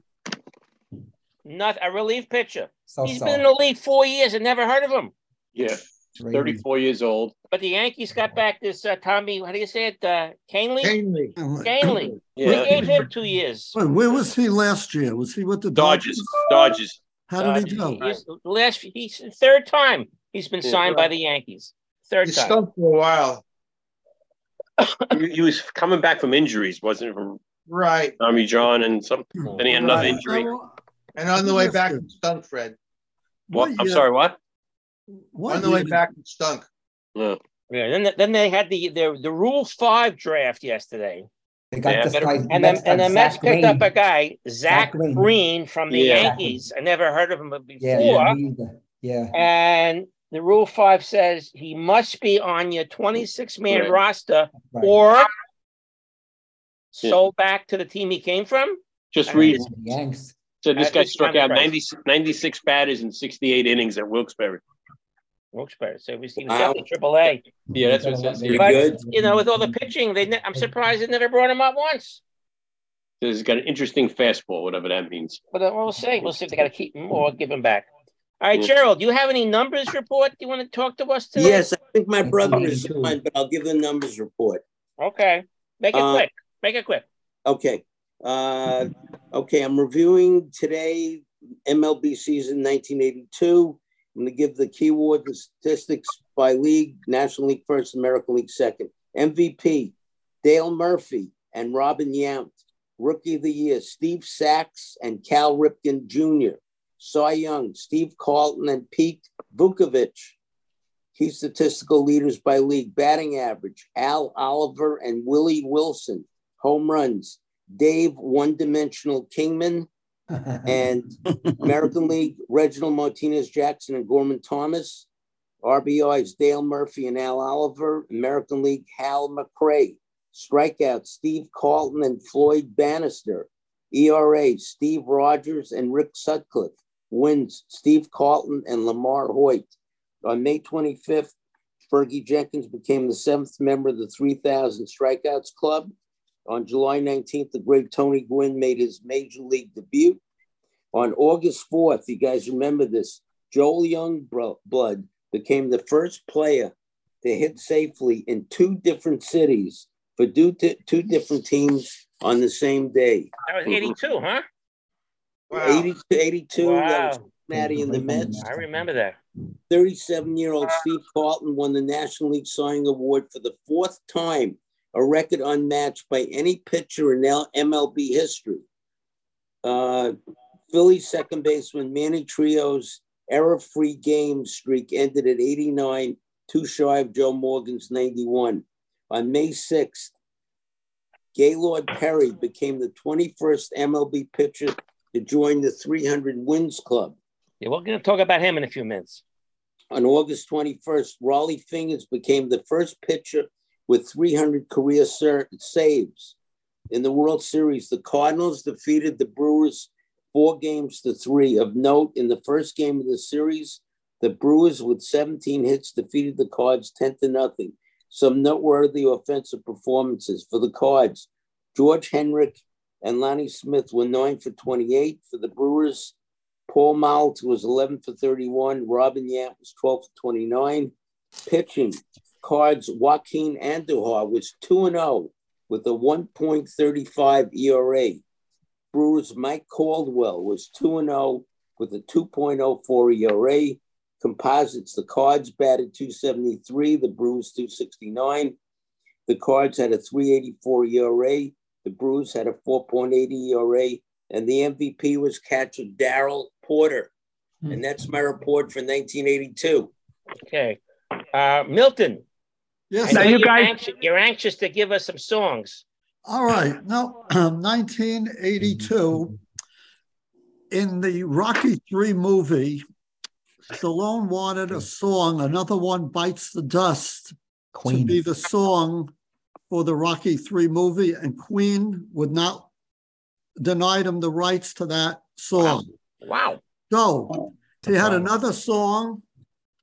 Not 1.43 1.77
a 1.81 1.91
relief 1.91 2.29
pitcher. 2.29 2.69
So 2.85 3.05
He's 3.05 3.19
so. 3.19 3.25
been 3.25 3.39
in 3.39 3.43
the 3.43 3.51
league 3.51 3.77
four 3.77 4.05
years 4.05 4.33
and 4.35 4.43
never 4.43 4.65
heard 4.67 4.83
of 4.83 4.91
him. 4.91 5.11
Yeah. 5.53 5.75
34 6.21 6.77
years 6.77 7.01
old. 7.01 7.33
But 7.51 7.59
the 7.59 7.69
Yankees 7.69 8.13
got 8.13 8.35
back 8.35 8.61
this 8.61 8.85
uh, 8.85 8.95
Tommy. 8.95 9.43
How 9.43 9.51
do 9.51 9.59
you 9.59 9.67
say 9.67 9.87
it? 9.87 10.03
Uh, 10.03 10.29
Kahnle. 10.53 10.81
Kahnle. 10.83 11.33
Kahnle. 11.65 12.21
Yeah. 12.35 12.49
They 12.49 12.69
gave 12.69 12.87
him 12.87 13.09
two 13.09 13.23
years. 13.23 13.71
Wait, 13.75 13.89
Where 13.89 14.09
was 14.11 14.33
he 14.35 14.47
last 14.49 14.93
year? 14.93 15.15
Was 15.15 15.33
he 15.35 15.43
with 15.43 15.61
the 15.61 15.71
Dodgers. 15.71 16.21
Dodgers? 16.49 17.01
Dodgers. 17.29 17.47
How 17.47 17.53
did 17.53 17.63
uh, 17.79 17.87
he 17.89 17.97
Dodgers. 17.99 18.23
go? 18.23 18.33
He's, 18.35 18.39
last 18.45 18.81
he's 18.93 19.21
third 19.39 19.65
time 19.65 20.05
he's 20.33 20.47
been 20.47 20.61
Yeah. 20.63 20.71
signed 20.71 20.95
by 20.95 21.07
the 21.07 21.17
Yankees. 21.17 21.73
Third 22.09 22.27
He 22.27 22.33
time. 22.33 22.45
stunk 22.45 22.75
for 22.75 22.95
a 22.95 22.99
while. 22.99 23.45
he, 25.19 25.29
he 25.29 25.41
was 25.41 25.61
coming 25.61 26.01
back 26.01 26.19
from 26.19 26.33
injuries, 26.33 26.81
wasn't 26.81 27.11
it? 27.11 27.13
From 27.13 27.39
Right. 27.67 28.13
Tommy 28.21 28.45
John 28.45 28.83
and 28.83 29.03
some. 29.03 29.25
Hmm. 29.33 29.57
Then 29.57 29.65
he 29.65 29.73
had 29.73 29.83
another 29.83 30.01
Right. 30.03 30.09
injury. 30.13 30.45
And 31.15 31.29
on 31.29 31.45
the 31.45 31.53
way 31.55 31.69
back, 31.69 31.91
good. 31.91 32.03
he 32.03 32.09
stunk, 32.09 32.45
Fred. 32.45 32.75
What? 33.49 33.71
What 33.71 33.79
I'm 33.79 33.89
sorry. 33.89 34.11
What? 34.11 34.37
What 35.31 35.55
On 35.57 35.61
the 35.61 35.71
way 35.71 35.79
year- 35.79 35.87
back, 35.87 36.09
it 36.17 36.27
stunk. 36.27 36.63
No. 37.15 37.39
Yeah, 37.71 37.89
then 37.89 38.13
then 38.17 38.31
they 38.31 38.49
had 38.49 38.69
the 38.69 38.89
the, 38.89 39.17
the 39.19 39.31
Rule 39.31 39.65
Five 39.65 40.17
draft 40.17 40.63
yesterday, 40.63 41.25
They 41.71 41.79
got 41.79 41.93
Yeah, 41.93 42.03
this 42.03 42.13
guy. 42.13 42.33
and 42.35 42.63
then 42.63 42.75
and 42.77 42.85
got 42.85 42.97
the 42.97 43.09
Mets 43.09 43.35
Zach 43.35 43.41
picked 43.41 43.63
up 43.65 43.81
a 43.81 43.89
guy, 43.89 44.37
Zach 44.47 44.91
Greene. 44.91 45.13
Greene 45.13 45.65
from 45.65 45.89
the 45.91 45.99
Yeah. 45.99 46.21
Yankees. 46.21 46.71
I 46.75 46.81
never 46.81 47.11
heard 47.11 47.31
of 47.31 47.39
him 47.39 47.49
before. 47.49 47.77
Yeah, 47.89 47.99
yeah, 47.99 48.65
yeah. 49.01 49.31
And 49.33 50.07
the 50.31 50.41
Rule 50.41 50.65
Five 50.65 51.03
says 51.03 51.51
he 51.53 51.75
must 51.75 52.21
be 52.21 52.39
on 52.39 52.71
your 52.71 52.85
26 52.85 53.59
man 53.59 53.81
Right. 53.81 53.89
roster 53.91 54.49
Right. 54.73 54.85
or 54.85 55.25
sold 56.91 57.35
back 57.35 57.67
to 57.67 57.77
the 57.77 57.85
team 57.85 58.09
he 58.11 58.19
came 58.21 58.45
from. 58.45 58.75
Just 59.13 59.31
I 59.31 59.33
read. 59.39 59.59
mean, 59.59 59.67
Yanks. 59.83 60.33
So 60.63 60.73
this 60.73 60.89
Uh, 60.89 60.91
guy 60.93 61.03
struck 61.03 61.35
out 61.35 61.49
crazy. 61.51 61.63
90, 61.63 61.81
96 62.07 62.59
batters 62.65 63.01
in 63.01 63.11
68 63.11 63.67
innings 63.67 63.97
at 63.97 64.07
Wilkes-Barre. 64.07 64.61
Wilkes-Barre. 65.55 65.97
So 65.99 66.13
he 66.13 66.17
was, 66.19 66.33
he 66.35 66.43
was 66.43 66.51
Wow. 66.51 66.57
definitely 66.59 66.83
Triple 66.87 67.17
A. 67.17 67.43
Yeah, 67.73 67.89
that's 67.89 68.05
what 68.05 68.13
it 68.13 68.17
says. 68.17 68.39
Pretty 68.39 68.53
here. 68.53 68.57
But 68.57 68.71
good. 68.71 68.97
you 69.11 69.21
know, 69.21 69.35
with 69.35 69.47
all 69.47 69.57
the 69.57 69.69
pitching, 69.69 70.13
they 70.13 70.25
ne- 70.25 70.41
I'm 70.43 70.53
surprised 70.55 71.01
they 71.01 71.07
never 71.07 71.29
brought 71.29 71.49
him 71.49 71.61
up 71.61 71.75
once. 71.75 72.21
So 73.23 73.27
He's 73.29 73.43
got 73.43 73.57
an 73.57 73.63
interesting 73.65 74.09
fastball, 74.09 74.63
whatever 74.63 74.89
that 74.89 75.09
means. 75.09 75.39
But 75.51 75.61
uh, 75.61 75.71
we'll 75.73 75.91
see. 75.91 76.19
We'll 76.21 76.33
see 76.33 76.45
if 76.45 76.51
they 76.51 76.57
got 76.57 76.63
to 76.63 76.69
keep 76.69 76.95
him 76.95 77.11
or 77.11 77.31
give 77.31 77.49
him 77.49 77.61
back. 77.61 77.85
All 78.41 78.49
right, 78.49 78.59
Yeah. 78.59 78.67
Gerald, 78.67 78.99
do 78.99 79.05
you 79.05 79.11
have 79.11 79.29
any 79.29 79.45
numbers 79.45 79.93
report 79.93 80.33
you 80.39 80.47
want 80.49 80.61
to 80.61 80.67
talk 80.67 80.97
to 80.97 81.05
us 81.05 81.27
today? 81.29 81.47
Yes, 81.49 81.71
I 81.73 81.77
think 81.93 82.07
my 82.09 82.21
brother 82.21 82.57
is 82.57 82.83
1982. 82.89 83.07
on, 83.17 83.23
but 83.23 83.31
I'll 83.35 83.47
give 83.47 83.63
the 83.63 83.73
numbers 83.73 84.19
report. 84.19 84.63
Okay. 85.01 85.43
Make 85.79 85.95
it 85.95 86.01
Uh, 86.01 86.13
quick. 86.15 86.31
Make 86.61 86.75
it 86.75 86.85
quick. 86.85 87.03
Okay. 87.45 87.85
Uh, 88.23 88.87
okay, 89.33 89.61
I'm 89.61 89.79
reviewing 89.79 90.51
today 90.51 91.21
MLB 91.67 92.15
season 92.17 92.61
1982. 92.63 93.79
I'm 94.15 94.21
going 94.23 94.31
to 94.31 94.37
give 94.37 94.55
the 94.55 94.67
keyword 94.67 95.23
and 95.25 95.35
statistics 95.35 96.07
by 96.37 96.53
league, 96.53 96.97
National 97.07 97.49
League 97.49 97.63
first, 97.67 97.95
American 97.95 98.35
League 98.35 98.49
second. 98.49 98.89
MVP, 99.17 99.93
Dale 100.43 100.73
Murphy 100.73 101.31
and 101.53 101.73
Robin 101.73 102.13
Yount. 102.13 102.51
Rookie 102.97 103.35
of 103.35 103.41
the 103.41 103.51
Year, 103.51 103.81
Steve 103.81 104.23
Sax 104.23 104.97
and 105.03 105.23
Cal 105.23 105.57
Ripken 105.57 106.07
Jr. 106.07 106.57
Cy 106.97 107.33
Young, 107.33 107.75
Steve 107.75 108.15
Carlton 108.17 108.69
and 108.69 108.89
Pete 108.89 109.27
Vuckovich. 109.53 110.31
Key 111.17 111.29
statistical 111.29 112.03
leaders 112.03 112.39
by 112.39 112.59
league, 112.59 112.95
batting 112.95 113.37
average, 113.37 113.89
Al 113.95 114.33
Oliver 114.35 114.97
and 114.97 115.23
Willie 115.25 115.63
Wilson. 115.65 116.25
Home 116.61 116.89
runs, 116.89 117.39
Dave 117.73 118.13
One 118.15 118.55
Dimensional 118.55 119.27
Kingman 119.29 119.87
and 120.29 121.03
American 121.59 122.07
League, 122.09 122.37
Reginald 122.49 122.93
Martinez 122.93 123.49
Jackson 123.49 123.95
and 123.95 124.07
Gorman 124.07 124.41
Thomas. 124.41 125.07
RBIs, 125.63 126.37
Dale 126.37 126.61
Murphy 126.61 127.07
and 127.07 127.17
Al 127.17 127.39
Oliver. 127.39 128.05
American 128.11 128.61
League, 128.61 128.85
Hal 128.97 129.29
McRae. 129.29 129.97
Strikeouts, 130.33 131.07
Steve 131.07 131.47
Carlton 131.55 132.03
and 132.03 132.25
Floyd 132.27 132.75
Bannister. 132.75 133.47
ERA, 133.93 134.57
Steve 134.57 135.03
Rogers 135.05 135.71
and 135.71 135.93
Rick 135.93 136.11
Sutcliffe. 136.13 136.71
Wins, 137.09 137.63
Steve 137.67 138.11
Carlton 138.11 138.63
and 138.67 138.79
LaMarr 138.79 139.31
Hoyt. 139.31 139.67
On 140.25 140.43
May 140.43 140.59
25th, 140.59 141.31
Fergie 141.91 142.25
Jenkins 142.25 142.67
became 142.67 143.07
the 143.07 143.13
seventh 143.13 143.59
member 143.59 143.89
of 143.89 143.97
the 143.97 144.07
3,000 144.07 144.87
Strikeouts 144.87 145.53
Club. 145.55 145.91
On 146.47 146.65
July 146.65 146.99
19th, 146.99 147.51
the 147.51 147.59
great 147.59 147.91
Tony 147.91 148.21
Gwynn 148.21 148.59
made 148.59 148.77
his 148.79 149.01
major 149.03 149.41
league 149.41 149.73
debut. 149.73 150.19
On 150.93 151.13
August 151.13 151.65
4th, 151.71 152.03
you 152.07 152.17
guys 152.17 152.49
remember 152.49 152.85
this, 152.85 153.21
Joel 153.51 153.83
Youngblood 153.83 155.03
became 155.31 155.69
the 155.69 155.83
first 155.89 156.25
player 156.27 156.71
to 157.23 157.35
hit 157.35 157.59
safely 157.59 158.17
in 158.27 158.45
two 158.49 158.75
different 158.75 159.23
cities 159.23 159.87
for 160.15 160.27
two, 160.27 160.53
two 160.85 161.03
different 161.03 161.45
teams 161.45 162.07
on 162.21 162.39
the 162.39 162.49
same 162.49 162.93
day. 162.93 163.29
That 163.47 163.65
was 163.65 163.75
82, 163.75 164.19
huh? 164.19 164.41
82, 165.53 166.01
82 166.11 166.65
that 166.65 167.07
was 167.09 167.17
Wow. 167.17 167.25
Cincinnati 167.49 167.81
and 167.81 167.93
the 167.93 168.01
Mets. 168.01 168.43
I 168.43 168.51
remember 168.53 168.93
that. 168.93 169.15
37 169.69 170.37
year 170.37 170.53
old 170.53 170.71
Steve 170.81 171.01
Carlton 171.13 171.55
won 171.55 171.73
the 171.73 171.81
National 171.81 172.31
League 172.31 172.47
Cy 172.47 172.73
Young 172.75 172.87
Award 172.87 173.25
for 173.31 173.39
the 173.39 173.53
fourth 173.67 173.99
time, 174.11 174.57
a 174.95 175.03
record 175.03 175.41
unmatched 175.41 176.07
by 176.09 176.21
any 176.31 176.57
pitcher 176.65 177.13
in 177.13 177.21
MLB 177.21 178.09
history. 178.09 178.59
Uh, 179.63 180.13
Phillies 180.71 181.07
second 181.09 181.43
baseman 181.43 181.93
Manny 181.93 182.23
Trillo's 182.23 183.01
error 183.29 183.59
free 183.59 183.95
game 183.95 184.45
streak 184.45 184.93
ended 184.93 185.27
at 185.27 185.39
89, 185.39 186.17
too 186.49 186.65
shy 186.65 186.99
of 186.99 187.13
Joe 187.13 187.33
Morgan's 187.33 187.91
91. 187.91 188.63
On 189.11 189.31
May 189.31 189.49
6th, 189.49 190.11
Gaylord 191.35 191.87
Perry 191.87 192.31
became 192.31 192.79
the 192.79 192.93
21st 193.05 193.73
MLB 193.77 194.31
pitcher 194.31 194.73
to 195.13 195.21
join 195.21 195.61
the 195.61 195.71
300 195.71 196.35
wins 196.37 196.79
club. 196.79 197.15
Yeah, 197.59 197.69
we're 197.69 197.81
going 197.81 197.97
to 197.97 198.03
talk 198.03 198.19
about 198.19 198.41
him 198.41 198.57
in 198.57 198.63
a 198.63 198.69
few 198.69 198.85
minutes. 198.85 199.23
On 199.91 200.05
August 200.05 200.49
21st, 200.49 201.13
Rollie 201.21 201.63
Fingers 201.63 202.05
became 202.05 202.49
the 202.49 202.63
first 202.67 203.01
pitcher 203.01 203.45
with 203.87 204.09
300 204.09 204.69
career 204.69 205.05
ser- 205.05 205.49
saves. 205.57 206.35
In 206.91 207.01
the 207.01 207.11
World 207.11 207.43
Series, 207.43 207.89
the 207.89 207.99
Cardinals 207.99 208.61
defeated 208.63 209.17
the 209.17 209.25
Brewers 209.25 209.89
four 210.33 210.59
games 210.59 211.01
to 211.01 211.13
three. 211.13 211.57
Of 211.57 211.75
note, 211.75 212.11
in 212.15 212.27
the 212.27 212.41
first 212.45 212.75
game 212.75 212.99
of 212.99 213.07
the 213.07 213.17
series, 213.17 213.81
the 214.21 214.29
Brewers, 214.29 214.81
with 214.81 215.01
17 215.01 215.63
hits, 215.63 215.91
defeated 215.91 216.37
the 216.37 216.47
Cards 216.47 216.91
10 216.91 217.17
to 217.21 217.27
nothing. 217.27 217.73
Some 218.09 218.41
noteworthy 218.41 219.05
offensive 219.05 219.63
performances 219.65 220.45
for 220.49 220.59
the 220.59 220.69
Cards. 220.69 221.27
George 221.75 222.09
Hendrick 222.09 222.59
and 223.01 223.19
Lonnie 223.19 223.49
Smith 223.49 223.89
were 223.91 224.07
9 224.07 224.39
for 224.39 224.51
28. 224.51 225.19
For 225.29 225.37
the 225.37 225.47
Brewers, 225.47 226.15
Paul 226.69 226.95
Malt 226.95 227.41
was 227.43 227.63
11 227.63 228.01
for 228.03 228.13
31. 228.13 228.87
Robin 228.87 229.29
Yount 229.29 229.59
was 229.59 229.73
12 229.79 230.05
for 230.05 230.21
29. 230.21 230.91
Pitching, 231.49 231.93
Cards 232.45 232.91
Joaquin 232.93 233.57
Andujar 233.57 234.29
was 234.29 234.53
2 234.61 234.91
0 234.91 235.31
with 235.67 235.81
a 235.87 235.89
1.35 235.89 237.49
ERA. 237.57 238.11
Brewers 238.93 239.35
Mike 239.35 239.65
Caldwell 239.67 240.43
was 240.43 240.69
2 240.77 241.01
0 241.05 241.43
with 241.79 241.91
a 241.93 242.01
2.04 242.01 243.31
ERA. 243.31 243.75
Composites, 244.21 244.93
the 244.93 245.03
Cards 245.03 245.49
batted 245.49 245.95
273, 245.95 246.97
the 246.97 247.07
Brewers 247.07 247.51
269. 247.51 248.55
The 249.27 249.35
Cards 249.37 249.79
had 249.79 249.91
a 249.91 249.97
384 249.97 250.85
ERA. 250.85 251.49
The 251.83 251.89
Brewers 251.89 252.31
had 252.31 252.45
a 252.45 252.53
4.80 252.67 253.53
ERA. 253.53 253.97
And 254.29 254.47
the 254.47 254.61
MVP 254.61 255.17
was 255.17 255.39
catcher 255.39 255.85
Darrell 255.95 256.51
Porter. 256.63 257.11
And 257.63 257.83
that's 257.83 258.07
my 258.07 258.19
report 258.19 258.71
for 258.71 258.81
1982. 258.81 259.91
Okay. 260.45 260.79
Uh, 261.33 261.63
Milton. 261.67 262.24
Yes, 262.95 263.11
now 263.13 263.21
you 263.23 263.31
you're 263.31 263.39
guys- 263.39 263.67
Anxious, 263.67 263.93
you're 264.01 264.17
anxious 264.17 264.55
to 264.55 264.69
give 264.69 264.93
us 264.93 265.05
some 265.05 265.17
songs. 265.17 265.83
All 266.23 266.45
right. 266.45 266.81
Now, 266.85 267.25
1982, 267.33 269.37
in 270.71 271.01
the 271.01 271.23
Rocky 271.23 271.81
3 271.89 272.13
movie, 272.13 272.83
Stallone 273.69 274.29
wanted 274.29 274.71
a 274.71 274.79
song, 274.79 275.41
Another 275.41 275.75
One 275.75 276.07
Bites 276.07 276.51
the 276.51 276.61
Dust, 276.61 277.33
Queen. 277.73 277.99
to 277.99 278.05
be 278.05 278.21
the 278.21 278.33
song 278.33 279.11
for 279.69 279.83
the 279.83 279.95
Rocky 279.95 280.37
3 280.37 280.69
movie, 280.69 281.11
and 281.11 281.37
Queen 281.37 282.07
would 282.13 282.31
not 282.31 282.69
denied 283.61 284.07
him 284.07 284.21
the 284.21 284.31
rights 284.31 284.73
to 284.75 284.85
that 284.85 285.21
song. 285.35 285.85
Wow. 286.21 286.61
So 286.93 287.55
he 287.85 287.93
had 287.93 288.13
another 288.13 288.53
song 288.53 289.21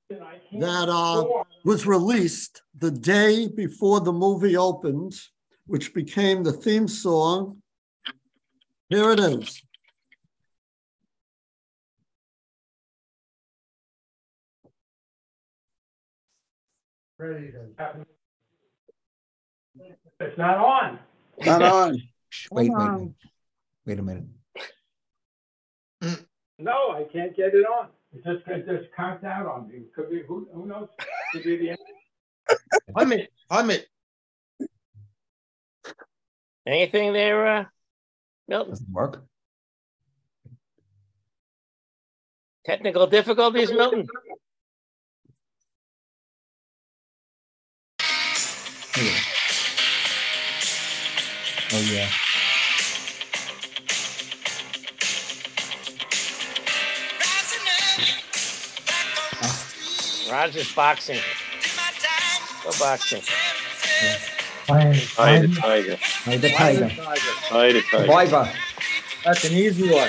that 0.09 0.89
uh, 0.89 1.25
was 1.65 1.87
released 1.87 2.63
the 2.79 2.91
day 2.91 3.49
before 3.49 4.01
the 4.01 4.13
movie 4.13 4.57
opened, 4.57 5.15
which 5.67 5.95
became 5.95 6.43
the 6.43 6.53
theme 6.53 6.89
song. 6.89 7.59
Here 8.89 9.13
it 9.13 9.21
is. 9.21 9.63
Ready 17.19 17.53
to. 17.53 18.07
It's 20.21 20.39
not 20.39 20.57
on. 20.57 20.99
Not 21.45 21.63
on. 21.73 22.03
Wait, 22.51 22.71
wait, 22.73 22.93
wait. 22.93 23.11
Wait 23.87 23.99
a 23.99 24.03
minute. 24.03 24.25
No, 26.59 26.91
I 26.91 27.05
can't 27.13 27.37
get 27.37 27.55
it 27.55 27.65
on. 27.65 27.89
It 28.15 28.25
just, 28.25 28.47
it 28.47 28.67
just 28.67 28.93
conked 28.95 29.25
out 29.25 29.47
on 29.47 29.69
me. 29.69 29.85
Could 29.95 30.11
be, 30.11 30.23
who, 30.27 30.47
who 30.53 30.67
knows? 30.67 30.89
Could 31.33 31.45
be 31.45 31.57
the 31.57 31.71
end. 31.71 31.79
Hum 32.97 33.13
it, 33.13 33.33
hum 33.51 33.71
it. 33.71 33.87
Anything 36.67 37.13
there, 37.13 37.47
uh, 37.47 37.65
Milton? 38.49 38.71
Doesn't 38.71 38.93
work. 38.93 39.25
Technical 42.67 43.07
difficulties, 43.07 43.73
Milton? 43.73 44.07
Oh, 51.75 51.81
yeah. 51.91 52.09
Rogers 60.33 60.75
boxing. 60.75 61.21
Go 62.65 62.71
boxing. 62.81 63.21
Eye 64.67 65.07
Eye 65.19 65.39
the 65.41 65.49
tiger. 65.49 65.99
Eye 66.25 66.37
the 66.39 66.49
tiger. 66.49 66.85
Eye 66.87 67.73
the 67.73 67.83
tiger. 67.83 68.07
Survivor. 68.07 68.53
That's 69.27 69.45
an 69.45 69.53
easy 69.53 69.93
one. 69.93 70.09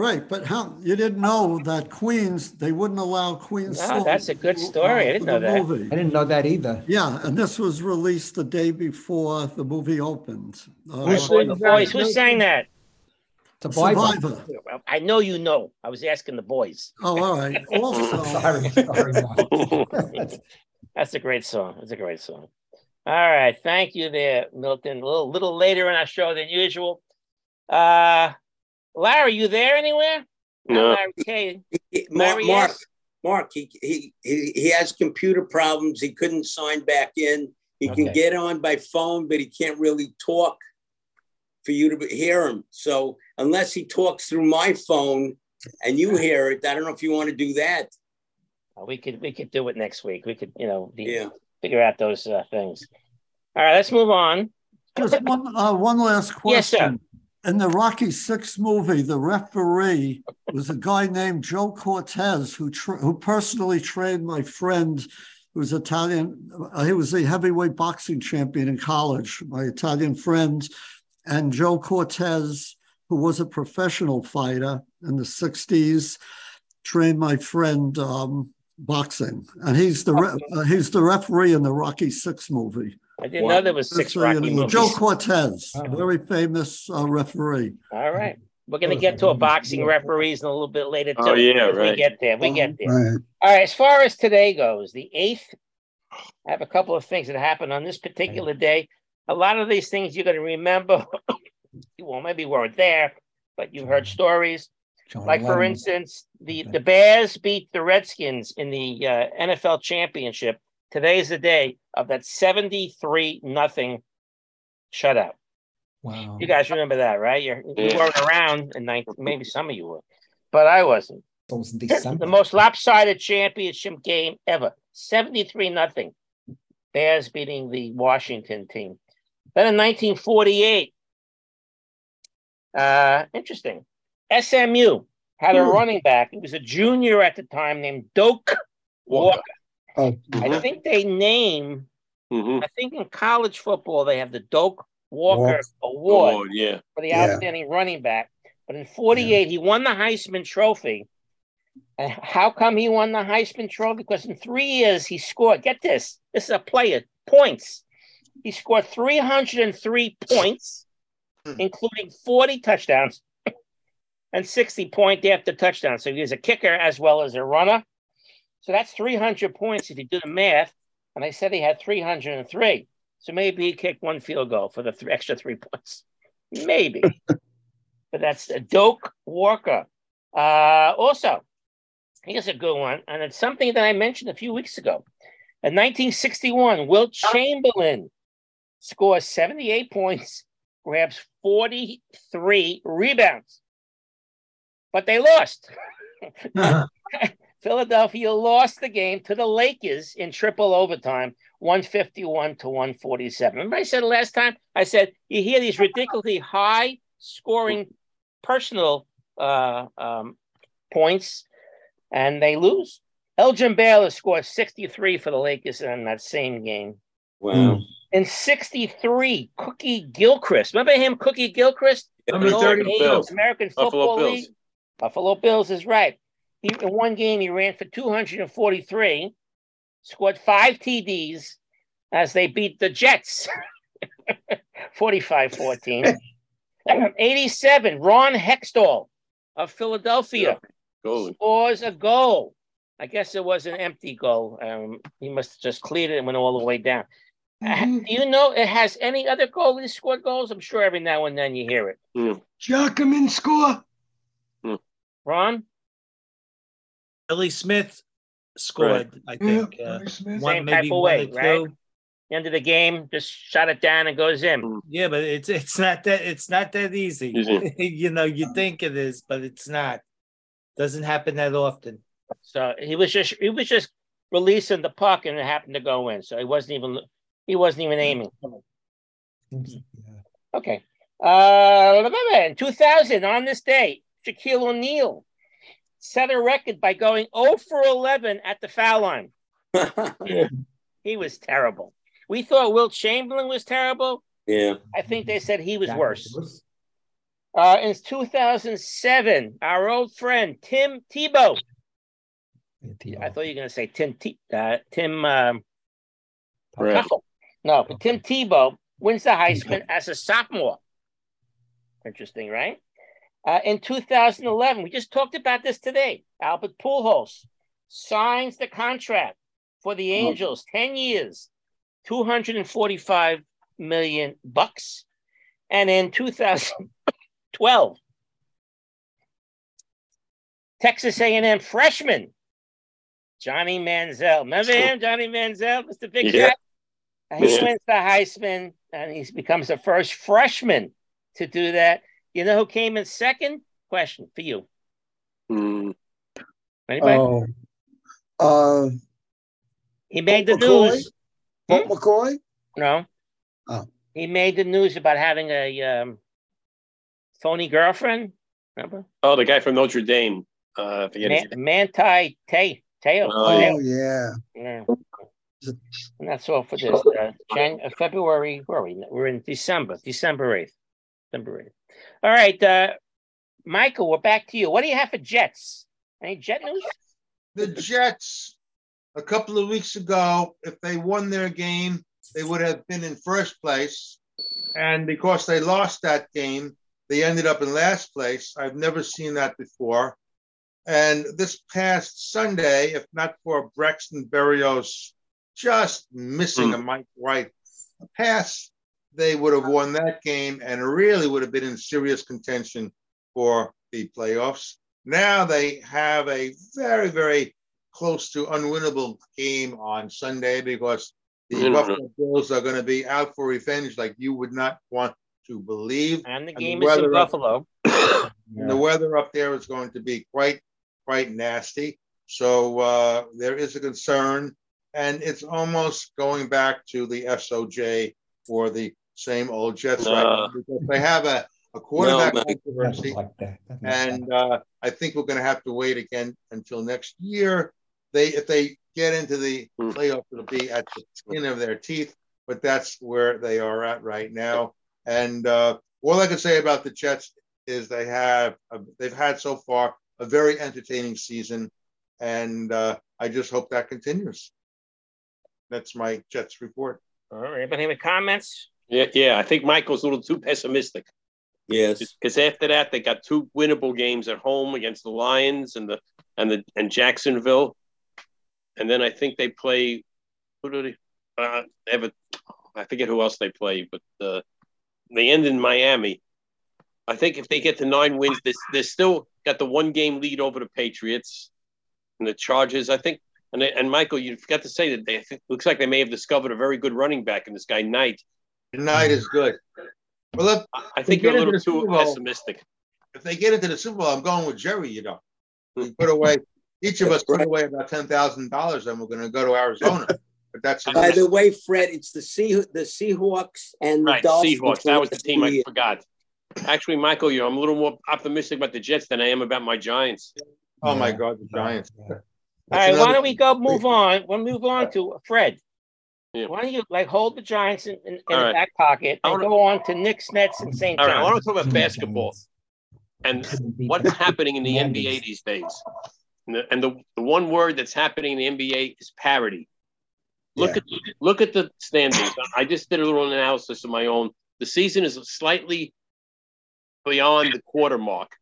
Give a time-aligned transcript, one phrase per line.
[0.00, 3.78] Right, but how, you didn't know that Queens, they wouldn't allow Queens.
[3.80, 5.10] No, song, that's a good story.
[5.10, 5.62] I didn't know the that.
[5.62, 5.84] movie.
[5.92, 6.82] I didn't know that either.
[6.86, 10.58] Yeah, and this was released the day before the movie opened.
[10.90, 12.68] Uh, Who sang the boys, who sang that?
[13.62, 14.42] Survivor.
[14.64, 15.70] Well, I know you know.
[15.84, 16.94] I was asking the boys.
[17.02, 17.62] Oh, all right.
[17.74, 19.12] Also, Sorry, sorry.
[20.96, 21.74] That's a great song.
[21.78, 22.48] That's a great song.
[23.04, 23.54] All right.
[23.62, 25.02] Thank you there, Milton.
[25.02, 27.02] A little, little later in our show than usual.
[27.68, 28.32] Uh
[28.94, 30.24] Larry, you there anywhere?
[30.68, 30.90] No.
[30.90, 31.62] Larry K.
[32.10, 32.84] Mark, Larry Mark, S.
[33.24, 36.00] Mark, he, he he he has computer problems.
[36.00, 37.52] He couldn't sign back in.
[37.78, 40.58] He can get on by phone, but he can't really talk
[41.64, 42.64] for you to hear him.
[42.70, 45.36] So unless he talks through my phone
[45.84, 47.88] and you hear it, I don't know if you want to do that.
[48.86, 50.24] We could we could do it next week.
[50.26, 51.28] We could, you know, be, Yeah.
[51.62, 52.86] figure out those uh, things.
[53.56, 54.50] All right, let's move on.
[54.96, 56.54] just one, uh, one last question.
[56.54, 56.98] Yes, sir.
[57.42, 60.22] In the Rocky Six movie, the referee
[60.52, 65.00] was a guy named Joe Cortez who tra- who personally trained my friend
[65.54, 66.50] who was Italian.
[66.74, 70.68] Uh, he was a heavyweight boxing champion in college, my Italian friend.
[71.24, 72.76] And Joe Cortez,
[73.08, 76.18] who was a professional fighter in the 60s,
[76.84, 79.46] trained my friend um, boxing.
[79.62, 82.98] And he's the re- uh, he's the referee in the Rocky Six movie.
[83.22, 84.72] I didn't know there was six Just so you Rocky movies.
[84.72, 87.74] Joe Cortez, very famous uh, referee.
[87.92, 88.38] All right.
[88.66, 91.12] We're gonna get to a boxing referees in a little bit later.
[91.16, 92.38] Oh, yeah, as We get there.
[92.38, 92.88] We get there.
[92.88, 93.18] Right.
[93.42, 93.62] All right.
[93.62, 95.44] As far as today goes, the eighth,
[96.46, 98.88] I have a couple of things that happened on this particular day.
[99.26, 101.04] A lot of these things you're gonna remember.
[101.96, 103.12] you well, maybe weren't there,
[103.56, 104.68] but you've heard stories.
[105.10, 110.58] John Like for instance, the the Bears beat the Redskins in the uh, NFL championship.
[110.90, 114.02] Today's the day of that seventy-three nothing
[114.92, 115.32] shutout.
[116.02, 116.38] Wow.
[116.40, 117.42] You guys remember that, right?
[117.42, 117.96] You're, you Yeah.
[117.96, 120.00] weren't around in 19, maybe some of you were,
[120.50, 121.22] but I wasn't.
[121.50, 121.72] It was
[122.06, 126.14] in The most lopsided championship game ever 73 nothing.
[126.92, 128.98] Bears beating the Washington team.
[129.54, 130.94] Then in 1948,
[132.76, 133.84] uh, interesting.
[134.30, 135.04] SMU
[135.36, 135.70] had a Hmm.
[135.70, 136.30] running back.
[136.30, 138.56] He was a junior at the time named Doak
[139.06, 139.40] Walker.
[140.00, 141.88] Oh, I think they name,
[142.32, 142.62] Mhm.
[142.62, 145.60] I think in college football, they have the Doak Walker Walker.
[145.82, 146.80] Award Award, yeah.
[146.94, 147.32] for the Yeah.
[147.32, 148.30] outstanding running back.
[148.66, 151.08] But in 48, he won the Heisman Trophy.
[151.98, 153.98] And how come he won the Heisman Trophy?
[153.98, 157.84] Because in three years, he scored, get this, this is a player, points.
[158.44, 160.86] He scored 303 points,
[161.44, 163.20] including 40 touchdowns
[164.32, 165.98] and 60 point after touchdown.
[165.98, 167.84] So he was a kicker as well as a runner.
[168.60, 170.72] So that's 300 points if you do the math.
[171.16, 172.86] And I said he had 303.
[173.20, 176.04] So maybe he kicked one field goal for the th- extra three points.
[176.52, 177.02] Maybe.
[177.26, 179.86] but that's a Doak Walker.
[180.34, 181.42] Uh, also,
[182.24, 183.02] here's a good one.
[183.06, 185.04] And it's something that I mentioned a few weeks ago.
[185.62, 188.10] In 1961, Wilt Chamberlain
[188.78, 190.44] scores 78 points,
[190.84, 193.60] grabs 43 rebounds.
[194.92, 195.70] But they lost.
[197.62, 203.56] Philadelphia lost the game to the Lakers in triple overtime, 151 to 147.
[203.56, 207.92] Remember, I said last time, I said, you hear these ridiculously high scoring
[208.42, 209.06] personal
[209.38, 210.36] uh, um,
[210.92, 211.44] points,
[212.10, 213.00] and they lose.
[213.36, 216.96] Elgin Baylor scored 63 for the Lakers in that same game.
[217.40, 217.80] Wow.
[218.12, 220.74] In 63, Cookie Gilchrist.
[220.74, 222.10] Remember him, Cookie Gilchrist?
[222.30, 223.30] Number The old 30 Bills.
[223.30, 224.32] American Buffalo Football Bills.
[224.32, 224.48] League.
[224.98, 226.18] Buffalo Bills is right.
[226.62, 229.34] He, in one game, he ran for 243,
[230.02, 231.54] scored five TDs
[232.12, 233.48] as they beat the Jets
[234.94, 236.04] 45 14.
[237.18, 239.06] 87, Ron Hextall
[239.56, 240.58] of Philadelphia
[241.04, 241.34] Goalie.
[241.34, 242.54] scores a goal.
[242.98, 244.58] I guess it was an empty goal.
[244.60, 247.04] Um, he must have just cleared it and went all the way down.
[247.64, 250.50] Uh, Do you know it has any other goalies scored goals?
[250.50, 252.40] I'm sure every now and then you hear it.
[252.58, 253.82] Jackman score.
[255.24, 255.64] Ron?
[257.30, 258.02] Billy Smith
[258.58, 259.22] scored.
[259.28, 261.58] I think uh, Same one type of way, right?
[261.58, 261.68] two.
[262.32, 264.80] End of the game, just shut it down and goes in.
[264.88, 267.30] Yeah, but it's it's not that it's not that easy.
[267.30, 267.72] Easy.
[267.78, 270.00] you know, you think it is, but it's not.
[270.76, 272.00] Doesn't happen that often.
[272.42, 273.90] So he was just he was just
[274.32, 276.24] releasing the puck and it happened to go in.
[276.24, 276.98] So he wasn't even
[277.46, 278.30] he wasn't even aiming.
[280.52, 280.82] Okay.
[281.22, 285.24] Uh, in 2000, on this day, Shaquille O'Neal
[286.00, 289.30] set a record by going 0 for 11 at the foul line.
[291.04, 291.92] he was terrible.
[292.28, 294.22] We thought Wilt Chamberlain was terrible.
[294.46, 294.74] Yeah.
[294.94, 296.62] I think they said he was worse.
[297.56, 301.58] Uh, in 2007, our old friend Tim Tebow.
[303.20, 305.62] I thought you were going to say Tim T- uh, Tim um,
[306.76, 307.04] Right.
[307.62, 310.78] No, but Tim Tebow wins the Heisman as a sophomore.
[312.06, 312.78] Interesting, right?
[313.44, 316.24] Uh, in 2011, we just talked about this today.
[316.42, 317.46] Albert Pujols
[317.88, 319.36] signs the contract
[319.82, 321.48] for the Angels, 10 years,
[322.06, 323.40] 245
[323.78, 325.04] million bucks.
[325.70, 327.96] And in 2012,
[330.80, 332.32] Texas A&M freshman
[333.40, 334.40] Johnny Manziel.
[334.40, 336.12] Remember him, Johnny Manziel, Mr.
[336.12, 336.52] Big Yeah.
[337.38, 337.64] He Yeah.
[337.64, 340.92] wins the Heisman and he becomes the first freshman
[341.36, 342.02] to do that.
[342.34, 343.62] You know who came in second?
[343.88, 344.66] Question for you.
[345.48, 345.90] Hmm.
[346.88, 347.18] Anybody?
[347.18, 348.90] Oh, uh,
[350.08, 350.90] he made the McCoy?
[350.90, 351.12] news.
[351.68, 352.38] Colt McCoy?
[352.76, 353.04] No.
[353.68, 353.86] Oh.
[354.14, 356.18] He made the news about having a um,
[357.42, 358.32] phony girlfriend.
[358.76, 359.04] Remember?
[359.22, 360.46] Oh, the guy from Notre Dame.
[360.78, 363.28] Uh, I forget his Man- Manti Te- Te'o.
[363.30, 363.78] Oh, Te'o.
[363.82, 364.30] yeah.
[364.54, 364.84] Yeah.
[366.18, 366.90] And that's all for this.
[367.18, 369.04] Uh, Jan- uh, February, where are we?
[369.10, 370.70] We're in December, December 8th.
[371.32, 371.70] December 8th.
[372.22, 372.62] All right.
[372.62, 372.88] Uh,
[373.64, 374.70] Michael, we're back to you.
[374.70, 375.86] What do you have for Jets?
[376.22, 376.84] Any Jet news?
[377.54, 378.56] The Jets,
[379.14, 382.04] a couple of weeks ago, if they won their game,
[382.34, 384.18] they would have been in first place.
[384.76, 386.76] And because they lost that game,
[387.08, 388.54] they ended up in last place.
[388.56, 390.16] I've never seen that before.
[390.86, 395.12] And this past Sunday, if not for Braxton Berrios
[395.56, 397.50] just missing a Mike White
[398.16, 398.70] pass,
[399.14, 402.92] they would have won that game and really would have been in serious contention
[403.34, 404.74] for the playoffs.
[405.04, 407.54] Now they have a very, very
[407.92, 411.12] close to unwinnable game on Sunday because
[411.48, 411.72] the Mhm.
[411.72, 415.14] Buffalo Bills are going to be out for revenge like you would not want
[415.48, 416.22] to believe.
[416.26, 417.66] And the And game the is in weather up- Buffalo.
[418.54, 420.60] the weather up there is going to be quite
[421.06, 421.98] quite nasty.
[422.26, 424.54] So uh, there is a concern,
[424.94, 428.14] and it's almost going back to the SOJ
[428.46, 430.48] for the same old Jets right Uh.
[430.48, 432.60] because they have a, a quarterback No, Mike.
[432.64, 433.14] controversy,
[433.82, 437.72] and uh, I think we're going to have to wait again until next year.
[438.12, 442.14] They if they get into the playoffs, it'll be at the skin of their teeth,
[442.48, 444.72] but that's where they are at right now.
[445.06, 447.32] And uh, all I can say about the Jets
[447.66, 451.70] is they have a, they've had so far a very entertaining season,
[452.18, 454.50] and uh, I just hope that continues.
[455.70, 457.00] That's my Jets report.
[457.30, 457.58] All right.
[457.60, 458.70] Anybody have any comments?
[458.90, 459.38] Yeah, yeah.
[459.38, 461.06] I think Michael's a little too pessimistic.
[461.68, 462.16] Yes.
[462.20, 466.00] Because after that, they got two winnable games at home against the Lions and the
[466.36, 467.76] and the and Jacksonville,
[468.76, 470.04] and then I think they play.
[470.62, 470.96] Who do they?
[471.38, 472.12] Uh, they have a,
[472.74, 474.40] I forget who else they play, but uh,
[475.14, 476.20] they end in Miami.
[477.06, 480.20] I think if they get to nine wins, they they still got the one game
[480.20, 481.50] lead over the Patriots
[482.18, 482.90] and the Chargers.
[482.90, 483.20] I think.
[483.52, 486.10] And, they, and Michael, you forgot to say that they looks like they may have
[486.10, 488.22] discovered a very good running back in this guy Knight.
[488.72, 489.56] Knight is good.
[490.36, 490.66] Well, if,
[490.96, 492.62] I think you're a little too Bowl- pessimistic.
[493.14, 494.90] If they get into the Super Bowl, I'm going with Jerry.
[494.90, 495.20] You know,
[495.76, 495.90] we hmm.
[495.98, 496.36] put away
[496.82, 499.54] each of us put away about ten thousand dollars, and we're going to go to
[499.54, 500.06] Arizona.
[500.52, 504.60] But that's By the way, Fred, it's the Sea the Seahawks and the Dolphins.
[504.60, 504.82] Seahawks.
[504.82, 506.02] That was the team I forgot.
[506.66, 509.62] Actually, Michael, you, I'm a little more optimistic about the Jets than I am about
[509.62, 510.34] my Giants.
[510.82, 511.92] Oh my God, the Giants!
[511.96, 512.16] All
[512.72, 514.24] right, why don't we go move on?
[514.26, 515.58] We'll move on to Fred.
[516.32, 518.52] Why don't you like hold the Giants in, in, in the right.
[518.52, 520.98] back pocket and go on to Knicks, Nets, and St.
[521.00, 521.16] All John's?
[521.16, 522.34] right, I want to talk about basketball
[523.24, 523.46] and
[523.78, 525.82] what's happening in the NBA these days.
[526.46, 529.68] And, the, and the, the one word that's happening in the NBA is parity.
[530.56, 530.82] Look at
[531.20, 532.30] look at the standings.
[532.54, 534.30] I just did a little analysis of my own.
[534.58, 535.94] The season is slightly
[537.04, 538.32] beyond the quarter mark,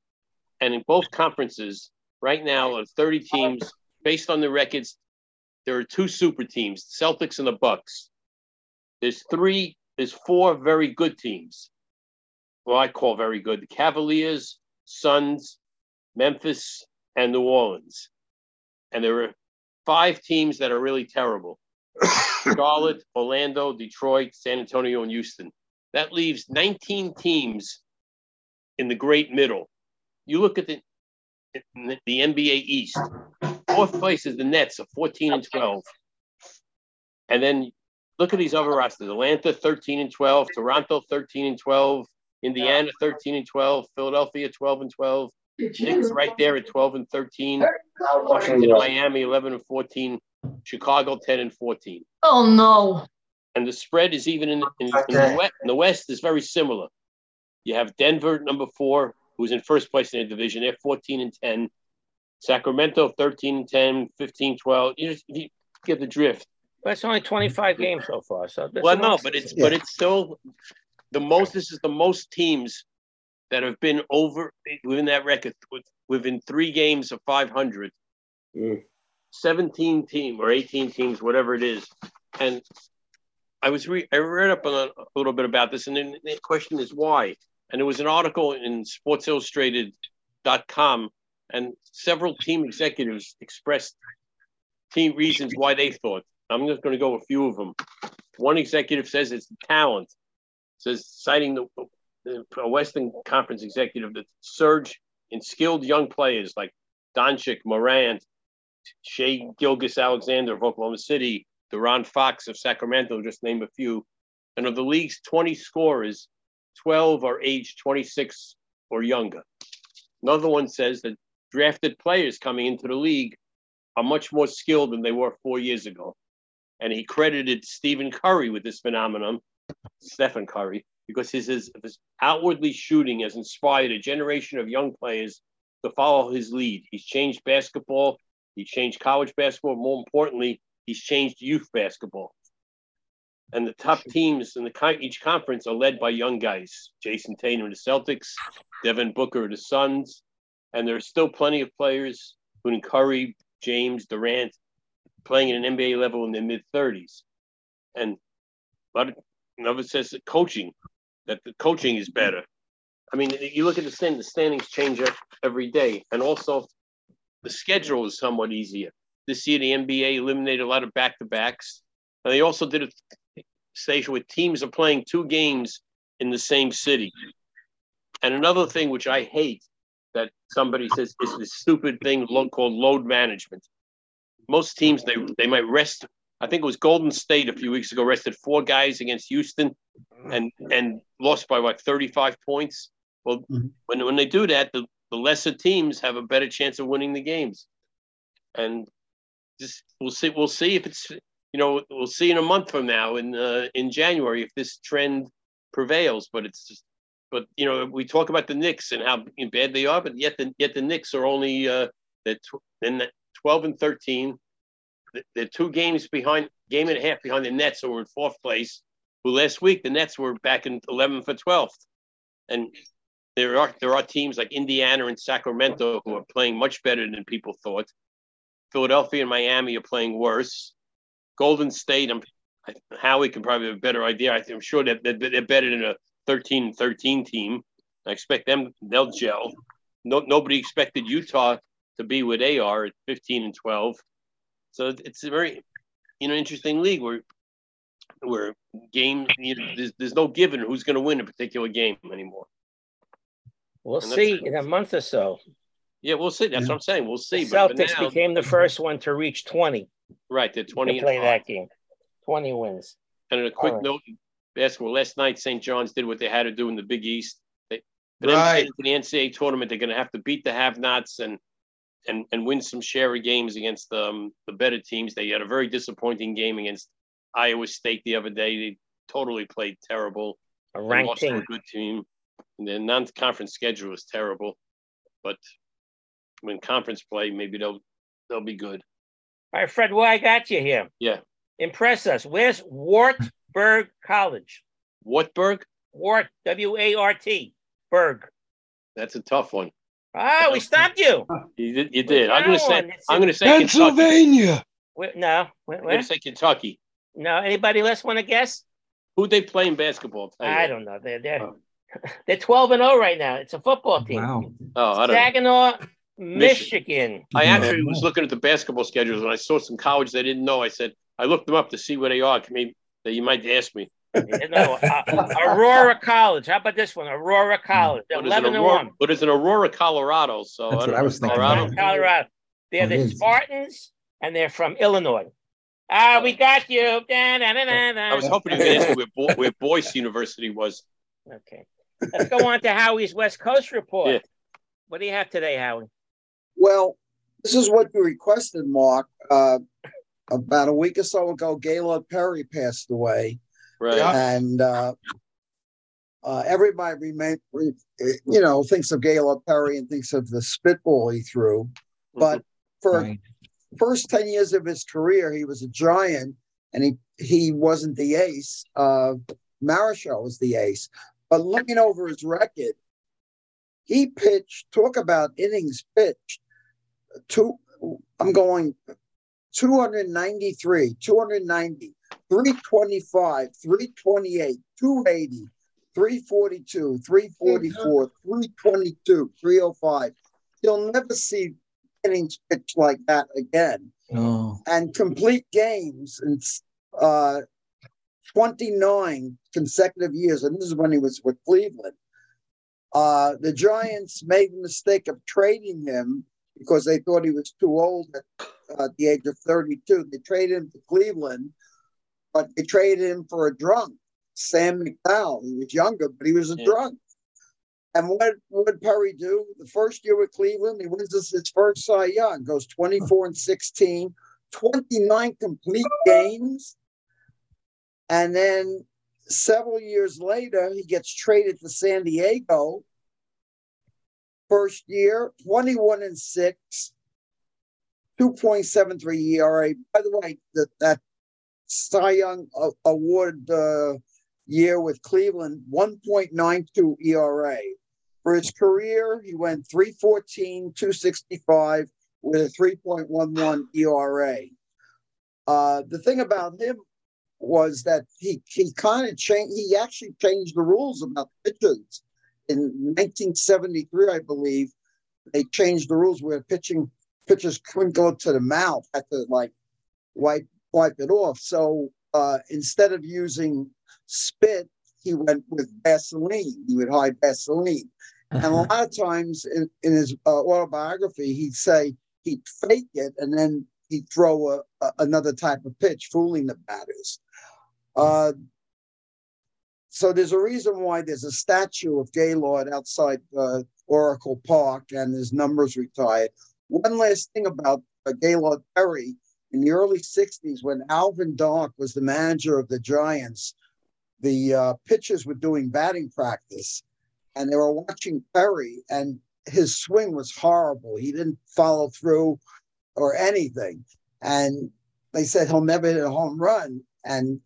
[0.61, 3.73] and in both conferences right now, of 30 teams,
[4.03, 4.97] based on the records,
[5.67, 8.11] there are two super teams: Celtics and the Bucks.
[9.01, 9.77] There's three.
[9.97, 11.71] There's four very good teams.
[12.65, 15.59] Well, I call very good: the Cavaliers, Suns,
[16.17, 16.85] Memphis,
[17.17, 18.11] and New Orleans.
[18.93, 19.35] And there are
[19.87, 21.59] five teams that are really terrible:
[22.43, 25.51] Charlotte, Orlando, Detroit, San Antonio, and Houston.
[25.93, 27.83] That leaves 19 teams
[28.77, 29.69] in the great middle.
[30.27, 30.81] You look at the
[31.75, 32.99] the NBA East.
[33.79, 35.83] Fourth place is the Nets of 14 and 12.
[37.29, 37.71] And then
[38.19, 42.07] look at these other rosters: Atlanta 13 and 12, Toronto 13 and 12,
[42.43, 47.61] Indiana 13 and 12, Philadelphia 12 and 12, Knicks right there at 12 and 13,
[48.25, 50.19] Washington, Miami 11 and 14,
[50.65, 52.03] Chicago 10 and 14.
[52.25, 53.07] Oh no.
[53.55, 55.53] And the spread is even in, in, in the West.
[55.63, 56.89] In the West is very similar.
[57.65, 60.63] You have Denver number four, who's in first place in the division.
[60.63, 61.69] They're 14 and 10.
[62.41, 64.95] Sacramento 13 10, 15, 12.
[64.97, 65.49] You just you
[65.85, 66.47] get the drift.
[66.85, 68.49] But it's only 25 games so far.
[68.49, 69.63] So that's Well, no, but it's season.
[69.63, 70.39] but it's still
[71.11, 71.53] the most.
[71.53, 72.85] This is the most teams
[73.51, 74.53] that have been over
[74.85, 75.55] within that record
[76.09, 77.91] within three games of 500.
[78.57, 78.83] Mm.
[79.31, 81.87] 17 team or 18 teams, whatever it is.
[82.41, 82.63] And
[83.61, 86.15] I was re- I read up on a, a little bit about this, and then
[86.25, 87.35] the question is why.
[87.71, 91.11] And there was an article in SportsIllustrated.com,
[91.53, 93.97] and several team executives expressed
[94.93, 96.25] team reasons why they thought.
[96.51, 97.75] I'm just going to go a few of them.
[98.39, 100.13] One executive says it's talent.
[100.79, 101.67] Says citing the,
[102.25, 106.73] the Western Conference executive, that surge in skilled young players like
[107.17, 108.25] Doncic, Morant,
[109.03, 114.07] Shea Gilgis Alexander of Oklahoma City, De'Aaron Fox of Sacramento, just name a few.
[114.57, 116.29] And of the league's 20 scorers,
[116.83, 118.57] 12 are aged 26
[118.91, 119.43] or younger.
[120.23, 121.17] Another one says that
[121.51, 123.37] drafted players coming into the league
[123.97, 126.15] are much more skilled than they were four years ago.
[126.81, 129.41] And he credited Stephen Curry with this phenomenon,
[130.01, 135.41] Stephen Curry, because his, his, his outwardly shooting has inspired a generation of young players
[135.85, 136.85] to follow his lead.
[136.91, 138.19] He's changed basketball,
[138.55, 139.77] he changed college basketball.
[139.77, 142.33] More importantly, he's changed youth basketball.
[143.53, 146.91] And the top teams in the each conference are led by young guys.
[147.03, 148.35] Jayson Tatum of the Celtics,
[148.85, 150.23] Devin Booker of the Suns,
[150.73, 154.55] and there are still plenty of players, including Curry, James, Durant,
[155.25, 157.23] playing at an NBA level in their mid 30s.
[157.95, 158.17] And
[158.95, 159.15] but
[159.59, 160.73] another says that coaching,
[161.27, 162.43] that the coaching is better.
[163.13, 166.67] I mean, you look at the stand, the standings change ev- every day, and also
[167.43, 168.91] the schedule is somewhat easier.
[169.27, 171.83] This year, the NBA eliminated a lot of back to backs,
[172.25, 173.43] and they also did a
[173.75, 175.81] station where teams are playing two games
[176.21, 177.13] in the same city.
[178.23, 179.63] And another thing which I hate
[180.15, 183.67] that somebody says is this stupid thing called load management.
[184.49, 186.07] Most teams they they might rest.
[186.41, 189.75] I think it was Golden State a few weeks ago rested four guys against Houston,
[190.31, 192.91] and and lost by what thirty five points.
[193.25, 193.45] Well,
[193.87, 197.13] when when they do that, the, the lesser teams have a better chance of winning
[197.13, 197.67] the games,
[198.55, 198.89] and
[199.61, 202.87] just we'll see we'll see if it's you know we'll see in a month from
[202.87, 205.29] now in uh, in January if this trend
[205.73, 206.31] prevails.
[206.33, 206.85] But it's just
[207.31, 210.37] but you know we talk about the Knicks and how bad they are, but yet
[210.39, 211.89] the yet the Knicks are only uh,
[212.25, 212.39] they're
[212.81, 213.03] then
[213.41, 214.37] twelve and thirteen.
[215.15, 218.07] Th- They're two games behind, game and a half behind the Nets, who were in
[218.07, 218.83] fourth place.
[219.25, 221.79] Who last week the Nets were back in eleventh for twelfth,
[222.49, 222.69] and
[223.37, 227.25] there are there are teams like Indiana and Sacramento who are playing much better than
[227.25, 227.87] people thought.
[228.73, 230.75] Philadelphia and Miami are playing worse.
[231.39, 232.21] Golden State, I'm
[232.99, 234.35] Howie can probably have a better idea.
[234.35, 235.95] I I'm sure that that they're better than a
[236.29, 237.63] 13 and 13 team.
[238.07, 239.53] I expect them they'll gel.
[240.05, 241.57] No, nobody expected Utah
[241.99, 243.97] to be where they are at 15 and 12.
[244.71, 245.65] So it's a very
[246.21, 247.23] you know interesting league where
[248.21, 248.55] where
[248.93, 252.47] game you know, there's, there's no given who's going to win a particular game anymore.
[253.83, 255.39] We'll see in a month or so.
[256.03, 256.47] Yeah, we'll see.
[256.47, 256.69] That's mm-hmm.
[256.69, 257.09] what I'm saying.
[257.09, 257.45] We'll The see.
[257.51, 259.89] But, but Celtics now, became the first one to reach 20
[260.31, 261.69] right, they're 20 to play that game.
[262.25, 262.97] 20 wins.
[263.31, 263.83] And a quick right.
[263.83, 264.01] note,
[264.59, 264.93] basketball.
[264.93, 265.63] Last night, St.
[265.63, 267.41] John's did what they had to do in the Big East.
[267.71, 267.81] They,
[268.21, 268.57] for them to Right.
[268.57, 271.39] get into the NCAA tournament, they're going to have to beat the have-nots and
[272.07, 275.15] and and win some share of games against um, the better teams.
[275.15, 276.89] They had a very disappointing game against
[277.35, 278.57] Iowa State the other day.
[278.57, 278.77] They
[279.09, 280.39] totally played terrible.
[280.75, 282.03] A They ranked lost to a good team.
[282.59, 284.57] And their non-conference schedule is terrible,
[285.23, 285.37] but
[286.41, 287.81] when conference play, maybe they'll
[288.29, 288.81] they'll be good.
[289.53, 290.89] All right, Fred, why I got you here?
[290.99, 291.19] Yeah.
[291.59, 292.25] Impress us.
[292.25, 292.61] Where's
[293.59, 294.63] Wartburg College?
[295.03, 295.65] Wartburg?
[295.93, 297.55] Wart, W A R T,
[297.91, 298.29] Berg.
[298.95, 299.73] That's a tough one.
[300.15, 301.27] Ah, we stopped you.
[301.57, 301.95] You did.
[301.95, 302.31] You did.
[302.31, 302.93] I'm going to say.
[303.09, 304.63] I'm going to say Pennsylvania.
[304.95, 306.79] Where, no, where, I'm going to say Kentucky.
[307.17, 307.39] no.
[307.39, 308.63] Anybody else want to guess?
[309.17, 310.33] Who they play in basketball?
[310.41, 311.01] Tell I don't know.
[311.03, 311.51] They're they're
[312.29, 313.37] they're twelve and zero right now.
[313.37, 314.23] It's a football team.
[314.23, 314.53] Wow.
[314.77, 315.15] Oh, I don't know.
[315.15, 315.73] Saginaw
[316.17, 317.25] Michigan.
[317.35, 320.45] I actually was looking at the basketball schedules and I saw some colleges I didn't
[320.45, 320.63] know.
[320.63, 322.41] I said I looked them up to see where they are.
[322.51, 322.77] Maybe
[323.09, 323.91] that you might ask me.
[324.15, 326.47] You know, uh, Aurora College.
[326.47, 327.07] How about this one?
[327.07, 328.05] Aurora College.
[328.11, 328.91] What is, Eleven to Aurora, one.
[329.01, 330.45] but it's in Aurora, Colorado.
[330.45, 331.39] So That's I, what I was thinking.
[331.39, 331.75] Colorado.
[331.75, 332.29] Colorado.
[332.71, 333.17] They're It the is.
[333.17, 333.93] Spartans,
[334.23, 335.27] and they're from Illinois.
[335.91, 337.01] Ah, we got you.
[337.09, 338.01] Da, da, da, da, da.
[338.11, 340.83] I was hoping you could ask me where, Bo- where Boyce University was.
[341.27, 341.65] Okay.
[342.13, 344.11] Let's go on to Howie's West Coast report.
[344.11, 344.19] Yeah.
[344.89, 345.87] What do you have today, Howie?
[346.57, 346.97] Well,
[347.43, 349.07] this is what you requested, Mark.
[349.31, 349.61] Uh,
[350.31, 353.39] about a week or so ago, Gaylord Perry passed away,
[353.81, 354.01] Right.
[354.15, 354.95] and uh,
[356.23, 357.73] uh, everybody remain, re,
[358.27, 361.71] you know, thinks of Gaylord Perry and thinks of the spitball he threw.
[362.15, 362.43] But
[362.83, 363.21] for Right.
[363.79, 366.35] first ten years of his career, he was a giant,
[366.73, 368.65] and he he wasn't the ace.
[368.77, 369.15] Uh,
[369.63, 370.89] Marichal was the ace.
[371.31, 372.75] But looking over his record,
[373.85, 374.71] he pitched.
[374.73, 376.41] Talk about innings pitched.
[377.29, 377.59] Two.
[378.21, 378.75] I'm going
[379.55, 381.95] 293, 290,
[382.29, 385.49] 325, 328, 280,
[385.95, 390.13] 342, 344, 322, 305.
[390.63, 391.55] You'll never see
[392.05, 393.93] innings pitched like that again.
[394.15, 396.41] Oh, And complete games in
[397.01, 397.41] uh,
[398.33, 400.45] 29 consecutive years.
[400.45, 401.97] And this is when he was with Cleveland.
[402.95, 406.25] Uh, the Giants made the mistake of trading him
[406.57, 410.07] because they thought he was too old at uh, the age of 32.
[410.11, 411.51] They traded him to Cleveland,
[412.33, 413.95] but they traded him for a drunk,
[414.35, 415.45] Sam McDowell.
[415.45, 416.65] He was younger, but he was a Yeah.
[416.65, 416.99] drunk.
[417.95, 419.47] And what, did Perry do?
[419.59, 423.37] The first year with Cleveland, he wins his, his first Cy Young, goes 24 and
[423.37, 424.15] 16,
[424.53, 426.77] 29 complete games.
[428.09, 428.87] And then
[429.23, 432.85] several years later, he gets traded to San Diego.
[434.49, 436.93] First year, 21 and 6,
[438.21, 439.75] 2.73 ERA.
[439.93, 441.01] By the way, that, that
[441.67, 443.95] Cy Young uh, Award uh,
[444.47, 447.59] year with Cleveland, 1.92 ERA.
[448.23, 451.89] For his career, he went 314, 265
[452.23, 454.39] with a 3.11 ERA.
[455.47, 456.77] Uh, the thing about him
[457.41, 459.55] was that he he kind of changed.
[459.55, 462.03] He actually changed the rules about pitches
[462.49, 464.73] in 1973, I believe.
[465.33, 466.91] They changed the rules where pitching
[467.29, 469.53] pitchers couldn't go to the mouth, had to like
[470.15, 471.39] wipe wipe it off.
[471.39, 473.71] So uh, instead of using
[474.07, 474.69] spit,
[475.03, 476.65] he went with Vaseline.
[476.67, 477.89] He would hide Vaseline.
[478.31, 483.15] And a lot of times in, in his uh, autobiography, he'd say he'd fake it
[483.19, 487.21] and then he'd throw a, a, another type of pitch, fooling the batters.
[487.97, 488.33] Uh,
[489.89, 495.15] so there's a reason why there's a statue of Gaylord outside uh, Oracle Park and
[495.15, 496.31] his numbers retired.
[496.69, 499.17] One last thing about uh, Gaylord Perry
[499.53, 503.55] in the early 60s, when Alvin Dark was the manager of the Giants,
[504.21, 506.83] the uh, pitchers were doing batting practice
[507.35, 510.97] and they were watching Perry, and his swing was horrible.
[510.97, 512.39] He didn't follow through
[512.97, 513.85] or anything.
[514.21, 514.71] And
[515.13, 516.83] they said he'll never hit a home run.
[517.05, 517.41] And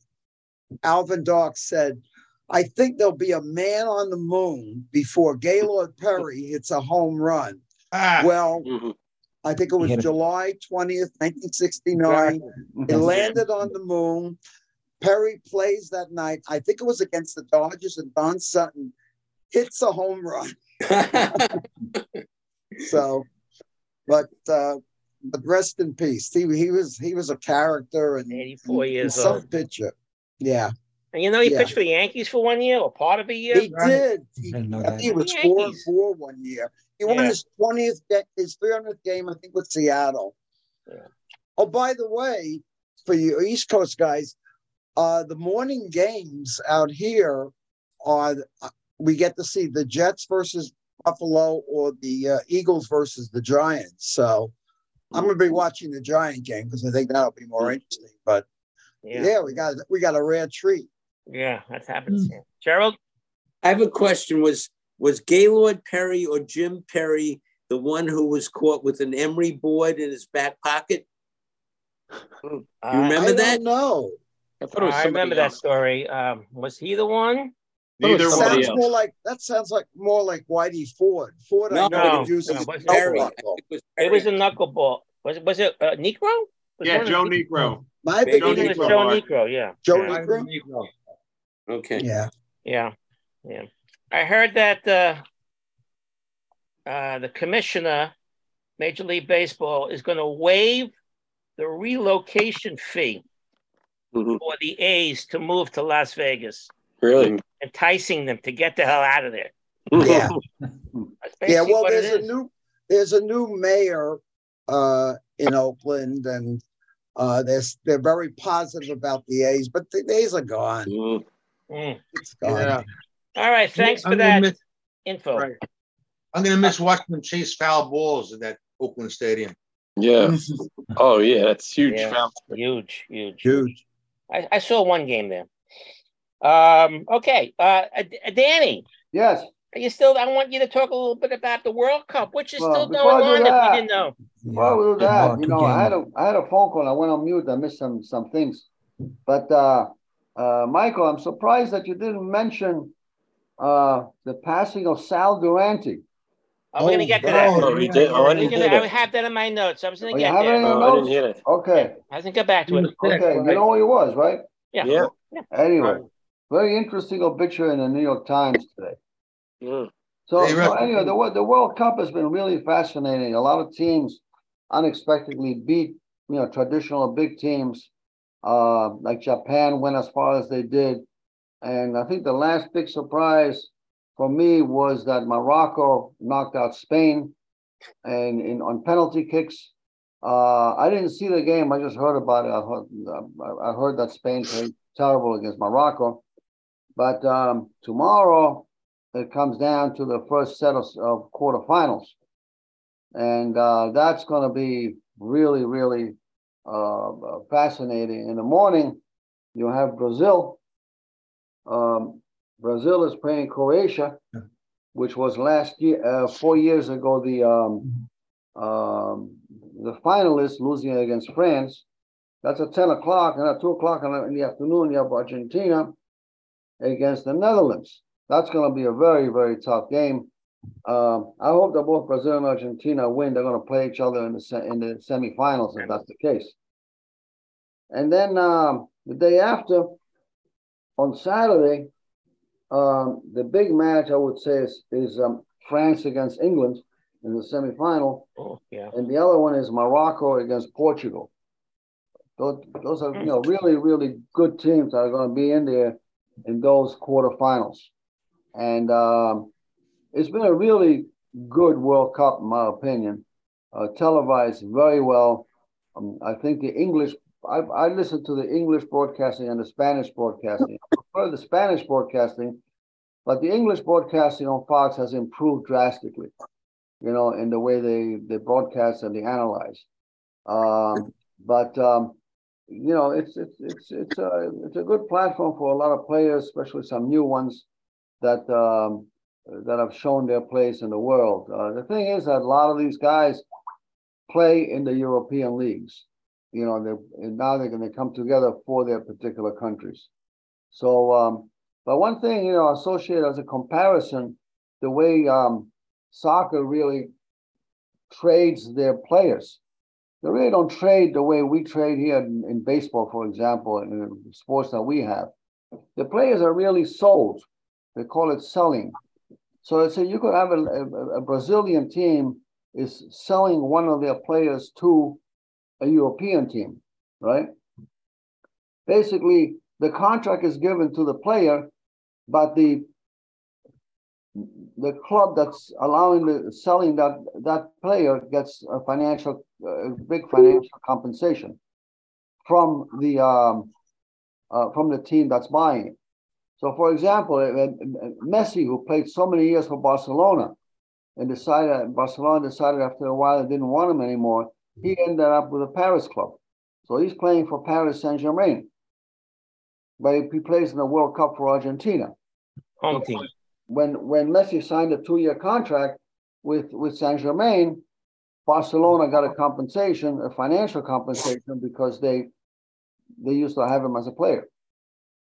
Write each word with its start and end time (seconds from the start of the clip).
Alvin 0.83 1.25
Dark 1.25 1.57
said, 1.59 2.01
I 2.51 2.63
think 2.63 2.97
there'll 2.99 3.13
be 3.17 3.33
a 3.33 3.43
man 3.43 3.87
on 3.87 4.11
the 4.11 4.17
moon 4.17 4.89
before 4.93 5.37
Gaylord 5.37 5.97
Perry 5.97 6.43
hits 6.43 6.71
a 6.71 6.81
home 6.81 7.17
run. 7.17 7.61
Ah, 7.93 8.23
Well, 8.25 8.63
Mhm. 8.63 8.95
I 9.45 9.55
think 9.55 9.73
it 9.73 9.77
was. 9.77 9.91
July 9.97 10.53
20th, 10.71 11.11
1969. 11.19 12.41
It 12.89 12.97
landed 12.97 13.51
on 13.51 13.73
the 13.73 13.81
moon. 13.81 14.39
Perry 15.01 15.41
plays 15.47 15.91
that 15.91 16.13
night. 16.13 16.43
I 16.49 16.61
think 16.61 16.81
it 16.81 16.85
was 16.85 17.01
against 17.01 17.35
the 17.35 17.43
Dodgers, 17.45 17.99
and 17.99 18.15
Don 18.15 18.39
Sutton 18.39 18.93
hits 19.51 19.83
a 19.83 19.91
home 19.91 20.25
run. 20.27 20.53
So, 22.89 23.27
but 24.07 24.27
uh, 24.49 24.77
but 25.23 25.41
rest 25.45 25.79
in 25.81 25.95
peace. 25.95 26.33
He 26.33 26.41
he 26.57 26.71
was 26.71 26.97
he 26.99 27.15
was 27.15 27.31
a 27.31 27.37
character 27.37 28.17
and 28.17 28.33
84 28.33 28.87
years 28.87 29.15
some 29.15 29.37
old. 29.37 29.51
pitcher. 29.51 29.93
Yeah, 30.39 30.71
And 31.13 31.23
you 31.23 31.31
know, 31.31 31.41
he 31.41 31.53
Yeah. 31.53 31.59
pitched 31.59 31.75
for 31.75 31.81
the 31.81 31.87
Yankees 31.87 32.29
for 32.29 32.43
one 32.43 32.63
year 32.63 32.79
or 32.79 32.91
part 32.91 33.21
of 33.21 33.29
a 33.29 33.35
year. 33.35 33.61
he 33.61 33.73
did. 33.87 34.27
He, 34.41 34.53
Didn't 34.53 34.75
I 34.75 34.91
think 34.91 35.01
he 35.03 35.13
was 35.13 35.33
four 35.35 35.67
and 35.67 35.81
four 35.85 36.15
one 36.15 36.43
year. 36.43 36.73
He 36.99 37.05
won 37.05 37.19
Yeah. 37.19 37.29
his 37.29 37.45
twentieth, 37.57 38.01
his 38.37 38.57
three 38.57 38.73
hundredth 38.73 39.03
game, 39.03 39.29
I 39.29 39.35
think, 39.35 39.55
with 39.55 39.71
Seattle. 39.71 40.35
Yeah. 40.87 41.07
Oh, 41.59 41.67
by 41.67 41.95
the 41.95 42.09
way, 42.09 42.61
for 43.07 43.15
you 43.15 43.41
East 43.41 43.69
Coast 43.69 43.99
guys, 43.99 44.37
uh, 44.97 45.25
the 45.25 45.35
morning 45.37 45.89
games 45.91 46.61
out 46.69 46.91
here 46.91 47.49
are 48.05 48.37
uh, 48.63 48.69
we 48.99 49.17
get 49.17 49.37
to 49.37 49.45
see 49.45 49.67
the 49.67 49.85
Jets 49.85 50.27
versus 50.29 50.73
Buffalo 51.05 51.63
or 51.69 51.93
the 52.01 52.29
uh, 52.31 52.39
Eagles 52.49 52.87
versus 52.89 53.29
the 53.31 53.43
Giants. 53.43 54.13
So 54.15 54.53
I'm 55.13 55.25
going 55.25 55.37
to 55.39 55.45
be 55.45 55.51
watching 55.51 55.91
the 55.91 56.01
Giant 56.01 56.45
game 56.45 56.67
because 56.67 56.87
I 56.87 56.91
think 56.91 57.11
that'll 57.11 57.33
be 57.33 57.47
more 57.47 57.73
interesting. 57.73 58.09
But 58.25 58.47
Yeah, 59.03 59.25
yeah, 59.25 59.41
we 59.41 59.55
got 59.55 59.75
we 59.91 59.99
got 60.01 60.15
a 60.15 60.23
rare 60.23 60.49
treat. 60.51 60.89
yeah, 61.27 61.63
that's 61.69 61.89
happened. 61.89 62.31
Gerald, 62.63 62.97
I 63.63 63.69
have 63.71 63.81
a 63.81 63.89
question. 63.89 64.41
Was 64.41 64.71
was 64.99 65.21
Gaylord 65.21 65.85
Perry 65.85 66.27
or 66.27 66.41
Jim 66.41 66.85
Perry 66.93 67.41
the 67.69 67.79
one 67.79 68.07
who 68.07 68.27
was 68.27 68.49
caught 68.49 68.85
with 68.85 69.01
an 69.01 69.15
emery 69.15 69.53
board 69.53 69.99
in 69.99 70.11
his 70.11 70.27
back 70.27 70.61
pocket? 70.63 71.07
You 72.45 72.67
I- 72.83 72.97
remember 72.97 73.31
I 73.31 73.33
that? 73.33 73.63
don't. 73.65 74.13
I 74.61 74.67
thought 74.67 74.83
it 74.83 74.87
was 74.87 74.95
I 74.95 75.03
somebody 75.05 75.31
remember 75.31 75.35
that 75.37 75.53
story. 75.53 76.09
Um, 76.09 76.47
was 76.53 76.79
he 76.79 76.95
the 76.95 77.07
one? 77.07 77.53
Neither 77.99 78.27
It 78.27 78.31
sounds 78.31 78.69
else. 78.69 78.77
more 78.79 78.91
like 78.91 79.13
that 79.25 79.41
sounds 79.41 79.71
like 79.71 79.87
more 79.95 80.23
like 80.23 80.45
Whitey 80.49 80.89
Ford. 80.97 81.35
Ford, 81.49 81.73
I 81.73 81.77
No, 81.77 81.89
know, 81.89 82.23
no, 82.23 82.27
uses 82.27 82.55
no, 82.55 82.61
it 82.61 82.67
wasn't 82.67 82.89
Perry. 82.89 83.21
I 83.21 83.25
knuckle. 83.25 83.57
think 83.57 83.59
it 83.59 83.75
was 83.75 83.81
It 84.07 84.13
was 84.13 84.27
a 84.27 84.31
knuckleball. 84.31 85.01
Was 85.25 85.37
it? 85.37 85.45
Was 85.45 85.59
it 85.59 85.77
uh, 85.81 85.91
Niekro? 85.97 86.21
Was 86.79 86.89
Yeah, 86.89 87.05
Joe 87.05 87.25
Niekro. 87.25 87.85
My 88.05 88.25
big 88.25 88.41
Joe 88.41 88.55
Niekro. 88.55 88.89
Joe 88.89 89.07
Niekro. 89.07 89.53
Yeah. 89.53 89.73
Joe 89.85 90.03
yeah. 90.03 90.21
Niekro. 90.27 90.87
Okay. 91.69 92.01
Yeah. 92.03 92.29
Yeah, 92.65 92.93
yeah. 93.45 93.63
I 94.13 94.25
heard 94.25 94.55
that 94.55 94.87
uh, 94.87 95.17
uh, 96.89 97.19
the 97.21 97.29
commissioner 97.29 98.13
Major 98.79 99.05
League 99.05 99.27
Baseball 99.27 99.89
is 99.89 100.03
going 100.03 100.19
to 100.19 100.27
waive 100.27 100.91
the 101.57 101.67
relocation 101.69 102.77
fee 102.77 103.23
Mhm. 104.15 104.39
for 104.39 104.55
the 104.61 104.79
A's 104.79 105.25
to 105.27 105.39
move 105.39 105.71
to 105.73 105.83
Las 105.83 106.13
Vegas, 106.15 106.69
Really? 107.01 107.39
enticing 107.63 108.27
them 108.27 108.39
to 108.45 108.53
get 108.53 108.77
the 108.77 108.85
hell 108.85 109.01
out 109.01 109.25
of 109.25 109.33
there. 109.33 109.51
Yeah. 109.93 110.29
Yeah, 111.47 111.63
well, 111.63 111.85
there's 111.89 112.05
a 112.13 112.19
is. 112.21 112.27
new 112.27 112.51
there's 112.89 113.13
a 113.13 113.21
new 113.21 113.57
mayor 113.57 114.19
uh 114.69 115.15
in 115.39 115.55
Oakland 115.55 116.25
and 116.27 116.61
uh 117.17 117.43
they're 117.43 117.63
they're 117.85 118.01
very 118.01 118.31
positive 118.33 118.91
about 118.97 119.25
the 119.27 119.43
A's, 119.45 119.69
but 119.69 119.91
the 119.91 120.05
A's 120.11 120.35
are 120.35 120.41
gone. 120.43 120.87
Mm. 120.87 121.25
Mm. 121.71 122.01
It's 122.15 122.35
gone. 122.35 122.61
Yeah. 122.61 122.83
All 123.37 123.51
right, 123.51 123.71
thanks 123.71 124.05
I'm 124.05 124.13
for 124.13 124.17
that 124.17 124.41
miss- 124.43 124.59
info. 125.05 125.37
Right. 125.39 125.57
I'm 126.35 126.43
gonna 126.43 126.57
miss 126.57 126.81
watching 126.81 127.07
them 127.11 127.23
chase 127.23 127.55
foul 127.55 127.91
balls 127.91 128.33
in 128.33 128.41
that 128.41 128.59
Oakland 128.81 129.13
Stadium. 129.13 129.53
Yeah. 129.97 130.37
Oh 130.97 131.19
yeah, 131.19 131.45
that's 131.45 131.73
huge. 131.73 131.95
Yeah, 131.99 132.11
foul. 132.11 132.33
huge, 132.55 133.05
huge. 133.09 133.41
Huge. 133.41 133.87
I, 134.31 134.47
I 134.53 134.59
saw 134.59 134.83
one 134.83 135.07
game 135.07 135.31
there. 135.31 135.47
Um, 136.43 137.05
okay, 137.11 137.55
uh, 137.59 137.85
uh, 137.97 138.03
Danny, 138.35 138.85
Yes. 139.13 139.43
are 139.75 139.79
you 139.79 139.89
still? 139.89 140.17
I 140.19 140.27
want 140.27 140.53
you 140.53 140.59
to 140.61 140.67
talk 140.67 140.91
a 140.91 140.95
little 140.95 141.15
bit 141.15 141.33
about 141.33 141.65
the 141.65 141.71
World 141.71 142.07
Cup, 142.09 142.35
which 142.35 142.53
is 142.53 142.61
Well, 142.61 142.75
still 142.75 142.89
going 142.89 143.39
do 143.39 143.47
on. 143.47 143.47
If 143.47 143.65
you 143.65 143.81
didn't 143.81 143.91
know, 143.91 144.17
Well, 144.45 144.77
with 144.77 144.99
Good 144.99 145.09
that, 145.09 145.41
you 145.41 145.47
know, 145.47 145.65
I 145.65 145.83
had 145.83 145.93
a 145.93 146.05
I 146.17 146.27
had 146.27 146.37
a 146.37 146.43
phone 146.43 146.71
call. 146.71 146.87
I 146.89 146.93
went 146.93 147.13
on 147.13 147.25
mute. 147.25 147.49
I 147.49 147.57
missed 147.57 147.79
some 147.79 148.03
some 148.03 148.29
things. 148.31 148.67
But 149.27 149.51
uh, 149.51 149.87
uh, 150.37 150.67
Michael, 150.69 151.09
I'm 151.09 151.19
surprised 151.21 151.73
that 151.73 151.87
you 151.87 151.95
didn't 151.95 152.29
mention 152.31 152.93
uh, 153.63 154.07
the 154.25 154.35
passing 154.35 154.87
of 154.87 155.01
Sal 155.01 155.41
Durante. 155.41 156.01
oh, 156.75 156.85
we're 156.85 156.93
gonna 156.93 157.05
Oh, 157.05 157.07
get 157.07 157.21
to 157.23 157.27
that. 157.29 157.49
Oh, 157.49 157.77
he 157.77 157.89
did. 157.89 158.11
Oh, 158.11 158.15
I 158.15 158.21
We're 158.29 158.35
didn't 158.35 158.51
gonna- 158.51 158.69
hear 158.69 158.81
I 158.81 158.87
have 158.87 159.13
that 159.13 159.25
in 159.25 159.33
my 159.33 159.49
notes. 159.49 159.85
I 159.85 159.89
was 159.91 160.01
gonna 160.01 160.13
Oh, 160.13 160.17
you 160.17 160.21
get 160.25 160.33
have 160.35 160.45
it 160.45 160.49
in 160.49 160.63
there. 160.63 160.71
your 160.73 160.73
Oh, 160.73 160.83
I 160.83 160.87
didn't 160.87 160.97
notes? 161.05 161.09
hear 161.09 161.23
that. 161.29 161.41
Okay. 161.47 161.95
Hasn't 162.11 162.35
got 162.35 162.47
back 162.47 162.67
to 162.67 162.77
it. 162.79 162.95
Okay. 163.05 163.35
You 163.35 163.43
know 163.45 163.69
who 163.71 163.77
he 163.77 163.83
was, 163.83 164.15
right? 164.17 164.41
Yeah. 164.73 164.85
Yeah. 164.87 165.07
Anyway, 165.55 165.99
very 166.51 166.77
interesting 166.77 167.23
obituary 167.23 167.73
in 167.75 167.79
the 167.79 167.89
New 167.89 168.01
York 168.03 168.27
Times 168.27 168.67
today. 168.79 168.95
Mm. 169.63 169.89
So, 170.27 170.45
Hey, 170.45 170.53
so 170.55 170.73
anyway, 170.75 171.05
the, 171.05 171.31
the 171.35 171.43
World 171.45 171.77
Cup 171.77 171.99
has 171.99 172.11
been 172.11 172.31
really 172.31 172.61
fascinating. 172.65 173.35
A 173.35 173.41
lot 173.41 173.61
of 173.61 173.73
teams 173.73 174.21
unexpectedly 174.71 175.55
beat, 175.55 175.95
you 176.29 176.37
know, 176.37 176.49
traditional 176.49 177.13
big 177.13 177.39
teams. 177.39 177.91
Uh, 178.45 178.95
like 178.95 179.21
Japan 179.21 179.81
went 179.81 179.95
as 179.97 180.09
far 180.09 180.39
as 180.39 180.49
they 180.49 180.63
did. 180.63 180.99
And 181.63 181.97
I 181.97 182.05
think 182.05 182.25
the 182.25 182.33
last 182.33 182.73
big 182.75 182.89
surprise 182.89 183.69
for 184.17 184.29
me 184.29 184.63
was 184.63 185.05
that 185.07 185.27
Morocco 185.27 186.13
knocked 186.21 186.57
out 186.57 186.75
Spain 186.75 187.35
and 188.05 188.41
in 188.41 188.61
on 188.61 188.83
penalty 188.83 189.25
kicks. 189.25 189.71
Uh, 190.23 190.75
I 190.75 190.91
didn't 190.91 191.11
see 191.11 191.29
the 191.29 191.43
game. 191.43 191.73
I 191.73 191.81
just 191.81 191.97
heard 191.97 192.17
about 192.17 192.45
it. 192.45 192.51
I 192.51 192.61
heard, 192.61 193.61
I 193.61 193.73
heard 193.73 193.99
that 193.99 194.13
Spain 194.13 194.45
played 194.45 194.75
terrible 194.97 195.35
against 195.35 195.59
Morocco. 195.59 196.23
But 196.97 197.25
um, 197.25 197.71
tomorrow 197.83 198.67
it 199.15 199.33
comes 199.33 199.59
down 199.59 199.95
to 199.97 200.05
the 200.05 200.25
first 200.29 200.59
set 200.59 200.75
of, 200.75 200.85
of 201.01 201.31
quarterfinals. 201.33 202.05
And 203.15 203.57
uh, 203.57 203.93
that's 203.93 204.25
going 204.25 204.49
to 204.49 204.55
be 204.55 204.95
really, 205.19 205.65
really 205.65 206.15
uh, 206.67 207.11
fascinating. 207.51 208.29
In 208.29 208.37
the 208.37 208.43
morning, 208.43 209.01
you 209.55 209.69
have 209.69 209.99
Brazil. 209.99 210.59
Um, 211.67 212.21
Brazil 212.61 213.05
is 213.05 213.15
playing 213.21 213.49
Croatia, 213.49 214.17
which 214.93 215.17
was 215.17 215.37
last 215.39 215.81
year, 215.81 216.05
uh, 216.05 216.29
four 216.29 216.57
years 216.57 216.89
ago, 216.89 217.21
the 217.25 217.43
um, 217.45 218.09
um, 218.55 219.37
the 219.83 219.95
finalists 220.05 220.61
losing 220.61 220.97
against 220.97 221.33
France. 221.33 221.85
That's 222.43 222.61
at 222.61 222.75
10 222.75 222.91
o'clock, 222.91 223.37
and 223.39 223.49
at 223.49 223.61
2 223.61 223.71
o'clock 223.71 224.03
in 224.05 224.13
the- 224.13 224.25
in 224.25 224.35
the 224.35 224.43
afternoon, 224.43 224.91
you 224.91 224.99
have 224.99 225.13
Argentina 225.13 225.93
against 226.81 227.25
the 227.25 227.33
Netherlands. 227.33 228.03
That's 228.29 228.51
going 228.51 228.69
to 228.71 228.75
be 228.75 228.85
a 228.85 228.93
very, 228.93 229.29
very 229.29 229.57
tough 229.61 229.89
game. 229.91 230.31
Um, 230.87 231.33
I 231.41 231.51
hope 231.51 231.73
that 231.75 231.83
both 231.85 232.07
Brazil 232.07 232.37
and 232.37 232.47
Argentina 232.47 233.09
win. 233.09 233.35
They're 233.35 233.43
going 233.43 233.61
to 233.61 233.67
play 233.67 233.89
each 233.89 234.01
other 234.01 234.27
in 234.27 234.33
the 234.35 234.65
in 234.67 234.79
the 234.81 234.95
semifinals 235.09 235.75
if 235.79 235.89
that's 235.89 236.07
the 236.07 236.17
case. 236.17 236.53
And 237.91 238.13
then 238.13 238.37
um, 238.39 238.89
the 239.07 239.15
day 239.15 239.39
after, 239.41 239.85
on 240.99 241.17
Saturday, 241.17 241.89
um, 242.71 243.23
the 243.33 243.45
big 243.45 243.71
match 243.73 244.11
I 244.11 244.17
would 244.17 244.39
say 244.39 244.59
is, 244.59 244.85
is 244.93 245.19
um, 245.21 245.43
France 245.69 246.05
against 246.05 246.41
England 246.41 246.79
in 247.25 247.35
the 247.37 247.43
semifinal, 247.43 248.25
Oh, 248.39 248.61
yeah. 248.71 248.89
and 248.95 249.09
the 249.09 249.17
other 249.17 249.39
one 249.39 249.55
is 249.55 249.71
Morocco 249.71 250.39
against 250.39 250.75
Portugal. 250.75 251.31
Those, 252.39 252.63
those 252.83 253.03
are 253.03 253.15
you 253.15 253.27
know 253.27 253.41
really 253.41 253.77
really 253.77 254.17
good 254.33 254.59
teams 254.59 254.93
that 254.93 254.99
are 254.99 255.11
going 255.11 255.29
to 255.29 255.35
be 255.35 255.53
in 255.53 255.65
there 255.67 255.99
in 256.47 256.61
those 256.61 256.97
quarterfinals, 256.97 257.79
and 258.55 258.91
um, 258.91 259.53
it's 260.13 260.31
been 260.31 260.43
a 260.45 260.53
really 260.53 261.07
good 261.49 261.79
World 261.79 262.15
Cup 262.17 262.39
in 262.41 262.47
my 262.47 262.67
opinion, 262.69 263.25
uh, 263.73 263.89
televised 263.97 264.65
very 264.67 265.01
well. 265.01 265.47
Um, 265.95 266.19
I 266.23 266.35
think 266.35 266.61
the 266.61 266.69
English. 266.75 267.15
I, 267.49 267.59
I 267.59 267.89
listen 267.89 268.25
to 268.25 268.35
the 268.37 268.49
English 268.49 268.85
broadcasting 268.85 269.49
and 269.49 269.59
the 269.59 269.67
Spanish 269.67 270.11
broadcasting. 270.11 270.79
I 270.93 270.97
prefer 270.97 271.31
the 271.31 271.39
Spanish 271.39 271.85
broadcasting, 271.87 272.61
but 273.27 273.41
the 273.41 273.51
English 273.51 273.81
broadcasting 273.81 274.47
on 274.47 274.65
Fox 274.67 274.97
has 274.97 275.15
improved 275.15 275.67
drastically. 275.67 276.29
You 277.01 277.13
know, 277.13 277.33
in 277.33 277.51
the 277.51 277.59
way 277.59 277.81
they 277.81 278.19
they 278.29 278.37
broadcast 278.37 279.03
and 279.03 279.15
they 279.15 279.23
analyze. 279.23 279.85
Um, 280.47 281.13
but 281.45 281.77
um, 281.77 282.13
you 282.69 282.95
know, 282.95 283.11
it's 283.11 283.37
it's 283.37 283.57
it's 283.61 283.91
it's 283.91 284.19
a 284.19 284.51
it's 284.65 284.77
a 284.77 284.85
good 284.85 285.09
platform 285.09 285.57
for 285.59 285.73
a 285.73 285.77
lot 285.77 285.93
of 285.93 286.07
players, 286.07 286.45
especially 286.45 286.85
some 286.85 287.09
new 287.09 287.25
ones 287.25 287.65
that 288.21 288.49
um, 288.49 289.07
that 289.67 289.79
have 289.81 289.97
shown 289.97 290.27
their 290.27 290.41
place 290.41 290.83
in 290.83 290.91
the 290.91 290.99
world. 290.99 291.51
Uh, 291.53 291.73
the 291.73 291.83
thing 291.85 292.07
is 292.07 292.27
that 292.27 292.43
a 292.43 292.47
lot 292.47 292.71
of 292.71 292.79
these 292.79 292.99
guys 292.99 293.43
play 294.31 294.71
in 294.71 294.85
the 294.85 294.95
European 294.95 295.57
leagues. 295.57 296.05
You 296.53 296.67
know, 296.67 296.83
they 297.19 297.27
now 297.29 297.59
they're 297.59 297.71
going 297.71 297.89
to 297.89 297.97
come 297.97 298.13
together 298.15 298.53
for 298.67 298.85
their 298.85 299.01
particular 299.01 299.53
countries. 299.53 300.09
So, 300.71 301.13
um, 301.13 301.51
but 301.85 301.99
one 301.99 302.21
thing 302.21 302.47
you 302.47 302.53
know, 302.53 302.73
associated 302.73 303.27
as 303.27 303.39
a 303.39 303.43
comparison, 303.43 304.37
the 304.81 304.91
way 304.91 305.27
um, 305.29 305.71
soccer 306.11 306.65
really 306.65 307.09
trades 308.13 308.75
their 308.75 308.97
players. 308.97 309.59
They 310.23 310.31
really 310.31 310.51
don't 310.51 310.71
trade 310.71 311.15
the 311.15 311.23
way 311.23 311.43
we 311.43 311.65
trade 311.65 311.99
here 311.99 312.19
in, 312.19 312.45
in 312.49 312.63
baseball, 312.63 313.09
for 313.11 313.27
example, 313.27 313.79
in 313.79 314.33
sports 314.33 314.71
that 314.71 314.83
we 314.83 315.01
have. 315.01 315.29
The 315.97 316.05
players 316.05 316.41
are 316.43 316.53
really 316.53 316.85
sold. 316.85 317.43
They 317.97 318.05
call 318.05 318.31
it 318.31 318.43
selling. 318.43 318.93
So, 319.63 319.89
so 319.89 320.03
you 320.03 320.21
could 320.21 320.35
have 320.35 320.51
a, 320.53 320.61
a, 320.63 321.19
a 321.19 321.21
Brazilian 321.21 321.91
team 321.91 322.37
is 322.75 323.05
selling 323.11 323.61
one 323.61 323.89
of 323.89 324.01
their 324.01 324.15
players 324.15 324.73
to 324.79 325.19
a 325.83 325.87
European 325.87 326.49
team, 326.49 326.81
right? 327.21 327.49
Basically, 328.87 329.57
the 329.81 329.91
contract 329.91 330.45
is 330.45 330.57
given 330.57 330.95
to 330.95 331.05
the 331.05 331.15
player, 331.15 331.69
but 332.29 332.55
the 332.55 332.85
the 334.79 334.93
club 335.07 335.37
that's 335.37 335.73
allowing 335.81 336.25
the 336.25 336.51
selling 336.51 336.97
that 336.97 337.15
that 337.45 337.69
player 337.83 338.21
gets 338.31 338.65
a 338.71 338.81
financial 338.85 339.45
uh, 339.69 339.91
big 340.09 340.23
financial 340.31 340.79
compensation 340.87 341.59
from 342.47 342.87
the 343.01 343.21
um, 343.21 343.71
uh, 344.51 344.71
from 344.73 344.91
the 344.91 344.99
team 344.99 345.29
that's 345.29 345.49
buying 345.49 345.89
it. 345.89 345.97
So, 346.59 346.73
for 346.77 346.93
example, 346.93 347.37
Messi, 348.25 348.65
who 348.65 348.85
played 348.87 349.09
so 349.09 349.27
many 349.27 349.49
years 349.49 349.67
for 349.67 349.81
Barcelona, 349.81 350.51
and 351.17 351.29
decided 351.29 351.95
Barcelona 351.95 352.49
decided 352.49 352.81
after 352.81 353.07
a 353.07 353.15
while 353.15 353.43
they 353.43 353.49
didn't 353.49 353.67
want 353.67 353.91
him 353.91 354.01
anymore, 354.01 354.51
he 354.81 354.97
ended 355.07 355.27
up 355.27 355.51
with 355.51 355.63
a 355.63 355.67
Paris 355.67 356.09
club. 356.09 356.31
So 356.85 356.99
he's 356.99 357.15
playing 357.15 357.47
for 357.47 357.63
Paris 357.63 358.01
Saint 358.01 358.21
Germain, 358.21 358.69
but 360.01 360.15
he 360.33 360.41
plays 360.41 360.73
in 360.73 360.79
the 360.79 360.87
World 360.87 361.17
Cup 361.17 361.35
for 361.37 361.49
Argentina. 361.49 362.09
Home 362.81 363.03
team. 363.05 363.21
When 363.67 364.07
when 364.07 364.29
Messi 364.29 364.63
signed 364.63 364.93
a 364.93 364.99
two-year 364.99 365.37
contract 365.37 365.99
with 366.43 366.67
with 366.73 366.97
Saint 366.97 367.21
Germain, 367.21 367.83
Barcelona 368.47 369.11
got 369.11 369.25
a 369.25 369.35
compensation, 369.35 370.21
a 370.23 370.31
financial 370.31 370.83
compensation, 370.83 371.61
because 371.63 372.01
they 372.01 372.25
they 373.25 373.33
used 373.33 373.55
to 373.57 373.67
have 373.67 373.85
him 373.85 373.97
as 373.97 374.07
a 374.07 374.13
player. 374.13 374.49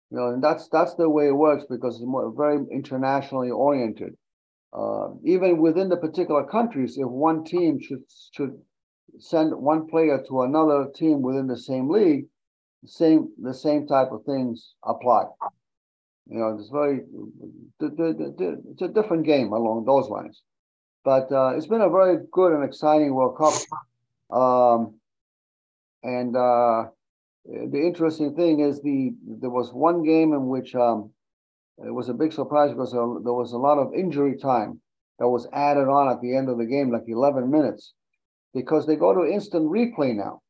You 0.10 0.18
know, 0.18 0.28
and 0.30 0.44
that's 0.44 0.70
that's 0.70 0.96
the 0.96 1.10
way 1.10 1.28
it 1.28 1.36
works 1.36 1.66
because 1.70 1.96
it's 1.96 2.06
more 2.06 2.32
very 2.36 2.60
internationally 2.72 3.52
oriented. 3.52 4.16
Uh, 4.72 5.10
even 5.24 5.58
within 5.58 5.90
the 5.90 5.98
particular 5.98 6.46
countries, 6.46 6.98
if 6.98 7.08
one 7.08 7.44
team 7.44 7.80
should 7.80 8.04
should 8.32 8.60
send 9.20 9.54
one 9.54 9.88
player 9.88 10.24
to 10.28 10.42
another 10.44 10.88
team 10.96 11.22
within 11.22 11.48
the 11.48 11.58
same 11.58 11.90
league, 11.90 12.26
the 12.82 12.90
same 12.90 13.30
the 13.42 13.54
same 13.54 13.88
type 13.88 14.12
of 14.12 14.24
things 14.26 14.74
apply. 14.84 15.26
You 16.28 16.40
know, 16.40 16.58
it's 16.58 16.70
very 16.70 17.02
it's 17.80 18.82
a 18.82 18.88
different 18.88 19.26
game 19.26 19.52
along 19.52 19.86
those 19.86 20.10
lines. 20.10 20.42
But 21.04 21.32
uh, 21.32 21.54
it's 21.56 21.68
been 21.68 21.82
a 21.82 21.90
very 21.90 22.18
good 22.32 22.54
and 22.54 22.64
exciting 22.64 23.14
World 23.14 23.38
Cup. 23.38 23.54
Um, 24.36 24.96
and 26.02 26.36
uh, 26.36 26.86
the 27.46 27.82
interesting 27.82 28.36
thing 28.36 28.62
is 28.62 28.82
the 28.82 29.14
there 29.28 29.50
was 29.50 29.74
one 29.74 30.04
game 30.04 30.34
in 30.34 30.48
which 30.48 30.76
um, 30.76 31.12
it 31.78 31.92
was 31.92 32.10
a 32.10 32.14
big 32.14 32.32
surprise 32.32 32.72
because 32.72 32.92
there, 32.92 33.02
was 33.02 33.52
a 33.52 33.58
lot 33.58 33.78
of 33.78 33.94
injury 33.94 34.38
time 34.38 34.80
that 35.20 35.28
was 35.28 35.48
added 35.54 35.88
on 35.88 36.10
at 36.10 36.22
the 36.22 36.36
end 36.36 36.50
of 36.50 36.58
the 36.58 36.66
game, 36.66 36.92
like 36.92 37.04
11 37.08 37.50
minutes, 37.50 37.94
because 38.54 38.86
they 38.86 38.96
go 38.96 39.14
to 39.14 39.32
instant 39.32 39.66
replay 39.66 40.16
now. 40.16 40.42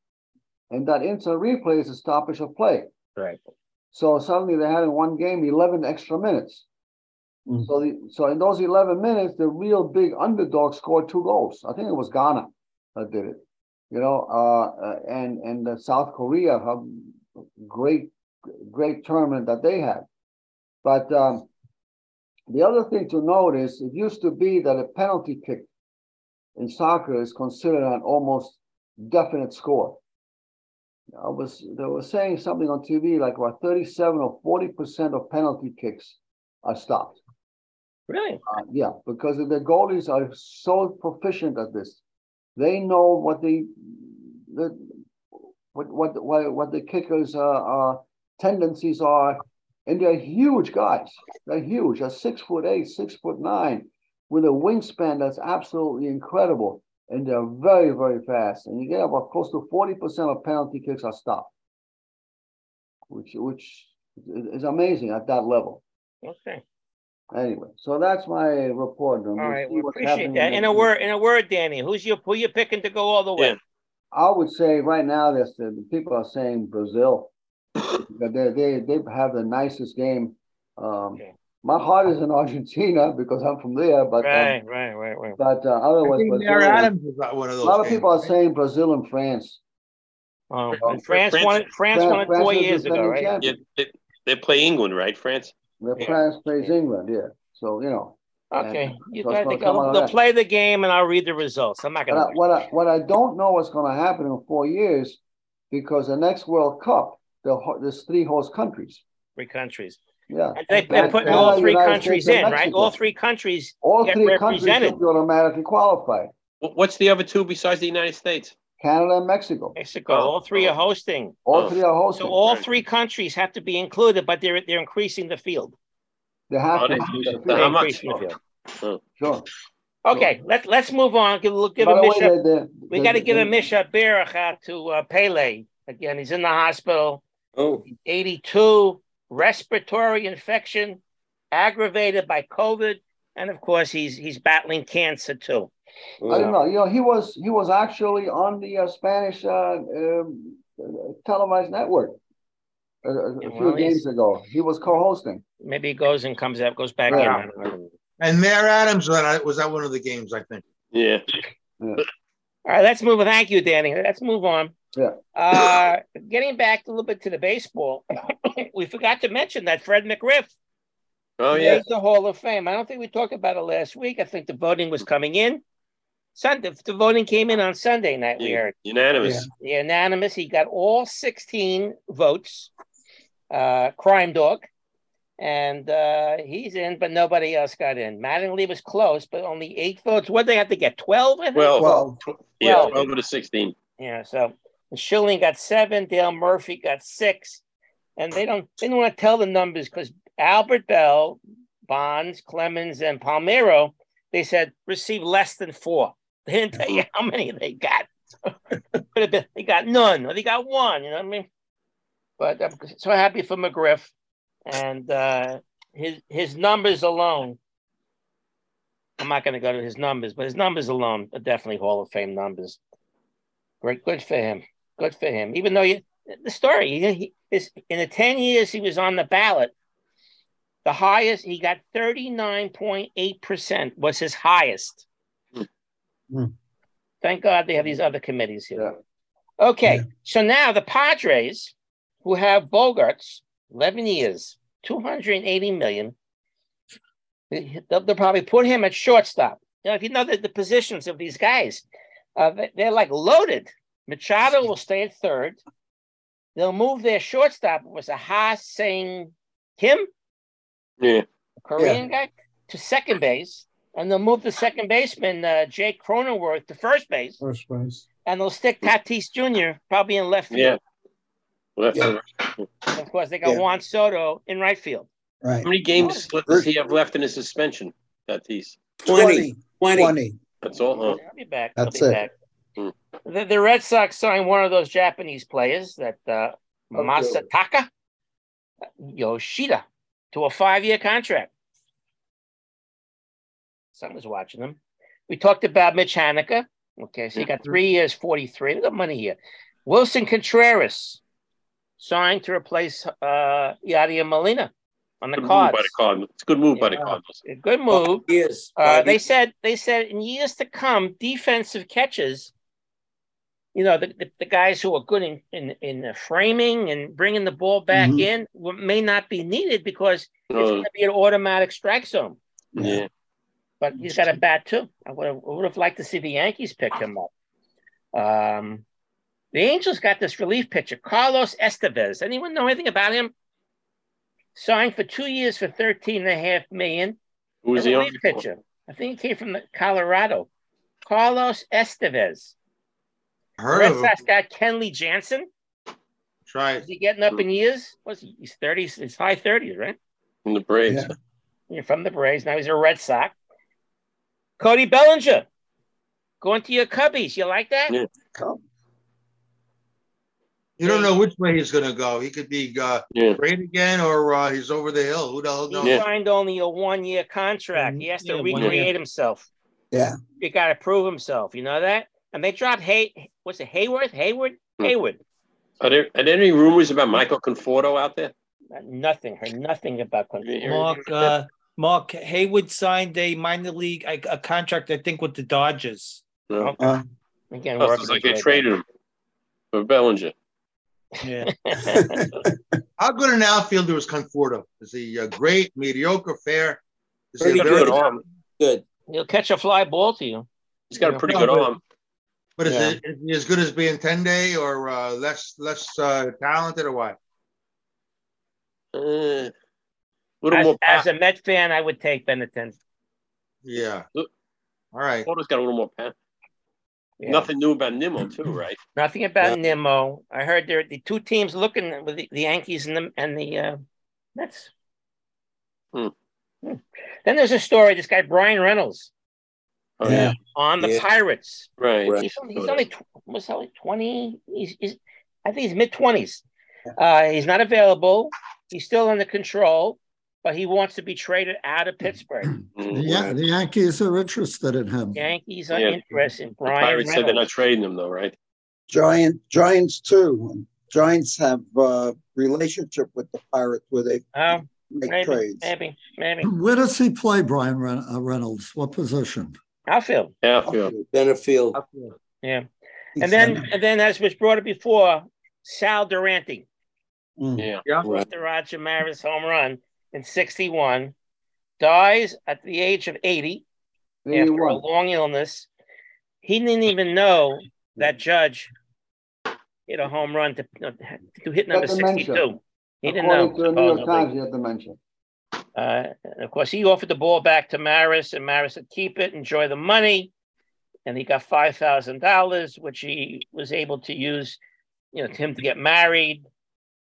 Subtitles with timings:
[0.71, 2.83] And that instant replay is a stoppage of play.
[3.15, 3.39] Right.
[3.91, 6.65] So suddenly they had in one game 11 extra minutes.
[7.65, 11.65] So the so in those 11 minutes, the real big underdog scored two goals.
[11.67, 12.45] I think it was Ghana
[12.95, 13.35] that did it.
[13.91, 16.87] You know, uh, uh, and and uh, South Korea, how
[17.67, 18.09] great
[18.71, 20.01] great tournament that they had.
[20.85, 21.49] But um,
[22.47, 25.65] the other thing to note is it used to be that a penalty kick
[26.57, 28.57] in soccer is considered an almost
[29.09, 29.97] definite score.
[31.17, 35.29] I was they were saying something on TV like about 37 or 40 percent of
[35.29, 36.17] penalty kicks
[36.63, 37.19] are stopped.
[38.07, 38.35] Really?
[38.35, 42.01] Uh, yeah, because the goalies are so proficient at this.
[42.57, 43.65] They know what the,
[44.53, 44.77] the
[45.71, 47.97] what what what, what the kickers' uh, uh,
[48.39, 49.37] tendencies are,
[49.87, 51.07] and they're huge guys.
[51.47, 51.99] They're huge.
[51.99, 53.89] They're six foot eight, six foot nine,
[54.33, 58.65] with a wingspan that's absolutely incredible, and they're very very fast.
[58.65, 61.53] And you get about close to forty percent of penalty kicks are stopped,
[63.09, 63.85] which which
[64.55, 65.83] is amazing at that level.
[66.27, 66.63] Okay.
[67.35, 68.47] Anyway, so that's my
[68.85, 69.21] report.
[69.21, 70.53] and All we'll right, we appreciate happening that.
[70.53, 73.03] In next a word, in a word, Danny, who's your who you picking to go
[73.03, 73.55] all the way?
[74.11, 77.29] I would say right now, there's the, the people are saying Brazil.
[77.75, 80.35] they they they have the nicest game.
[80.75, 81.19] Um,
[81.65, 85.33] My heart is in Argentina because I'm from there, but um, Right, right, right, right.
[85.37, 86.61] but uh, otherwise, Brazil.
[86.63, 88.27] Adams is at one of a those lot of games, people are right?
[88.27, 89.59] saying Brazil and France.
[90.51, 91.69] Oh, So- and France won it.
[91.69, 93.41] France won it four years ago, right?
[93.41, 93.87] Yeah, they,
[94.25, 95.17] they play England, right?
[95.17, 95.53] France.
[95.79, 97.29] Where France plays England, yeah.
[97.53, 98.17] So you know.
[98.53, 100.83] Okay, and you so it's guys gonna think come out I'll, they'll play the game
[100.83, 101.83] and I'll read the results.
[101.83, 102.21] I'm not gonna.
[102.21, 105.17] I, what I, what I don't know what's going to happen in four years,
[105.71, 109.01] because the next World Cup, the, there's three host countries.
[109.33, 109.97] Three countries.
[110.29, 110.53] Yeah.
[110.55, 112.73] And they, they're putting all three United countries States, in, right?
[112.73, 114.89] All three countries All get three countries represented.
[114.91, 116.29] should be automatically qualified.
[116.59, 118.55] What's the other two besides the United States?
[118.81, 119.71] Canada and Mexico.
[119.75, 121.35] Mexico, all three are hosting.
[121.45, 122.25] All three are hosting.
[122.27, 125.73] So all three countries have to be included, but they're they're increasing the field.
[126.49, 126.95] They have Oh, to.
[126.95, 127.83] they- the How much?
[128.01, 128.39] Increasing the field.
[128.81, 129.01] Oh.
[129.15, 129.43] Sure.
[130.05, 131.39] Okay, let's let's move on.
[131.39, 132.29] Give give By a the way, Misha.
[132.29, 136.17] the- the- we got to give a the- Misha Berachat to uh, Pele again.
[136.17, 137.23] He's in the hospital.
[137.55, 139.01] Oh, 82
[139.33, 141.01] respiratory infection
[141.51, 142.95] aggravated by COVID,
[143.35, 145.71] and of course he's he's battling cancer too.
[146.23, 146.65] I don't know.
[146.65, 151.71] You know, he was he was actually on the uh, Spanish uh, um, uh, televised
[151.71, 152.11] network
[153.05, 154.41] a, a- a Yeah, few well, he's- games ago.
[154.51, 155.43] He was co-hosting.
[155.59, 157.43] Maybe he goes and comes out, goes back Yeah.
[157.43, 157.49] in.
[157.59, 157.89] I don't know.
[158.19, 160.63] And Mayor Adams was at, was at one of the games, I think.
[160.91, 161.19] Yeah.
[161.81, 161.95] All
[162.65, 163.19] right, let's move.
[163.21, 163.93] Thank you, Danny.
[163.95, 164.69] Let's move on.
[164.95, 165.11] Yeah.
[165.35, 165.97] Uh,
[166.29, 168.05] getting back a little bit to the baseball,
[168.75, 170.45] we forgot to mention that Fred McGriff
[171.39, 171.81] Oh made yeah.
[171.87, 172.67] the Hall of Fame.
[172.67, 174.19] I don't think we talked about it last week.
[174.19, 175.61] I think the voting was coming in.
[176.35, 178.37] Sunday, the voting came in on Sunday night.
[178.39, 179.47] We heard Unanimous.
[179.61, 180.33] unanimous.
[180.33, 182.71] He got all 16 votes.
[183.51, 184.59] Uh, crime dog.
[185.39, 188.19] And uh, he's in, but nobody else got in.
[188.19, 190.29] Mattingly was close, but only eight votes.
[190.29, 190.97] What they have to get?
[190.97, 191.39] 12?
[191.39, 191.55] I think?
[191.57, 192.19] Well, Well,
[192.59, 193.75] yeah, Well- twelve to sixteen.
[193.99, 194.53] Yeah, so
[194.99, 197.61] Schilling got seven, Dale Murphy got six,
[198.17, 201.39] and they don't they don't want to tell the numbers because Albert Belle,
[201.87, 203.93] Bonds, Clemens, and Palmeiro,
[204.31, 206.13] they said received less than four.
[206.45, 208.05] They didn't tell you how many they got.
[209.15, 211.03] Been they got none or they got one.
[211.03, 211.47] You know what I mean?
[212.37, 214.09] But I'm so happy for McGriff
[214.65, 215.59] and uh,
[215.93, 217.59] his his numbers alone.
[219.19, 222.01] I'm not going to go to his numbers, but his numbers alone are definitely Hall
[222.01, 222.79] of Fame numbers.
[223.81, 224.63] Great, good for him.
[225.03, 225.53] Good for him.
[225.57, 225.99] Even though you,
[226.45, 229.71] the story, he, he is in the ten years he was on the ballot,
[230.85, 235.05] the highest he got thirty nine point eight percent was his highest.
[236.31, 236.45] Hmm.
[237.21, 238.95] Thank God they have these other committees here.
[239.59, 241.75] Okay, so now the Padres,
[242.23, 243.41] who have Bogaerts,
[243.73, 246.15] eleven years, two hundred and eighty million.
[247.51, 249.59] They'll, they'll probably put him at shortstop.
[249.83, 251.83] You know, if you know the, the positions of these guys,
[252.37, 253.69] uh, they're like loaded.
[254.07, 255.55] Machado will stay at third.
[256.55, 259.31] They'll move their shortstop, it was a Ha-Seong
[259.79, 259.97] Kim,
[260.99, 261.21] Yeah.
[261.57, 262.29] a Korean guy,
[262.69, 263.65] to second base.
[263.95, 267.37] And they'll move the second baseman, uh, Jake Cronenworth, to first base.
[267.37, 269.79] First base, And they'll stick Tatis Jr.
[269.89, 270.77] probably in left Yeah.
[271.77, 272.07] Left Yeah.
[272.07, 272.15] and
[272.59, 272.67] right.
[272.87, 273.59] And of course, they got Yeah.
[273.59, 275.07] Juan Soto in right field.
[275.43, 275.57] Right.
[275.57, 277.93] How many games does he have left in his suspension?
[278.29, 278.77] Tatis.
[278.99, 279.55] 20.
[279.79, 280.01] 20.
[280.01, 280.39] 20.
[280.61, 280.95] That's all.
[280.95, 281.09] Huh?
[281.27, 281.73] I'll be back.
[281.75, 282.17] That's I'll be it.
[282.17, 282.31] back.
[282.75, 286.51] The, the Red Sox signed one of those Japanese players, that uh,
[286.91, 287.89] Masataka
[288.99, 289.85] Yoshida,
[290.33, 291.51] to a five-year contract.
[293.93, 294.75] Someone's watching them.
[295.29, 296.65] We talked about Mitch Haniger.
[297.01, 298.75] Okay, so you got three years, 43.
[298.75, 299.35] Look at money here.
[299.85, 301.21] Willson Contreras
[301.97, 304.71] signed to replace uh, Yadier Molina
[305.21, 306.29] on the Good move by the Cardinals.
[306.33, 307.41] It's a good move by the Cardinals.
[307.47, 308.21] A good move.
[308.27, 308.71] Yes.
[308.75, 312.51] Uh, they said they said in years to come, defensive catches.
[313.73, 317.15] You know the, the, the guys who are good in in, in the framing and
[317.15, 318.19] bringing the ball back Mhm.
[318.19, 318.47] in
[318.85, 322.37] may not be needed because it's Uh, going to be an automatic strike zone.
[322.73, 323.07] yeah.
[323.79, 324.89] But he's got a bat too.
[325.05, 327.31] I would have, would have liked to see the Yankees pick him up.
[328.13, 328.85] Um,
[329.51, 332.21] the Angels got this relief pitcher, Carlos Estevez.
[332.21, 333.33] Anyone know anything about him?
[334.55, 337.17] Signed for two years for thirteen and a half million.
[337.63, 338.59] Who was A he relief pitcher.
[338.87, 340.47] I think he came from the Colorado.
[341.05, 342.53] Carlos Estevez.
[343.57, 344.03] Heard Red of him.
[344.03, 345.47] Sox got Kenley Jansen.
[346.47, 347.95] Try Is he getting up in years?
[348.03, 348.35] What's he?
[348.39, 349.95] He's 30s, he's high 30s, right?
[350.43, 351.05] From the Braves.
[351.07, 351.15] Yeah.
[351.69, 352.45] You're from the Braves.
[352.45, 353.35] Now he's a Red Sox.
[354.59, 355.45] Cody Bellinger.
[356.41, 357.35] Going to your Cubbies.
[357.37, 357.91] You like that?
[357.91, 358.05] Yeah.
[358.33, 358.59] Come.
[360.77, 362.19] You don't know which way he's going to go.
[362.19, 363.33] He could be uh, Yeah.
[363.33, 365.31] great again, or uh, he's over the hill.
[365.31, 365.85] Who the hell He knows?
[365.85, 366.03] Yeah.
[366.03, 367.97] signed only a one year contract.
[367.99, 369.47] He has to Yeah, recreate himself.
[369.91, 370.15] Yeah.
[370.41, 371.55] He got to prove himself.
[371.55, 372.07] You know that?
[372.33, 373.29] And they dropped Hay.
[373.43, 373.69] What's it?
[373.71, 374.11] Hayworth?
[374.11, 374.55] Heyward?
[374.79, 374.85] Hmm.
[374.85, 375.19] Heyward.
[375.81, 378.33] Are there, are there any rumors about Michael Conforto out there?
[378.83, 379.35] Nothing.
[379.35, 380.69] Heard nothing about Conforto.
[380.69, 381.43] Mark uh,
[381.77, 386.23] Mark Haywood signed a minor league a, a contract, I think, with the Dodgers.
[386.49, 386.69] No.
[386.69, 386.85] Okay.
[386.85, 387.03] Uh,
[387.51, 388.83] Again, Oh, working it's like they his way traded him
[389.71, 390.31] for Bellinger.
[391.23, 391.51] Yeah.
[392.99, 394.63] How good an outfielder is Conforto?
[394.81, 396.81] Is he uh, great, mediocre, fair?
[397.35, 398.23] Is Pretty a Got a very good arm.
[398.59, 398.83] Good.
[399.11, 400.47] He'll catch a fly ball to you.
[400.89, 401.81] He's got a pretty No, good arm.
[402.55, 402.89] But is, Yeah.
[402.89, 406.91] it, is he as good as being Tende or uh, less less uh, talented or
[406.91, 407.17] what?
[408.93, 409.51] Uh, a
[410.41, 412.75] little As, more as a Met fan, I would take Benetton.
[413.63, 414.03] Yeah.
[414.13, 414.29] Look.
[414.93, 415.25] All right.
[415.25, 416.13] Conforto's got a little more power.
[417.19, 417.31] Yeah.
[417.31, 418.75] Nothing new about Nimmo, too, right?
[418.95, 420.23] Nothing about Nimmo.
[420.29, 423.57] I heard there the two teams looking with the, the Yankees and the and the
[423.57, 423.77] uh,
[424.35, 424.69] Mets.
[425.93, 426.07] Hmm.
[426.63, 426.75] Hmm.
[427.23, 427.95] Then there's a story.
[427.95, 429.11] This guy Bryan Reynolds
[429.99, 430.15] Oh, Yeah.
[430.29, 430.33] yeah.
[430.55, 430.99] on the Yeah.
[431.01, 431.69] Pirates.
[431.77, 432.09] Right.
[432.09, 432.23] Right.
[432.23, 434.39] He's only, he's only tw- what's that, like twenty.
[434.47, 434.95] He's, he's
[435.45, 436.43] I think he's mid twenties.
[436.97, 438.29] Uh, he's not available.
[438.69, 439.99] He's still under control,
[440.43, 442.65] but he wants to be traded out of Pittsburgh.
[442.77, 443.07] The, Mm.
[443.07, 445.13] Yan- the Yankees are interested in him.
[445.13, 445.89] Yankees are Yeah.
[445.91, 448.35] interested in The Bryan Pirates said they're not trading him, though, right?
[448.89, 450.65] Giant Giants too.
[450.91, 454.61] Giants have uh, relationship with the Pirates where they Oh,
[454.91, 455.57] make maybe, trades.
[455.61, 456.43] maybe, maybe.
[456.43, 458.71] Where does he play, Bryan Ren- uh, Reynolds?
[458.75, 459.55] What position?
[459.87, 460.33] Outfield.
[460.43, 460.93] Outfield.
[461.13, 461.83] Benefield.
[462.41, 462.63] Yeah.
[463.21, 465.23] And then, and then, as was brought up before,
[465.63, 466.67] Sal Durante
[467.39, 467.81] Mm.
[467.85, 468.03] Yeah.
[468.03, 469.79] with the Roger Maris home run
[470.13, 471.15] in '61,
[471.79, 473.65] dies at the age of 80
[474.27, 475.65] after a long illness.
[476.41, 477.57] He didn't even know
[477.97, 478.69] that Judge
[479.87, 480.67] hit a home run to,
[481.43, 482.61] to hit number 62.
[483.01, 483.51] He didn't know.
[483.51, 484.05] To the New York.
[484.05, 484.93] Times, he had dementia.
[485.75, 489.19] Uh, and of course, he offered the ball back to Maris, and Maris said, "Keep
[489.19, 490.31] it, enjoy the money."
[491.05, 494.57] And he got five thousand dollars, which he was able to use,
[495.11, 496.45] you know, to him to get married.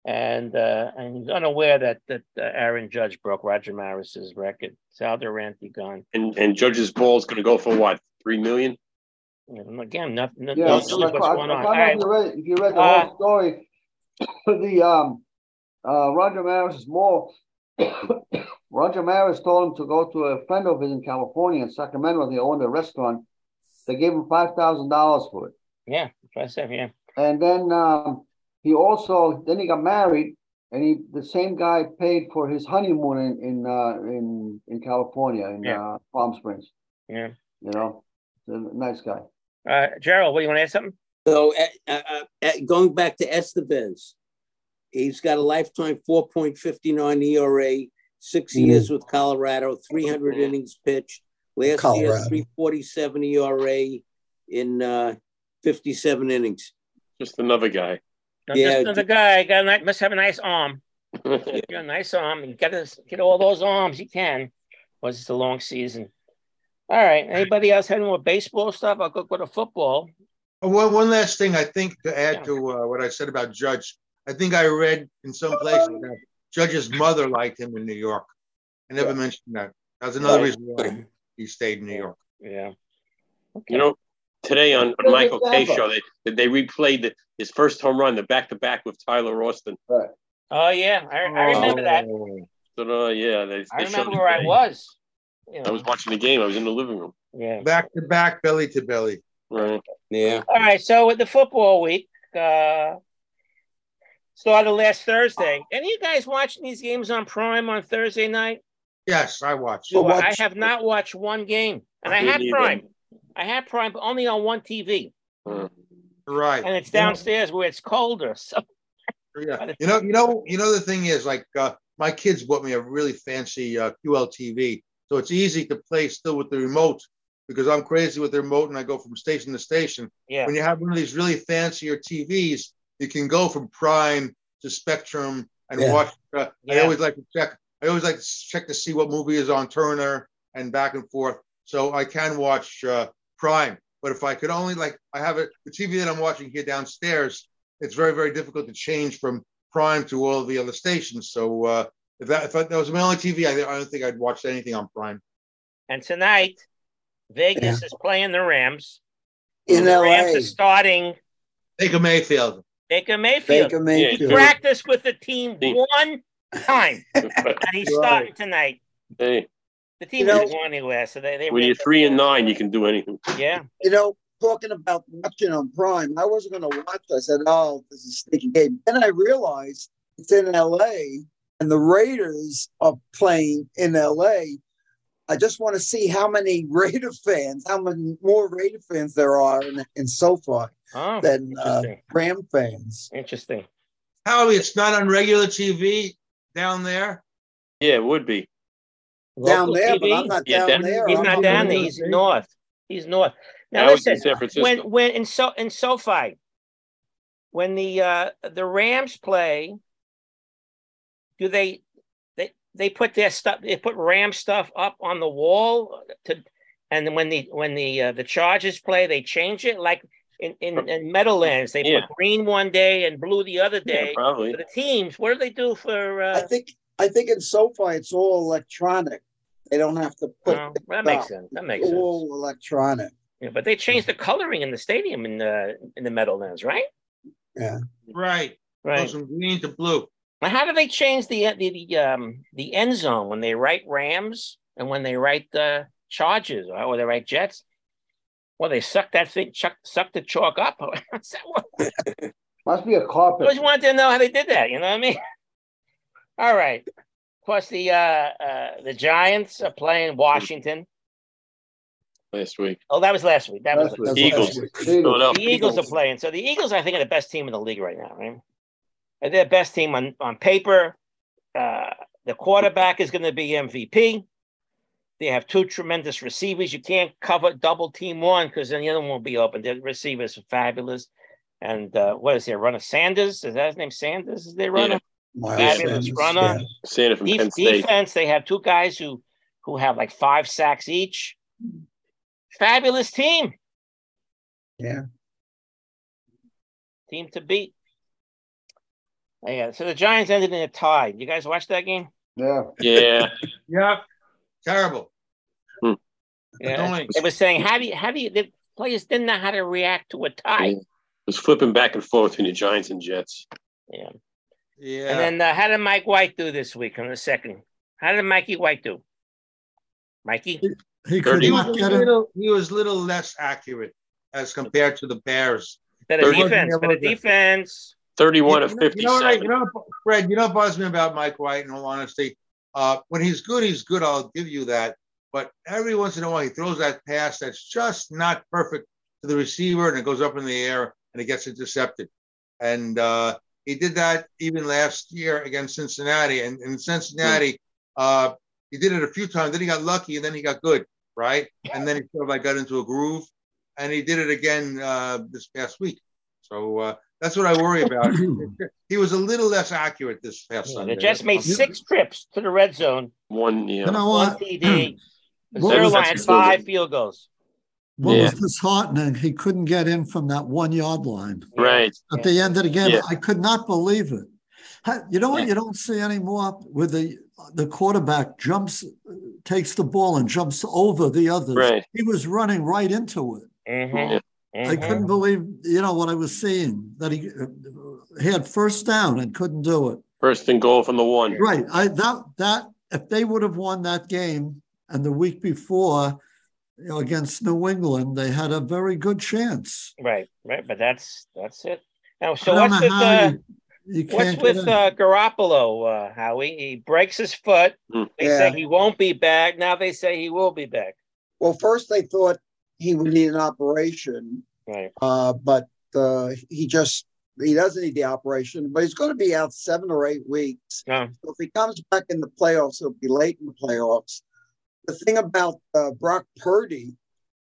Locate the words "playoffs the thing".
423.54-425.18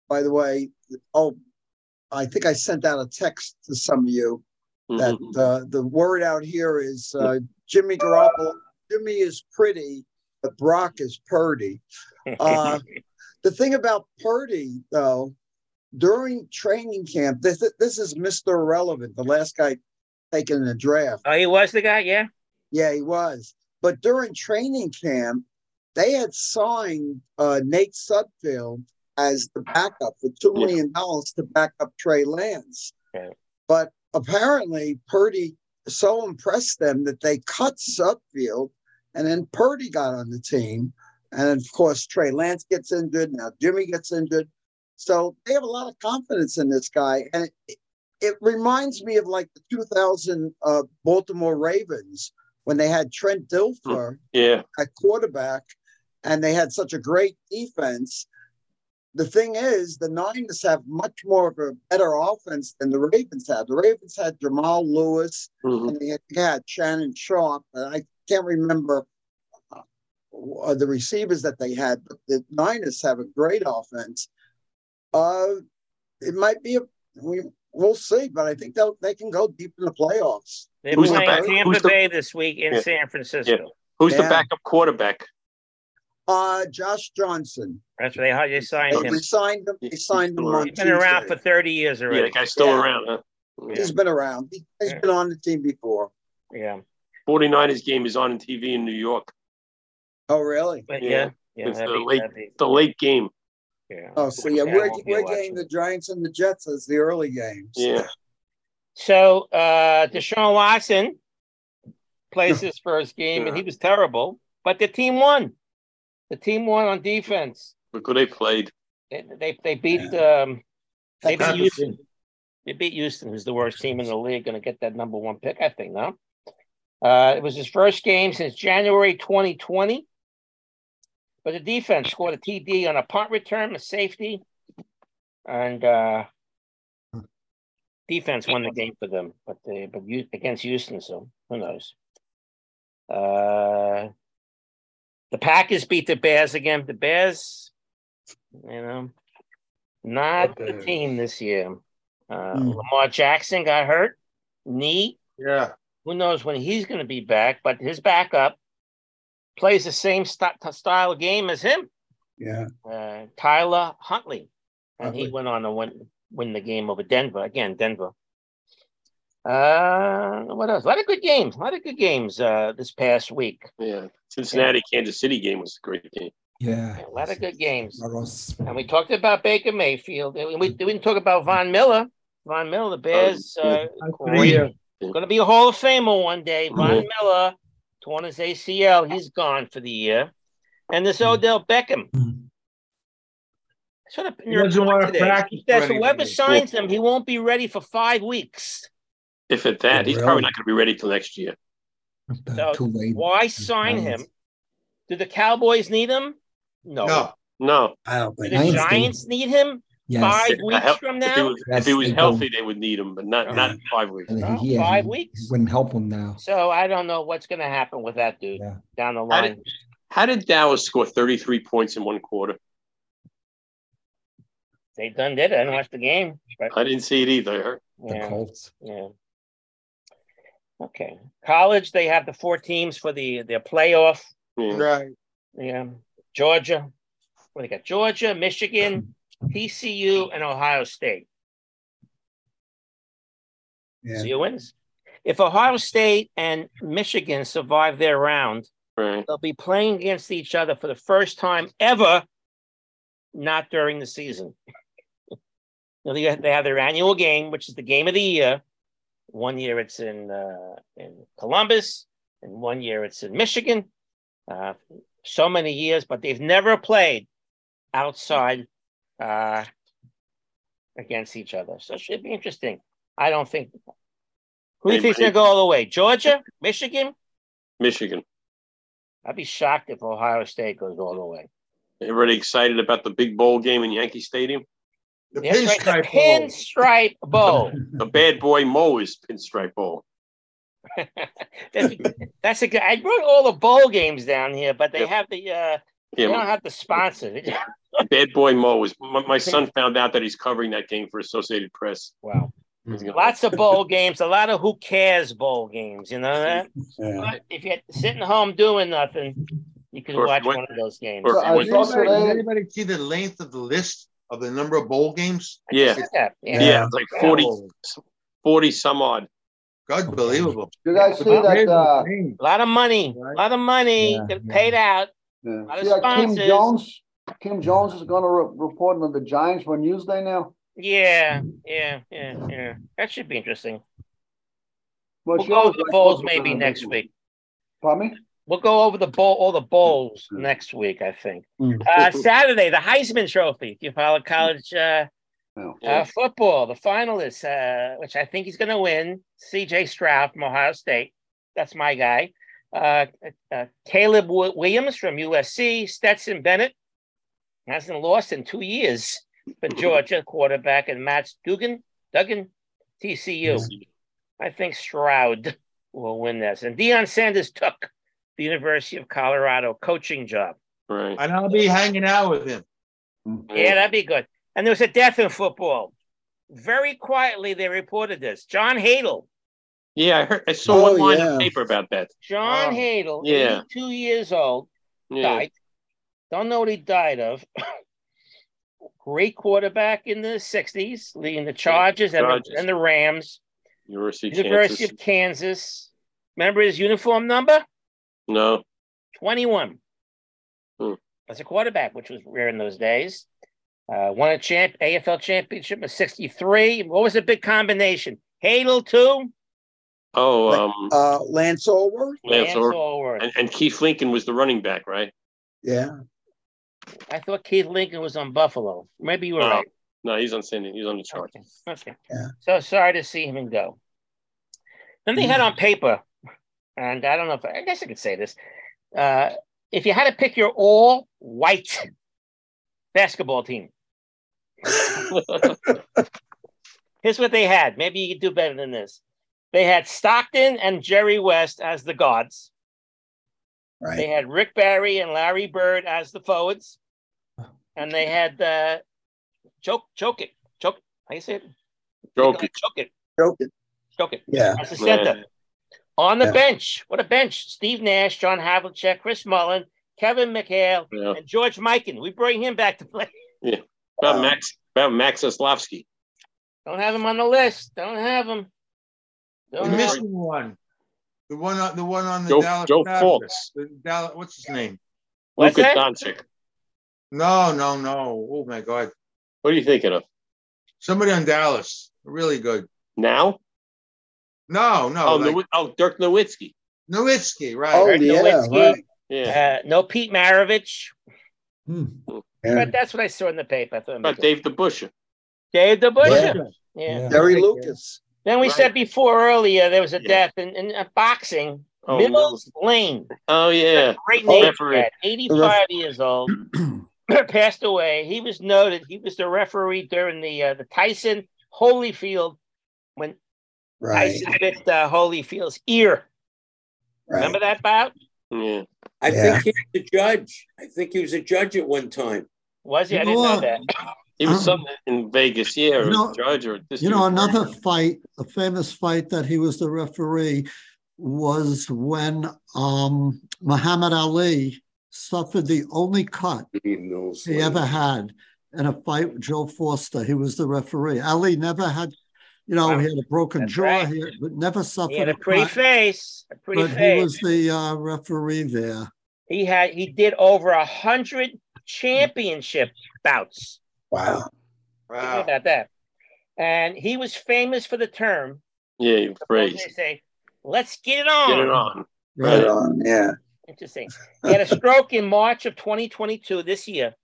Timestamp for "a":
2.99-3.07, 45.63-45.67, 56.93-56.99, 61.59-61.73, 73.19-73.25, 76.75-76.81, 132.33-132.37, 132.95-133.03, 133.75-133.79, 170.83-170.87, 171.55-171.59, 175.77-175.85, 177.05-177.09, 185.37-185.45, 292.61-292.67, 304.19-304.25, 322.05-322.43, 323.17-323.33, 325.51-325.63, 374.81-374.87, 401.39-401.43, 404.31-404.39, 456.99-457.03, 499.93-500.01, 519.83-519.89, 521.11-521.19, 528.19-528.23, 538.67-538.73, 542.99-543.07, 545.09-545.13, 545.13-545.17, 546.31-546.35, 550.49-550.65, 564.41-564.47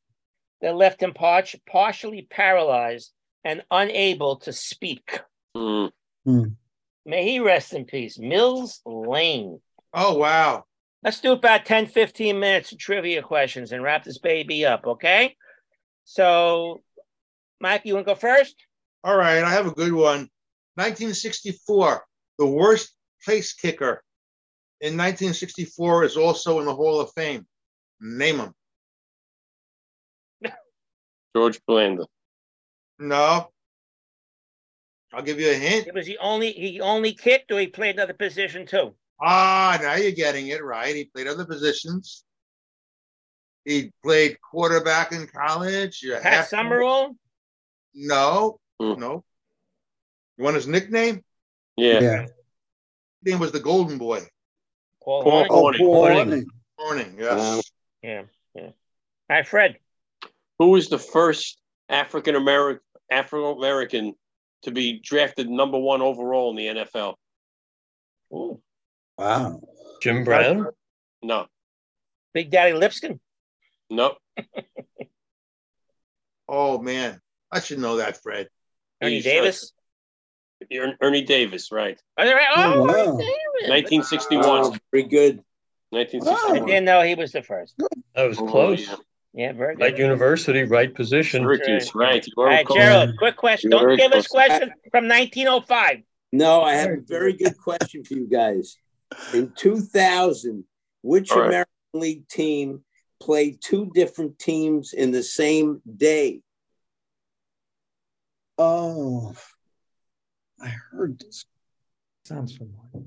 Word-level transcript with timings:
that 0.62 0.76
left 0.76 1.04
him 1.04 1.14
par- 1.14 1.44
partially 1.68 2.24
paralyzed 2.30 3.12
and 3.44 3.64
unable 3.70 4.38
to 4.38 4.54
speak. 4.54 5.20
Mm. 5.56 5.92
May 7.06 7.24
he 7.24 7.40
rest 7.40 7.74
in 7.74 7.86
peace. 7.86 8.18
Mills 8.18 8.82
Lane. 8.86 9.60
Oh 9.94 10.18
wow. 10.18 10.66
Let's 11.04 11.22
do 11.22 11.32
about 11.32 11.66
10, 11.66 11.86
15 11.86 12.40
minutes 12.40 12.72
of 12.72 12.78
trivia 12.78 13.22
questions 13.22 13.72
and 13.72 13.84
wrap 13.84 14.04
this 14.04 14.18
baby 14.18 14.66
up, 14.66 14.86
okay? 14.86 15.36
So, 16.10 16.82
Mike, 17.62 17.84
you 17.86 17.94
want 17.94 18.08
to 18.08 18.14
go 18.14 18.20
first? 18.20 18.56
All 19.04 19.16
right, 19.16 19.44
I 19.44 19.52
have 19.52 19.68
a 19.68 19.72
good 19.72 19.94
one. 19.94 20.28
1964, 20.74 22.04
the 22.40 22.48
worst 22.48 22.96
place 23.24 23.54
kicker 23.54 24.04
in 24.82 24.98
1964 24.98 26.06
is 26.06 26.18
also 26.18 26.60
in 26.62 26.66
the 26.66 26.74
Hall 26.74 27.00
of 27.00 27.12
Fame. 27.12 27.46
Name 28.02 28.40
him. 28.40 28.54
George 31.36 31.62
Blanda. 31.68 32.08
No. 32.98 33.52
I'll 35.14 35.22
give 35.22 35.40
you 35.40 35.52
a 35.52 35.54
hint. 35.54 35.86
It 35.86 35.94
was 35.94 36.08
he 36.08 36.18
only 36.18 36.54
he 36.54 36.82
only 36.82 37.14
kicked 37.14 37.52
or 37.52 37.60
he 37.60 37.68
played 37.68 37.98
another 37.98 38.14
position 38.14 38.66
too? 38.66 38.96
Ah, 39.22 39.78
now 39.80 39.94
you're 39.94 40.12
getting 40.12 40.48
it 40.48 40.64
right. 40.64 40.96
He 40.96 41.06
played 41.06 41.28
other 41.28 41.46
positions. 41.46 42.24
He 43.70 43.94
played 44.02 44.42
quarterback 44.42 45.12
in 45.12 45.28
college. 45.28 46.02
You 46.02 46.14
Pat 46.16 46.24
have- 46.24 46.48
Summerall? 46.48 47.16
No, 47.94 48.60
Hmm. 48.80 48.94
no. 49.00 49.24
You 50.38 50.44
want 50.44 50.56
his 50.56 50.66
nickname? 50.66 51.24
Yeah. 51.78 52.00
Yeah. 52.00 52.22
His 52.24 52.32
name 53.24 53.40
was 53.40 53.52
the 53.52 53.60
Golden 53.60 54.00
Boy. 54.00 54.22
Paul 55.04 55.22
Paul 55.24 55.44
Hornung? 55.44 55.48
Oh, 55.52 55.56
Horning. 55.60 55.80
Horning. 55.86 56.08
Horning. 56.18 56.48
Morning, 56.80 57.16
yes. 57.20 57.38
Wow. 57.38 57.62
Yeah, 58.02 58.24
yeah. 58.56 58.62
All 58.64 58.74
right, 59.30 59.48
Fred. 59.48 59.78
Who 60.58 60.70
was 60.72 60.90
the 60.90 60.98
first 60.98 61.60
African 61.90 62.36
American 62.36 62.82
Afro 63.12 63.56
American 63.56 64.16
to 64.64 64.72
be 64.72 65.00
drafted 65.00 65.48
number 65.48 65.78
one 65.78 66.02
overall 66.02 66.50
in 66.50 66.56
the 66.56 66.68
NFL? 66.82 67.16
Ooh, 68.34 68.62
Wow. 69.18 69.62
Jim 70.02 70.24
Brown. 70.24 70.68
No, 71.22 71.46
Big 72.34 72.50
Daddy 72.50 72.74
Lipscomb. 72.74 73.20
No. 73.90 74.16
Oh 76.48 76.80
man, 76.80 77.20
I 77.52 77.60
should 77.60 77.80
know 77.80 77.98
that, 77.98 78.22
Fred. 78.22 78.48
Ernie 79.02 79.16
He's, 79.16 79.26
uh, 79.28 79.30
Davis. 79.30 79.74
Er- 80.74 80.98
Ernie 81.00 81.24
Davis, 81.24 81.72
right? 81.72 82.00
Are 82.18 82.26
they 82.26 82.34
right? 82.34 82.48
Oh, 82.56 82.88
Oh, 82.90 82.90
Ernie. 82.90 83.18
Davis. 83.24 83.70
1961. 83.70 84.46
Oh, 84.46 84.76
very 84.92 85.04
good. 85.04 85.44
I 85.94 85.98
1961. 85.98 86.66
didn't 86.68 86.86
know 86.86 87.02
he 87.02 87.16
was 87.16 87.32
the 87.32 87.44
first. 87.44 87.76
That 88.16 88.24
was 88.28 88.40
Oh, 88.40 88.48
close. 88.48 88.88
yeah. 88.88 88.96
Yeah, 89.34 89.52
very 89.54 89.76
Right 89.76 89.96
good. 89.96 90.02
university, 90.02 90.64
right 90.64 90.94
position. 90.94 91.44
Syracuse, 91.44 91.94
right? 91.94 92.26
You 92.26 92.34
All 92.36 92.44
were 92.46 92.50
right, 92.50 92.66
close. 92.66 92.80
Gerald, 92.80 93.16
quick 93.20 93.38
question. 93.38 93.72
You 93.72 93.78
were 93.78 93.90
Don't 93.90 93.98
give 93.98 94.12
us 94.14 94.26
close. 94.28 94.48
question 94.48 94.74
from 94.92 95.08
1905. 95.08 95.98
No, 96.32 96.64
I 96.64 96.74
have 96.74 96.90
a 96.90 96.98
very 97.02 97.34
good 97.34 97.56
question 97.58 98.04
for 98.04 98.16
you 98.16 98.28
guys. 98.28 98.76
In 99.36 99.52
2000, 99.56 100.64
which 101.04 101.32
All 101.32 101.42
right. 101.42 101.48
American 101.48 101.72
League 101.94 102.28
team 102.28 102.84
played 103.20 103.62
two 103.62 103.92
different 103.94 104.40
teams 104.40 104.94
in 104.94 105.12
the 105.12 105.24
same 105.24 105.82
day? 105.98 106.42
Oh. 108.58 109.36
I 110.62 110.68
heard 110.68 111.20
this. 111.20 111.46
Sounds 112.26 112.56
familiar. 112.56 113.06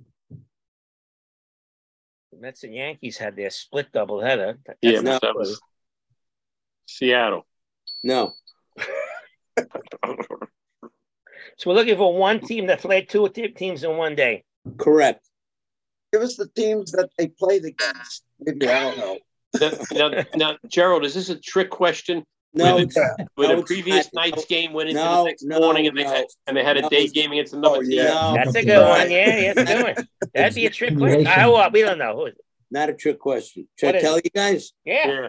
The 2.32 2.38
Mets 2.40 2.64
and 2.64 2.74
Yankees 2.74 3.18
had 3.18 3.36
their 3.36 3.50
split 3.50 3.92
doubleheader. 3.92 4.58
That- 4.66 4.78
Yeah, 4.80 4.92
that's 4.92 5.02
not 5.04 5.20
that 5.22 5.34
was 5.36 5.60
Seattle. 6.86 7.46
No. 8.02 8.32
So 11.58 11.70
we're 11.70 11.76
looking 11.76 11.96
for 11.96 12.16
one 12.16 12.40
team 12.40 12.66
that 12.66 12.80
played 12.80 13.08
two 13.08 13.28
teams 13.28 13.84
in 13.84 13.96
one 13.96 14.16
day. 14.16 14.42
Correct. 14.78 15.24
Give 16.12 16.22
us 16.22 16.34
the 16.36 16.48
teams 16.48 16.90
that 16.92 17.10
they 17.16 17.28
played 17.28 17.64
against. 17.64 18.24
Maybe 18.40 18.66
I 18.68 18.80
don't 18.82 18.98
know. 18.98 19.18
Now, 19.60 19.70
now, 19.92 20.24
now, 20.34 20.56
Gerald, 20.68 21.04
is 21.04 21.14
this 21.14 21.28
a 21.28 21.36
trick 21.38 21.70
question? 21.70 22.24
No, 22.54 22.74
With, 22.76 22.84
it's, 22.84 22.94
the- 22.94 23.26
with 23.36 23.48
no, 23.48 23.60
a 23.60 23.62
previous 23.64 24.12
not. 24.12 24.24
night's 24.26 24.44
game 24.44 24.72
went 24.74 24.90
into 24.90 25.02
No, 25.02 25.18
the 25.18 25.24
next 25.30 25.42
no, 25.44 25.58
morning, 25.60 25.86
and 25.86 25.96
they 25.96 26.04
no. 26.04 26.10
had 26.10 26.26
and 26.46 26.56
they 26.56 26.62
had 26.62 26.76
a 26.76 26.82
No. 26.82 26.88
day 26.90 27.08
game 27.08 27.32
against 27.32 27.54
another 27.54 27.76
Oh, 27.78 27.80
team. 27.80 27.92
yeah. 27.92 28.34
That's 28.36 28.54
a 28.54 28.62
good 28.64 28.86
one. 28.86 29.10
Yeah, 29.10 29.36
yeah, 29.40 29.52
that's 29.54 29.70
a 29.70 29.74
good 29.74 29.96
one. 29.96 30.08
That'd 30.34 30.54
be 30.54 30.66
a 30.66 30.70
trick 30.70 30.96
question. 30.98 31.26
I, 31.26 31.46
what? 31.46 31.72
We 31.72 31.80
don't 31.80 31.96
know. 31.98 32.14
Who 32.16 32.26
is 32.26 32.34
not 32.70 32.90
a 32.90 32.94
trick 32.94 33.18
question. 33.18 33.68
Should 33.78 33.86
What 33.86 33.96
I 33.96 34.00
tell 34.00 34.14
it? 34.16 34.24
you 34.24 34.30
guys? 34.34 34.72
Yeah. 34.84 35.08
Yeah. 35.08 35.28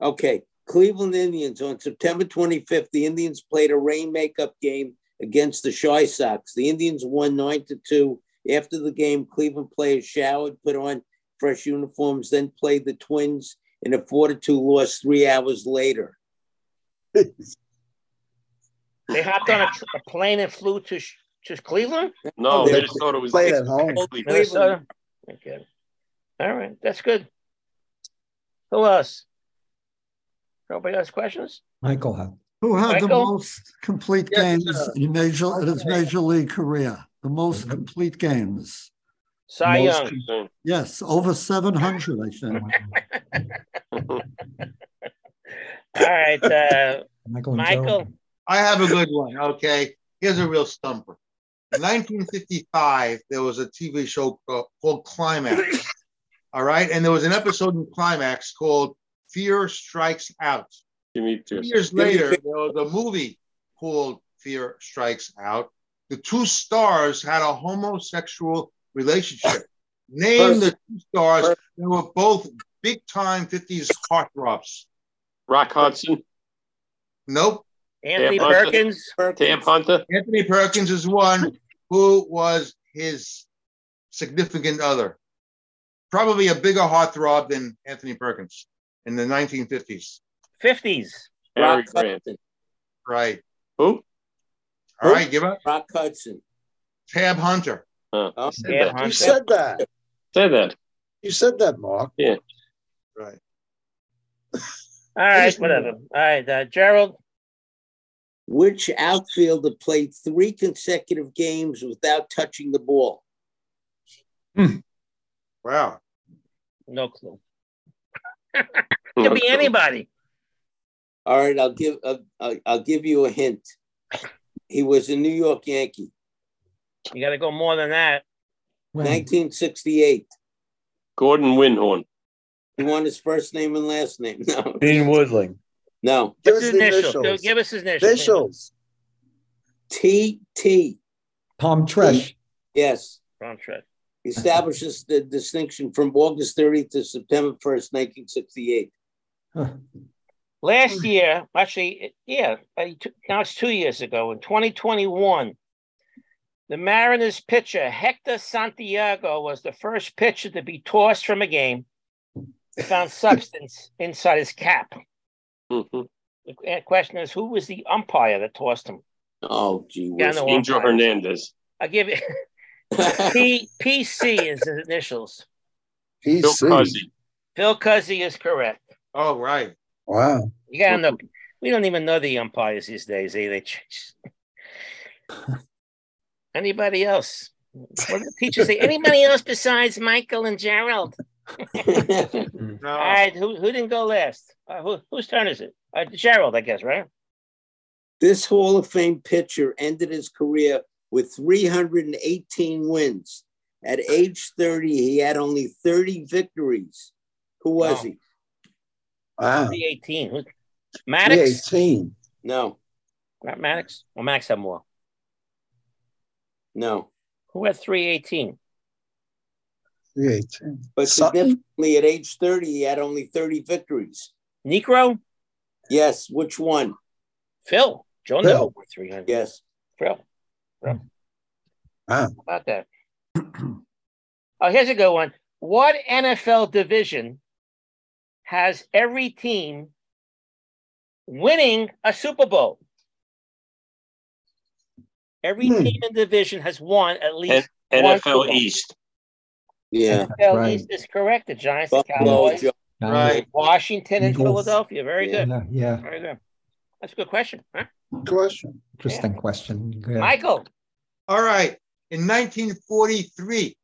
Okay. 0.00 0.42
Cleveland 0.66 1.14
Indians 1.14 1.62
on 1.62 1.78
September 1.78 2.24
25th, 2.24 2.88
the 2.90 3.06
Indians 3.06 3.42
played 3.42 3.70
a 3.70 3.76
rain 3.76 4.10
makeup 4.10 4.54
game 4.60 4.94
against 5.22 5.62
the 5.62 5.72
Chi 5.72 6.06
Sox. 6.06 6.54
The 6.54 6.68
Indians 6.68 7.04
won 7.04 7.36
9 7.36 7.64
to 7.66 7.80
2. 7.88 8.20
After 8.50 8.78
the 8.78 8.92
game, 8.92 9.26
Cleveland 9.26 9.68
players 9.76 10.04
showered, 10.06 10.56
put 10.64 10.74
on 10.76 11.02
fresh 11.38 11.66
uniforms, 11.66 12.30
then 12.30 12.52
played 12.58 12.84
the 12.84 12.94
Twins 12.94 13.56
in 13.82 13.94
a 13.94 14.02
4 14.02 14.28
to 14.28 14.34
2 14.34 14.60
loss 14.60 14.98
three 14.98 15.26
hours 15.26 15.66
later. 15.66 16.16
They 19.08 19.22
hopped 19.22 19.48
on 19.50 19.60
a, 19.60 19.66
a 19.66 20.10
plane 20.10 20.40
and 20.40 20.52
flew 20.52 20.80
to 20.80 21.00
to 21.46 21.56
Cleveland, 21.62 22.12
No, 22.36 22.66
they 22.66 22.72
Minnesota 22.72 23.20
was 23.20 23.30
Played 23.30 23.54
at 23.54 23.66
home. 23.66 23.94
Minnesota. 24.12 24.82
Okay. 25.30 25.64
All 26.40 26.54
right, 26.54 26.76
that's 26.82 27.02
good. 27.02 27.28
Who 28.70 28.84
else? 28.84 29.24
Nobody 30.68 30.96
else 30.96 31.10
questions? 31.10 31.62
Michael 31.80 32.14
had. 32.14 32.36
Who 32.62 32.76
had 32.76 33.00
the 33.00 33.08
most 33.08 33.76
complete 33.80 34.28
Yes, 34.32 34.40
games 34.40 34.76
sir. 34.76 34.92
in 34.96 35.12
major 35.12 35.60
in 35.60 35.68
his 35.68 35.84
major 35.86 36.18
league 36.20 36.50
career? 36.50 36.98
The 37.22 37.28
most 37.28 37.60
mm-hmm. 37.60 37.70
complete 37.70 38.18
games. 38.18 38.90
Cy 39.48 39.84
Most- 39.84 40.12
Young. 40.28 40.48
Yes, 40.64 41.02
over 41.02 41.34
700, 41.34 42.18
I 42.20 42.30
think. 42.30 42.62
All 45.96 46.02
right, 46.04 46.42
uh, 46.42 47.04
Michael 47.28 47.56
Michael. 47.56 48.12
I 48.46 48.58
have 48.58 48.80
a 48.80 48.86
good 48.86 49.08
one. 49.10 49.36
Okay, 49.36 49.94
here's 50.20 50.38
a 50.38 50.48
real 50.48 50.66
stumper. 50.66 51.16
In 51.74 51.82
1955, 51.82 53.20
there 53.28 53.42
was 53.42 53.58
a 53.58 53.66
TV 53.66 54.06
show 54.06 54.38
called, 54.46 54.66
called 54.80 55.04
Climax. 55.04 55.84
All 56.52 56.62
right, 56.62 56.88
and 56.90 57.04
there 57.04 57.12
was 57.12 57.24
an 57.24 57.32
episode 57.32 57.74
in 57.74 57.86
Climax 57.92 58.52
called 58.52 58.96
Fear 59.30 59.68
Strikes 59.68 60.30
Out. 60.40 60.72
Give 61.14 61.24
me 61.24 61.42
Two 61.46 61.60
two. 61.62 61.66
years 61.66 61.92
later, 61.92 62.30
there 62.30 62.40
was 62.44 62.74
a 62.76 62.88
movie 62.94 63.38
called 63.78 64.20
Fear 64.38 64.76
Strikes 64.80 65.32
Out. 65.40 65.70
The 66.08 66.16
two 66.18 66.46
stars 66.46 67.22
had 67.22 67.42
a 67.42 67.52
homosexual 67.52 68.72
relationship. 68.96 69.66
Name 70.08 70.58
the 70.60 70.70
two 70.72 70.98
stars. 71.14 71.54
They 71.78 71.86
were 71.86 72.04
both 72.14 72.48
big 72.82 73.06
time 73.06 73.46
50s 73.46 73.90
heartthrobs. 74.10 74.86
Rock 75.46 75.72
Hudson, 75.72 76.22
Nope. 77.28 77.64
Anthony 78.02 78.36
Yeah, 78.36 78.42
Hunter. 78.42 78.64
Perkins. 78.64 79.04
Tab 79.36 79.62
Hunter. 79.62 80.04
Anthony 80.12 80.42
Perkins 80.44 80.90
is 80.90 81.06
one 81.06 81.58
who 81.90 82.26
was 82.28 82.74
his 82.92 83.46
significant 84.10 84.80
other. 84.80 85.18
Probably 86.10 86.48
a 86.48 86.54
bigger 86.54 86.80
heartthrob 86.80 87.48
than 87.48 87.76
Anthony 87.84 88.14
Perkins 88.14 88.66
in 89.06 89.16
the 89.16 89.24
1950s. 89.24 90.20
50s. 90.62 91.10
Cary 91.56 91.66
Rock 91.76 91.86
Grant. 91.86 92.08
Hudson. 92.12 92.36
Right. 93.06 93.40
Who? 93.78 94.04
All 95.02 95.12
right, 95.12 95.30
give 95.30 95.42
up. 95.44 95.58
Rock 95.66 95.86
Hudson. 95.92 96.40
Tab 97.08 97.36
Hunter. 97.36 97.86
Huh. 98.16 98.32
Oh, 98.38 98.50
Yeah, 98.66 99.04
You 99.04 99.12
said 99.12 99.46
that. 99.48 99.88
Say 100.34 100.48
that. 100.48 100.74
You 101.20 101.30
said 101.30 101.58
that, 101.58 101.78
Mark. 101.78 102.12
Yeah. 102.16 102.36
Right. 103.14 103.38
All 104.54 104.60
right, 105.16 105.54
whatever. 105.56 105.88
All 105.88 106.00
right, 106.14 106.48
uh, 106.48 106.64
Gerald. 106.64 107.16
Which 108.46 108.90
outfielder 108.96 109.72
played 109.72 110.14
three 110.14 110.52
consecutive 110.52 111.34
games 111.34 111.82
without 111.82 112.30
touching 112.30 112.72
the 112.72 112.78
ball? 112.78 113.22
Wow. 115.64 115.98
No 116.86 117.08
clue. 117.08 117.38
Could 118.54 119.34
be 119.34 119.48
anybody. 119.48 120.08
All 121.26 121.38
right, 121.38 121.58
I'll 121.58 121.74
give 121.74 121.96
uh, 122.04 122.18
I'll, 122.40 122.56
I'll 122.64 122.82
give 122.82 123.04
you 123.04 123.26
a 123.26 123.30
hint. 123.30 123.66
He 124.68 124.82
was 124.82 125.10
a 125.10 125.16
New 125.16 125.32
York 125.32 125.66
Yankee. 125.66 126.12
You 127.14 127.20
got 127.24 127.30
to 127.30 127.38
go 127.38 127.50
more 127.50 127.76
than 127.76 127.90
that. 127.90 128.22
1968. 128.92 130.26
Gordon 131.16 131.56
Windhorn. 131.56 132.04
He 132.76 132.82
want 132.82 133.04
his 133.06 133.18
first 133.18 133.54
name 133.54 133.74
and 133.76 133.86
last 133.86 134.20
name. 134.20 134.42
No. 134.46 134.76
Gene 134.82 135.06
Woodling. 135.06 135.56
No. 136.02 136.36
What's 136.42 136.60
his 136.62 136.74
initial? 136.74 137.22
Give- 137.22 137.42
Give 137.42 137.58
us 137.58 137.70
his 137.70 137.82
initials. 137.82 138.10
Initials. 138.10 138.72
T 139.90 140.40
T. 140.54 140.98
Tom 141.58 141.86
Tresh. 141.86 142.34
Yes. 142.74 143.20
Ron 143.40 143.56
Tresh. 143.56 143.82
Establishes 144.24 145.04
the 145.04 145.20
distinction 145.22 145.92
from 145.92 146.10
August 146.14 146.56
30th 146.58 146.90
to 146.90 147.04
September 147.04 147.52
1st, 147.52 147.92
1968. 147.92 148.92
Last 150.62 151.04
year, 151.04 151.46
actually, 151.56 152.14
yeah, 152.26 152.56
now 153.28 153.40
it's 153.40 153.54
two 153.54 153.68
years 153.70 154.00
ago, 154.00 154.32
in 154.32 154.40
2021, 154.40 155.54
the 156.68 156.76
Mariners 156.76 157.40
pitcher 157.40 157.88
Hector 157.88 158.38
Santiago 158.38 159.40
was 159.40 159.62
the 159.62 159.72
first 159.72 160.16
pitcher 160.16 160.50
to 160.50 160.62
be 160.62 160.80
tossed 160.80 161.26
from 161.26 161.42
a 161.42 161.46
game. 161.46 161.84
They 162.76 162.82
found 162.82 163.10
substance 163.12 163.90
inside 163.98 164.38
his 164.38 164.52
cap. 164.52 164.94
Mm-hmm. 165.70 166.02
The 166.46 166.80
question 166.84 167.18
is, 167.18 167.32
who 167.32 167.46
was 167.46 167.66
the 167.66 167.84
umpire 167.90 168.38
that 168.40 168.54
tossed 168.54 168.88
him? 168.88 169.00
Oh, 169.42 169.86
gee 169.88 170.12
Yeah, 170.16 170.28
whiz. 170.28 170.38
Angel. 170.46 170.80
Hernandez. 170.80 171.52
I 171.80 171.88
give 171.88 172.08
it 172.08 172.22
P 173.32 173.68
PC 173.82 174.52
is 174.52 174.62
his 174.64 174.86
initials. 174.86 175.46
Bill 176.24 176.52
PC. 176.52 176.68
Cuzzi. 176.68 177.10
Phil 177.56 177.78
Cuzzi 177.78 178.24
is 178.24 178.36
correct. 178.36 178.80
Oh, 179.14 179.38
right. 179.38 179.72
Wow. 180.06 180.50
You 180.68 180.78
gotta 180.78 180.98
know. 180.98 181.16
We 181.60 181.70
don't 181.70 181.84
even 181.84 182.04
know 182.04 182.18
the 182.18 182.38
umpires 182.38 182.86
these 182.86 183.06
days. 183.06 183.34
Eh? 183.34 183.48
They 183.48 183.60
change. 183.60 184.12
Anybody 186.56 187.04
else? 187.04 187.50
What 187.72 188.08
did 188.08 188.22
the 188.22 188.32
teacher 188.38 188.64
say? 188.64 188.78
Anybody 188.78 189.22
else 189.24 189.42
besides 189.42 189.98
Michael 190.00 190.46
and 190.46 190.58
Gerald? 190.58 191.14
No. 192.82 192.90
All 192.90 192.98
right, 192.98 193.32
who, 193.34 193.56
who 193.56 193.72
didn't 193.72 193.88
go 193.88 194.04
last? 194.06 194.52
Uh, 194.68 194.82
who, 194.82 194.98
whose 195.10 195.26
turn 195.28 195.46
is 195.48 195.60
it? 195.60 195.74
Uh, 195.96 196.04
Gerald, 196.12 196.56
I 196.56 196.60
guess, 196.60 196.82
right? 196.82 197.04
This 198.20 198.44
Hall 198.46 198.76
of 198.76 198.86
Fame 198.86 199.20
pitcher 199.20 199.74
ended 199.78 200.10
his 200.10 200.28
career 200.28 200.80
with 201.10 201.34
318 201.36 202.88
wins. 202.88 203.44
At 203.84 204.00
age 204.10 204.52
30, 204.58 204.88
he 204.88 205.18
had 205.18 205.36
only 205.36 205.68
30 205.84 206.24
victories. 206.24 207.12
Who 207.62 207.70
was 207.70 207.96
Wow. 207.98 208.02
he? 208.02 208.18
Wow. 209.38 209.66
318. 209.66 210.30
Who- 210.30 210.44
Maddux? 211.10 211.68
318. 211.68 212.14
No, 212.42 212.78
Not 213.44 213.58
Maddux? 213.58 214.02
Well, 214.14 214.24
Max 214.24 214.48
had 214.48 214.58
more. 214.58 214.82
No. 216.76 217.08
Who 217.54 217.64
had 217.64 217.76
318? 217.76 218.58
318. 220.14 220.82
But 220.94 221.08
Sutton? 221.08 221.40
significantly, 221.40 221.96
at 221.96 222.04
age 222.04 222.36
30, 222.36 222.66
he 222.66 222.82
had 222.82 222.98
only 222.98 223.24
30 223.24 223.62
victories. 223.62 224.32
Niekro? 224.66 225.18
Yes, 225.88 226.28
which 226.28 226.58
one? 226.58 226.94
Phil. 227.66 228.04
Joe 228.26 228.42
Phil. 228.42 228.50
Neville 228.50 228.72
with 228.76 228.88
300. 228.94 229.26
Yes. 229.26 229.62
Phil. 229.98 230.18
Phil. 230.84 231.00
Wow. 232.06 232.28
How 232.28 232.28
about 232.46 232.66
that? 232.66 232.86
oh, 233.36 234.70
here's 234.70 234.90
a 234.90 234.94
good 234.94 235.12
one. 235.12 235.32
What 235.60 235.96
NFL 236.10 236.72
division 236.72 237.40
has 238.42 238.86
every 238.92 239.30
team 239.30 239.88
winning 241.26 241.88
a 242.04 242.12
Super 242.12 242.44
Bowl? 242.44 242.78
Every 245.44 245.68
Hmm. 245.68 245.84
team 245.84 246.00
in 246.02 246.14
the 246.14 246.24
division 246.24 246.60
has 246.62 246.80
won 246.80 247.16
at 247.18 247.36
least 247.36 247.68
N- 247.90 248.04
one 248.04 248.18
NFL 248.18 248.50
East. 248.50 248.94
Yeah. 249.90 250.26
NFL 250.38 250.56
Right. 250.56 250.74
East 250.80 250.86
is 250.90 251.06
correct. 251.06 251.46
The 251.46 251.54
Giants, 251.54 251.90
the 251.90 252.02
Cowboys, 252.02 252.60
Joe- 252.62 252.72
Right. 253.00 253.46
Washington, 253.52 254.22
and 254.24 254.34
Eagles. 254.34 254.64
Philadelphia. 254.64 255.04
Very 255.04 255.26
good. 255.28 255.48
Yeah, 255.48 255.62
yeah. 255.70 255.96
Very 255.96 256.20
good. 256.20 256.38
That's 257.00 257.12
a 257.12 257.16
good 257.16 257.28
question. 257.28 257.62
Huh? 257.74 257.84
Question. 258.26 258.80
Interesting 258.98 259.34
question. 259.34 259.90
Good. 260.00 260.16
Michael, 260.18 260.64
All 261.28 261.42
right. 261.42 261.76
In 262.10 262.24
1943, 262.26 263.76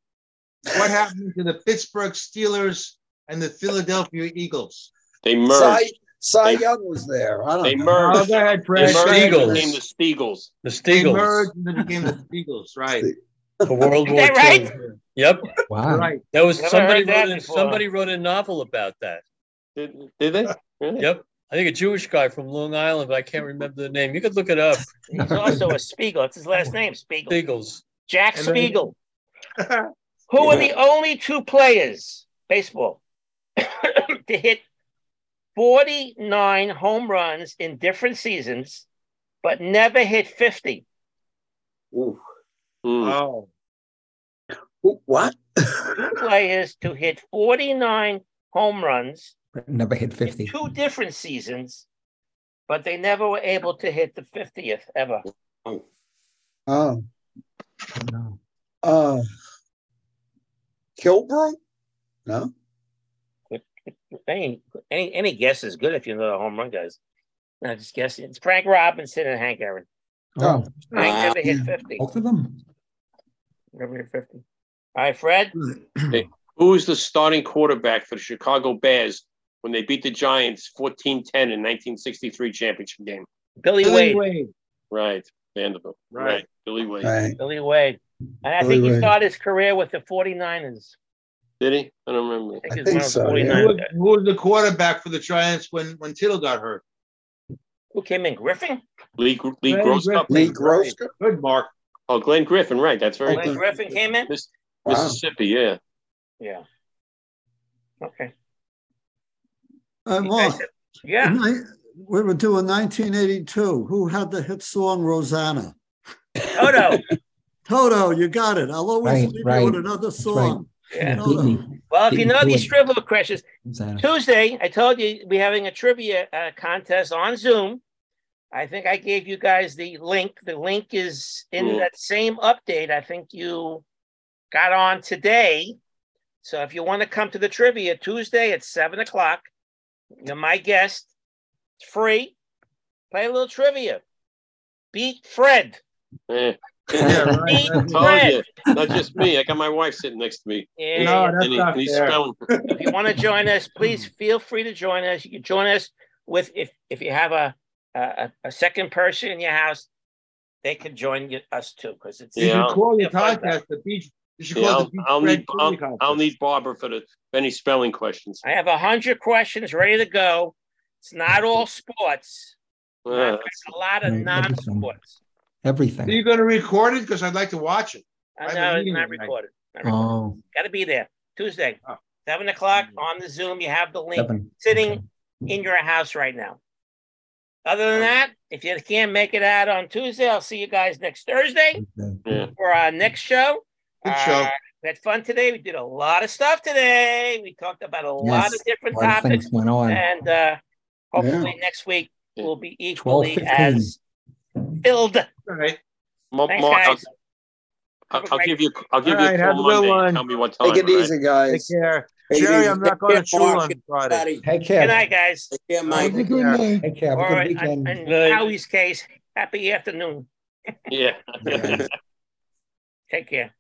what 0.79 0.91
happened 0.91 1.35
to 1.37 1.43
the 1.43 1.55
Pittsburgh 1.55 2.12
Steelers 2.12 2.93
and 3.29 3.43
the 3.43 3.49
Philadelphia 3.49 4.31
Eagles? 4.35 4.93
They 5.24 5.35
Cy, 5.35 5.39
merged. 5.39 5.99
Cy 6.24 6.55
They- 6.55 6.62
Young 6.62 6.89
was 6.89 7.07
there. 7.07 7.43
I 7.43 7.55
don't 7.55 7.62
They 7.65 7.74
know. 7.74 7.85
Oh, 7.89 8.12
merged. 8.15 8.28
go 8.28 8.36
ahead, 8.36 8.61
They 8.61 8.65
Fred. 8.65 8.94
merged 8.94 9.09
and 9.09 9.35
Eagles. 9.35 9.53
became 9.55 9.70
the 9.73 9.81
Steagles. 9.81 10.51
The 10.62 10.70
Steagles. 10.70 11.03
They 11.03 11.12
merged 11.12 11.51
and 11.57 11.66
they 11.66 11.82
became 11.82 12.03
the 12.05 12.27
Eagles, 12.32 12.74
right? 12.77 13.05
for 13.66 13.77
World 13.77 14.09
War 14.11 14.20
that 14.20 14.36
right? 14.36 14.62
II. 14.62 14.70
Yep. 15.16 15.40
Wow. 15.69 15.97
Right. 15.97 16.20
That 16.32 16.44
was 16.44 16.59
Never 16.59 16.70
somebody 16.70 17.01
heard 17.01 17.09
that 17.09 17.28
wrote 17.28 17.35
before. 17.40 17.57
somebody 17.57 17.89
wrote 17.89 18.09
a 18.09 18.16
novel 18.19 18.61
about 18.61 18.94
that. 19.01 19.23
Did, 19.77 20.11
did 20.19 20.32
they? 20.32 20.47
Really? 20.81 21.01
Yep. 21.01 21.23
I 21.51 21.55
think 21.55 21.69
a 21.69 21.73
Jewish 21.73 22.07
guy 22.09 22.28
from 22.28 22.47
Long 22.49 22.74
Island, 22.74 23.09
but 23.09 23.15
I 23.15 23.23
can't 23.23 23.44
remember 23.44 23.82
the 23.82 23.89
name. 23.89 24.15
You 24.16 24.20
could 24.20 24.35
look 24.35 24.49
it 24.49 24.59
up. 24.59 24.78
he's 25.11 25.31
also 25.31 25.70
a 25.70 25.78
Spiegel. 25.78 26.23
That's 26.23 26.35
his 26.36 26.47
last 26.47 26.73
name, 26.81 26.94
Spiegel. 26.94 27.31
Steagles. 27.31 27.82
Jack 28.09 28.36
And 28.39 28.47
then- 28.47 28.55
Spiegel. 28.55 28.97
Who 30.31 30.39
are 30.49 30.57
the 30.57 30.73
only 30.73 31.16
two 31.19 31.43
players, 31.44 32.27
baseball, 32.49 33.01
to 33.57 33.66
hit 34.39 34.61
49 35.55 36.70
home 36.70 37.11
runs 37.11 37.55
in 37.59 37.77
different 37.77 38.16
seasons, 38.16 38.87
but 39.43 39.61
never 39.61 40.03
hit 40.05 40.27
50? 40.29 40.85
Ooh. 41.95 42.20
Hmm. 42.85 43.03
Oh, 43.05 43.49
What? 44.83 45.35
Two 45.57 46.11
players 46.16 46.74
to 46.81 46.95
hit 46.95 47.20
49 47.31 48.20
home 48.53 48.83
runs 48.85 49.35
Never 49.69 49.95
hit 49.95 50.11
in 50.12 50.16
50. 50.16 50.47
two 50.47 50.69
different 50.70 51.15
seasons, 51.15 51.87
but 52.69 52.85
they 52.85 52.97
never 52.97 53.29
were 53.29 53.39
able 53.43 53.77
to 53.79 53.91
hit 53.91 54.15
the 54.15 54.23
50th 54.23 54.81
ever. 54.97 55.23
Oh. 55.66 55.85
Oh. 56.66 57.05
No. 58.11 58.39
Uh, 58.83 59.20
Killebrew? 61.01 61.53
No. 62.27 62.53
Any, 64.28 64.60
any, 64.90 65.12
any 65.14 65.32
guess 65.34 65.64
is 65.64 65.76
good 65.76 65.94
if 65.94 66.06
you 66.06 66.14
know 66.14 66.30
the 66.30 66.38
home 66.38 66.59
run 66.59 66.70
guys. 66.70 66.98
I 67.64 67.74
just 67.74 67.94
guessing. 67.94 68.24
It's 68.26 68.38
Frank 68.38 68.66
Robinson 68.66 69.26
and 69.26 69.38
Hank 69.38 69.60
Aaron. 69.60 69.84
Oh, 70.40 70.64
oh. 70.92 70.98
Hank 71.00 71.14
Wow. 71.14 71.22
never 71.34 71.40
hit 71.40 71.59
50. 71.64 71.96
both 71.98 72.16
of 72.16 72.24
them. 72.24 72.59
Never 73.72 73.96
hit 73.98 74.09
50. 74.10 74.38
All 74.38 74.42
right, 75.04 75.16
Fred. 75.16 75.52
Who 76.56 76.66
was 76.70 76.86
the 76.86 76.96
starting 76.96 77.42
quarterback 77.44 78.06
for 78.06 78.16
the 78.16 78.20
Chicago 78.20 78.74
Bears 78.74 79.24
when 79.62 79.72
they 79.72 79.82
beat 79.82 80.02
the 80.02 80.10
Giants 80.10 80.70
14-10 80.78 81.16
in 81.34 81.62
1963 81.62 82.52
championship 82.52 83.06
game? 83.06 83.24
Billy, 83.62 83.84
Billy 83.84 84.14
Wade. 84.14 84.16
Wade. 84.16 84.48
Right. 84.90 85.26
Vanderbilt. 85.56 85.96
Right. 86.10 86.24
Right. 86.34 86.46
Billy 86.66 86.86
Wade. 86.86 87.04
Right. 87.04 87.36
Billy 87.38 87.60
Wade. 87.60 87.98
And 88.44 88.54
I 88.54 88.60
Billy 88.62 88.74
think 88.76 88.84
he 88.84 88.90
Wade. 88.92 89.00
started 89.00 89.24
his 89.26 89.36
career 89.36 89.74
with 89.74 89.90
the 89.90 89.98
49ers. 89.98 90.90
Did 91.62 91.72
he? 91.74 91.90
I 92.09 92.12
don't 92.12 92.28
remember. 92.28 92.56
I 92.56 92.60
think, 92.60 92.72
I 92.72 92.74
think 92.74 92.86
one 92.86 92.97
of 92.97 93.02
the 93.02 93.09
so, 93.09 93.34
yeah. 93.36 93.55
Who 93.55 93.66
was, 93.68 93.80
who 93.93 94.02
was 94.02 94.24
the 94.24 94.34
quarterback 94.34 95.01
for 95.01 95.10
the 95.10 95.20
Giants 95.20 95.68
when 95.70 95.93
when 95.98 96.12
Tittle 96.12 96.39
got 96.39 96.60
hurt? 96.60 96.82
Who 97.93 98.02
came 98.02 98.26
in? 98.26 98.34
Griffin? 98.34 98.82
Lee, 99.16 99.39
Lee 99.62 99.72
Glenn 99.74 99.84
Grosskopf? 99.86 100.26
Lee 100.28 100.48
Griffin. 100.48 100.93
Groska? 100.93 101.06
Good, 101.20 101.40
Mark. 101.40 101.66
Oh, 102.09 102.18
Glenn 102.18 102.43
Griffin. 102.43 102.80
Right. 102.80 102.98
That's 102.98 103.16
very 103.16 103.34
Glenn 103.34 103.47
good. 103.47 103.56
Griffin 103.59 103.89
came 103.93 104.16
in? 104.16 104.26
Miss, 104.28 104.48
Wow. 104.84 104.94
Mississippi. 104.94 105.47
Yeah. 105.47 105.76
Yeah. 106.40 106.62
Okay. 108.02 108.32
You 110.09 110.20
Mark, 110.22 110.55
yeah. 111.05 111.28
ni- 111.28 111.60
we 111.94 112.22
were 112.22 112.34
doing 112.34 112.66
1982. 112.66 113.84
Who 113.86 114.09
had 114.09 114.32
the 114.32 114.43
hit 114.43 114.64
song 114.64 115.02
Rosanna? 115.02 115.76
Toto. 116.34 116.98
Toto, 117.64 118.10
you 118.10 118.26
got 118.26 118.59
it. 118.59 118.68
I'll 118.70 118.90
always 118.90 119.22
Right, 119.26 119.28
leave 119.32 119.47
right. 119.47 119.59
you 119.60 119.66
with 119.66 119.76
another 119.76 120.09
That's 120.10 120.26
right. 120.26 120.34
song. 120.34 120.66
Yeah. 120.94 121.16
Beat 121.16 121.39
me. 121.43 121.59
Well, 121.90 122.12
if 122.12 122.19
you 122.19 122.27
know 122.27 122.44
these 122.44 122.62
to 122.62 122.69
trivia 122.69 122.94
questions, 123.02 123.43
Rosanna. 123.64 124.01
Tuesday, 124.01 124.59
I 124.60 124.69
told 124.69 124.98
you 124.98 125.24
we're 125.27 125.40
having 125.43 125.66
a 125.66 125.70
trivia 125.70 126.27
uh, 126.32 126.51
contest 126.56 127.12
on 127.12 127.36
Zoom. 127.36 127.82
I 128.52 128.66
think 128.66 128.86
I 128.86 128.97
gave 128.97 129.27
you 129.27 129.36
guys 129.39 129.74
the 129.77 129.98
link. 129.98 130.39
The 130.44 130.56
link 130.56 130.93
is 130.93 131.47
in 131.52 131.66
Mm. 131.66 131.78
that 131.78 131.97
same 131.97 132.36
update. 132.36 132.90
I 132.90 133.01
think 133.01 133.28
you 133.32 133.85
got 134.52 134.73
on 134.73 135.01
today. 135.02 135.74
So 136.43 136.62
if 136.62 136.74
you 136.74 136.82
want 136.82 137.02
to 137.02 137.09
come 137.09 137.31
to 137.31 137.39
the 137.39 137.48
trivia 137.48 137.97
Tuesday 137.97 138.52
at 138.52 138.64
seven 138.64 139.01
o'clock, 139.01 139.40
you're 140.24 140.36
my 140.36 140.59
guest. 140.59 141.06
It's 141.81 141.89
free. 141.90 142.36
Play 143.10 143.27
a 143.27 143.32
little 143.32 143.48
trivia. 143.48 144.02
Beat 144.93 145.27
Fred. 145.27 145.78
Eh. 146.28 146.55
Yeah, 146.93 147.23
right. 147.23 147.47
Beat 147.47 147.70
That's- 147.73 147.93
Told 147.93 148.32
you. 148.66 148.74
Not 148.74 148.89
just 148.89 149.16
me. 149.16 149.39
I 149.39 149.43
got 149.43 149.56
my 149.56 149.69
wife 149.69 149.94
sitting 149.94 150.19
next 150.19 150.39
to 150.40 150.48
me. 150.48 150.69
Yeah, 150.77 151.05
No, 151.05 151.23
that's 151.32 151.44
And, 151.44 151.52
he, 151.52 151.59
not 151.59 151.73
and 151.73 151.81
he's 151.81 151.97
fair. 151.97 152.09
spelling. 152.09 152.32
if 152.48 152.81
you 152.81 152.90
want 152.90 153.06
to 153.09 153.14
join 153.14 153.48
us, 153.48 153.69
please 153.69 154.06
feel 154.19 154.39
free 154.39 154.62
to 154.64 154.73
join 154.73 155.05
us. 155.05 155.24
You 155.24 155.31
can 155.32 155.43
join 155.43 155.66
us 155.66 155.90
with 156.27 156.51
if 156.55 156.70
if 156.90 157.01
you 157.02 157.10
have 157.12 157.32
a 157.32 157.55
a, 157.94 158.32
a 158.44 158.51
second 158.52 158.90
person 158.90 159.31
in 159.31 159.40
your 159.40 159.52
house. 159.52 159.86
they 160.64 160.74
can 160.77 160.94
join 160.97 161.28
you, 161.31 161.40
us 161.51 161.74
too 161.74 161.93
because 161.94 162.20
it's 162.20 162.36
You 162.36 162.47
Yeah. 162.47 162.66
should 162.69 162.74
call 162.74 163.01
your 163.01 163.10
fine, 163.10 163.39
contest 163.40 163.64
the 163.69 163.78
beach. 163.85 164.09
You 164.39 164.44
should 164.44 164.56
Yeah, 164.59 164.69
call 164.69 164.73
I'll, 164.78 164.85
the 164.85 164.90
beach 164.90 165.01
I'll 165.09 165.20
need 165.70 165.82
I'll. 165.82 165.97
I'll 166.01 166.16
need 166.16 166.39
Barbara 166.39 166.74
for 166.77 166.89
the 166.89 167.02
any 167.35 167.51
spelling 167.51 167.93
questions. 167.93 168.40
I 168.44 168.51
have 168.51 168.66
a 168.69 168.78
hundred 168.78 169.19
questions 169.20 169.74
ready 169.74 169.98
to 169.98 170.06
go. 170.06 170.55
It's 171.01 171.12
not 171.12 171.43
all 171.44 171.66
sports. 171.66 172.56
Matter 173.05 173.19
Yeah, 173.20 173.32
of 173.35 173.40
fact, 173.40 173.74
a 173.74 173.77
lot 173.77 174.05
of 174.05 174.12
Right, 174.12 174.97
non-sports. 175.64 175.98
Are 176.01 176.10
you 176.10 176.22
going 176.24 176.39
to 176.39 176.44
record 176.44 176.94
it? 176.94 177.01
Because 177.02 177.22
I'd 177.22 177.34
like 177.34 177.51
to 177.51 177.59
watch 177.59 177.94
it. 177.94 178.05
I 178.39 178.44
I 178.47 178.48
have 178.48 178.56
a 178.56 178.60
know 178.60 178.80
it's 178.80 178.93
not 178.93 179.09
recorded. 179.09 179.51
Not 179.74 179.84
recorded. 179.84 180.06
Oh, 180.06 180.39
Got 180.55 180.62
to 180.62 180.70
be 180.70 180.84
there 180.84 181.09
Tuesday, 181.36 181.78
Oh. 181.89 181.97
seven 182.28 182.48
o'clock 182.48 182.86
on 182.98 183.18
the 183.18 183.28
Zoom. 183.28 183.60
You 183.60 183.68
have 183.68 183.93
the 183.93 184.02
link 184.02 184.16
seven. 184.20 184.51
sitting 184.59 185.09
in 185.47 185.62
your 185.62 185.76
house 185.82 186.14
right 186.14 186.34
now. 186.34 186.59
Other 187.64 187.93
than 187.93 188.01
that, 188.01 188.30
if 188.51 188.64
you 188.64 188.76
can't 188.86 189.12
make 189.12 189.34
it 189.34 189.43
out 189.43 189.68
on 189.68 189.89
Tuesday, 189.89 190.28
I'll 190.28 190.40
see 190.40 190.59
you 190.59 190.66
guys 190.66 190.98
next 191.01 191.26
Thursday 191.26 191.84
Okay. 192.01 192.18
yeah. 192.26 192.47
for 192.56 192.72
our 192.74 192.90
next 192.90 193.20
show. 193.20 193.60
Good 194.05 194.16
show. 194.24 194.32
Uh, 194.32 194.51
we 194.82 194.89
had 194.89 194.98
fun 194.98 195.22
today. 195.22 195.52
We 195.52 195.59
did 195.59 195.76
a 195.76 195.84
lot 195.84 196.24
of 196.24 196.30
stuff 196.30 196.60
today. 196.62 197.39
We 197.40 197.55
talked 197.55 197.84
about 197.84 198.05
a 198.05 198.12
lot 198.12 198.47
of 198.52 198.60
different 198.66 198.97
A 198.97 198.98
lot 198.98 199.09
of 199.18 199.22
topics, 199.22 199.44
things 199.44 199.52
went 199.52 199.70
on. 199.70 199.93
and 199.93 200.28
uh, 200.28 200.56
hopefully 201.12 201.56
next 201.60 201.86
week 201.86 202.10
will 202.36 202.56
be 202.56 202.70
Twelve 202.97 203.26
equally 203.26 203.34
fifteen. 203.36 203.48
as 203.48 203.98
filled. 204.84 205.16
All 205.16 205.24
right. 205.56 205.78
Ma- 206.30 206.46
Thanks, 206.46 206.62
Mark, 206.62 206.82
I'll, 206.86 206.94
guys. 206.94 207.04
I'll, 208.10 208.24
I'll 208.32 208.38
give 208.44 208.60
you 208.60 208.70
I'll 208.90 209.00
give 209.00 209.14
All 209.14 209.20
you 209.20 209.26
right, 209.26 209.40
a 209.40 209.42
have 209.42 209.54
call 209.56 209.70
a 209.70 209.72
good 209.72 209.88
Monday. 209.88 209.88
one. 209.88 210.14
Tell 210.14 210.24
me 210.24 210.34
what 210.34 210.52
time. 210.52 210.68
Take 210.72 210.84
it 210.84 210.88
all 210.90 210.94
right? 210.96 211.04
easy, 211.04 211.18
guys. 211.18 211.68
Take 211.68 211.80
care. 211.80 212.09
Take 212.32 212.42
Jerry. 212.42 212.68
I'm 212.68 212.80
not 212.80 212.98
going 212.98 213.20
to 213.20 213.26
school 213.26 213.42
on 213.60 213.70
Friday. 213.86 214.40
Hey, 214.42 214.59
Good 214.59 214.86
night, 214.86 215.10
guys. 215.10 215.48
Take 215.48 215.60
care, 215.68 215.78
Have 215.80 215.86
Mike. 215.86 216.14
a 216.14 216.24
good 216.24 216.44
night. 216.44 216.80
Hey, 216.82 216.90
Kev. 216.90 217.09
Have 217.09 217.18
a 217.18 217.22
good 217.28 217.34
right. 217.34 217.48
weekend. 217.48 217.88
And 217.88 218.09
Night. 218.09 218.32
Howie's 218.32 218.66
case, 218.66 219.06
happy 219.36 219.72
afternoon. 219.72 220.26
Yeah. 220.90 221.12
Take 223.10 223.28
care. 223.28 223.54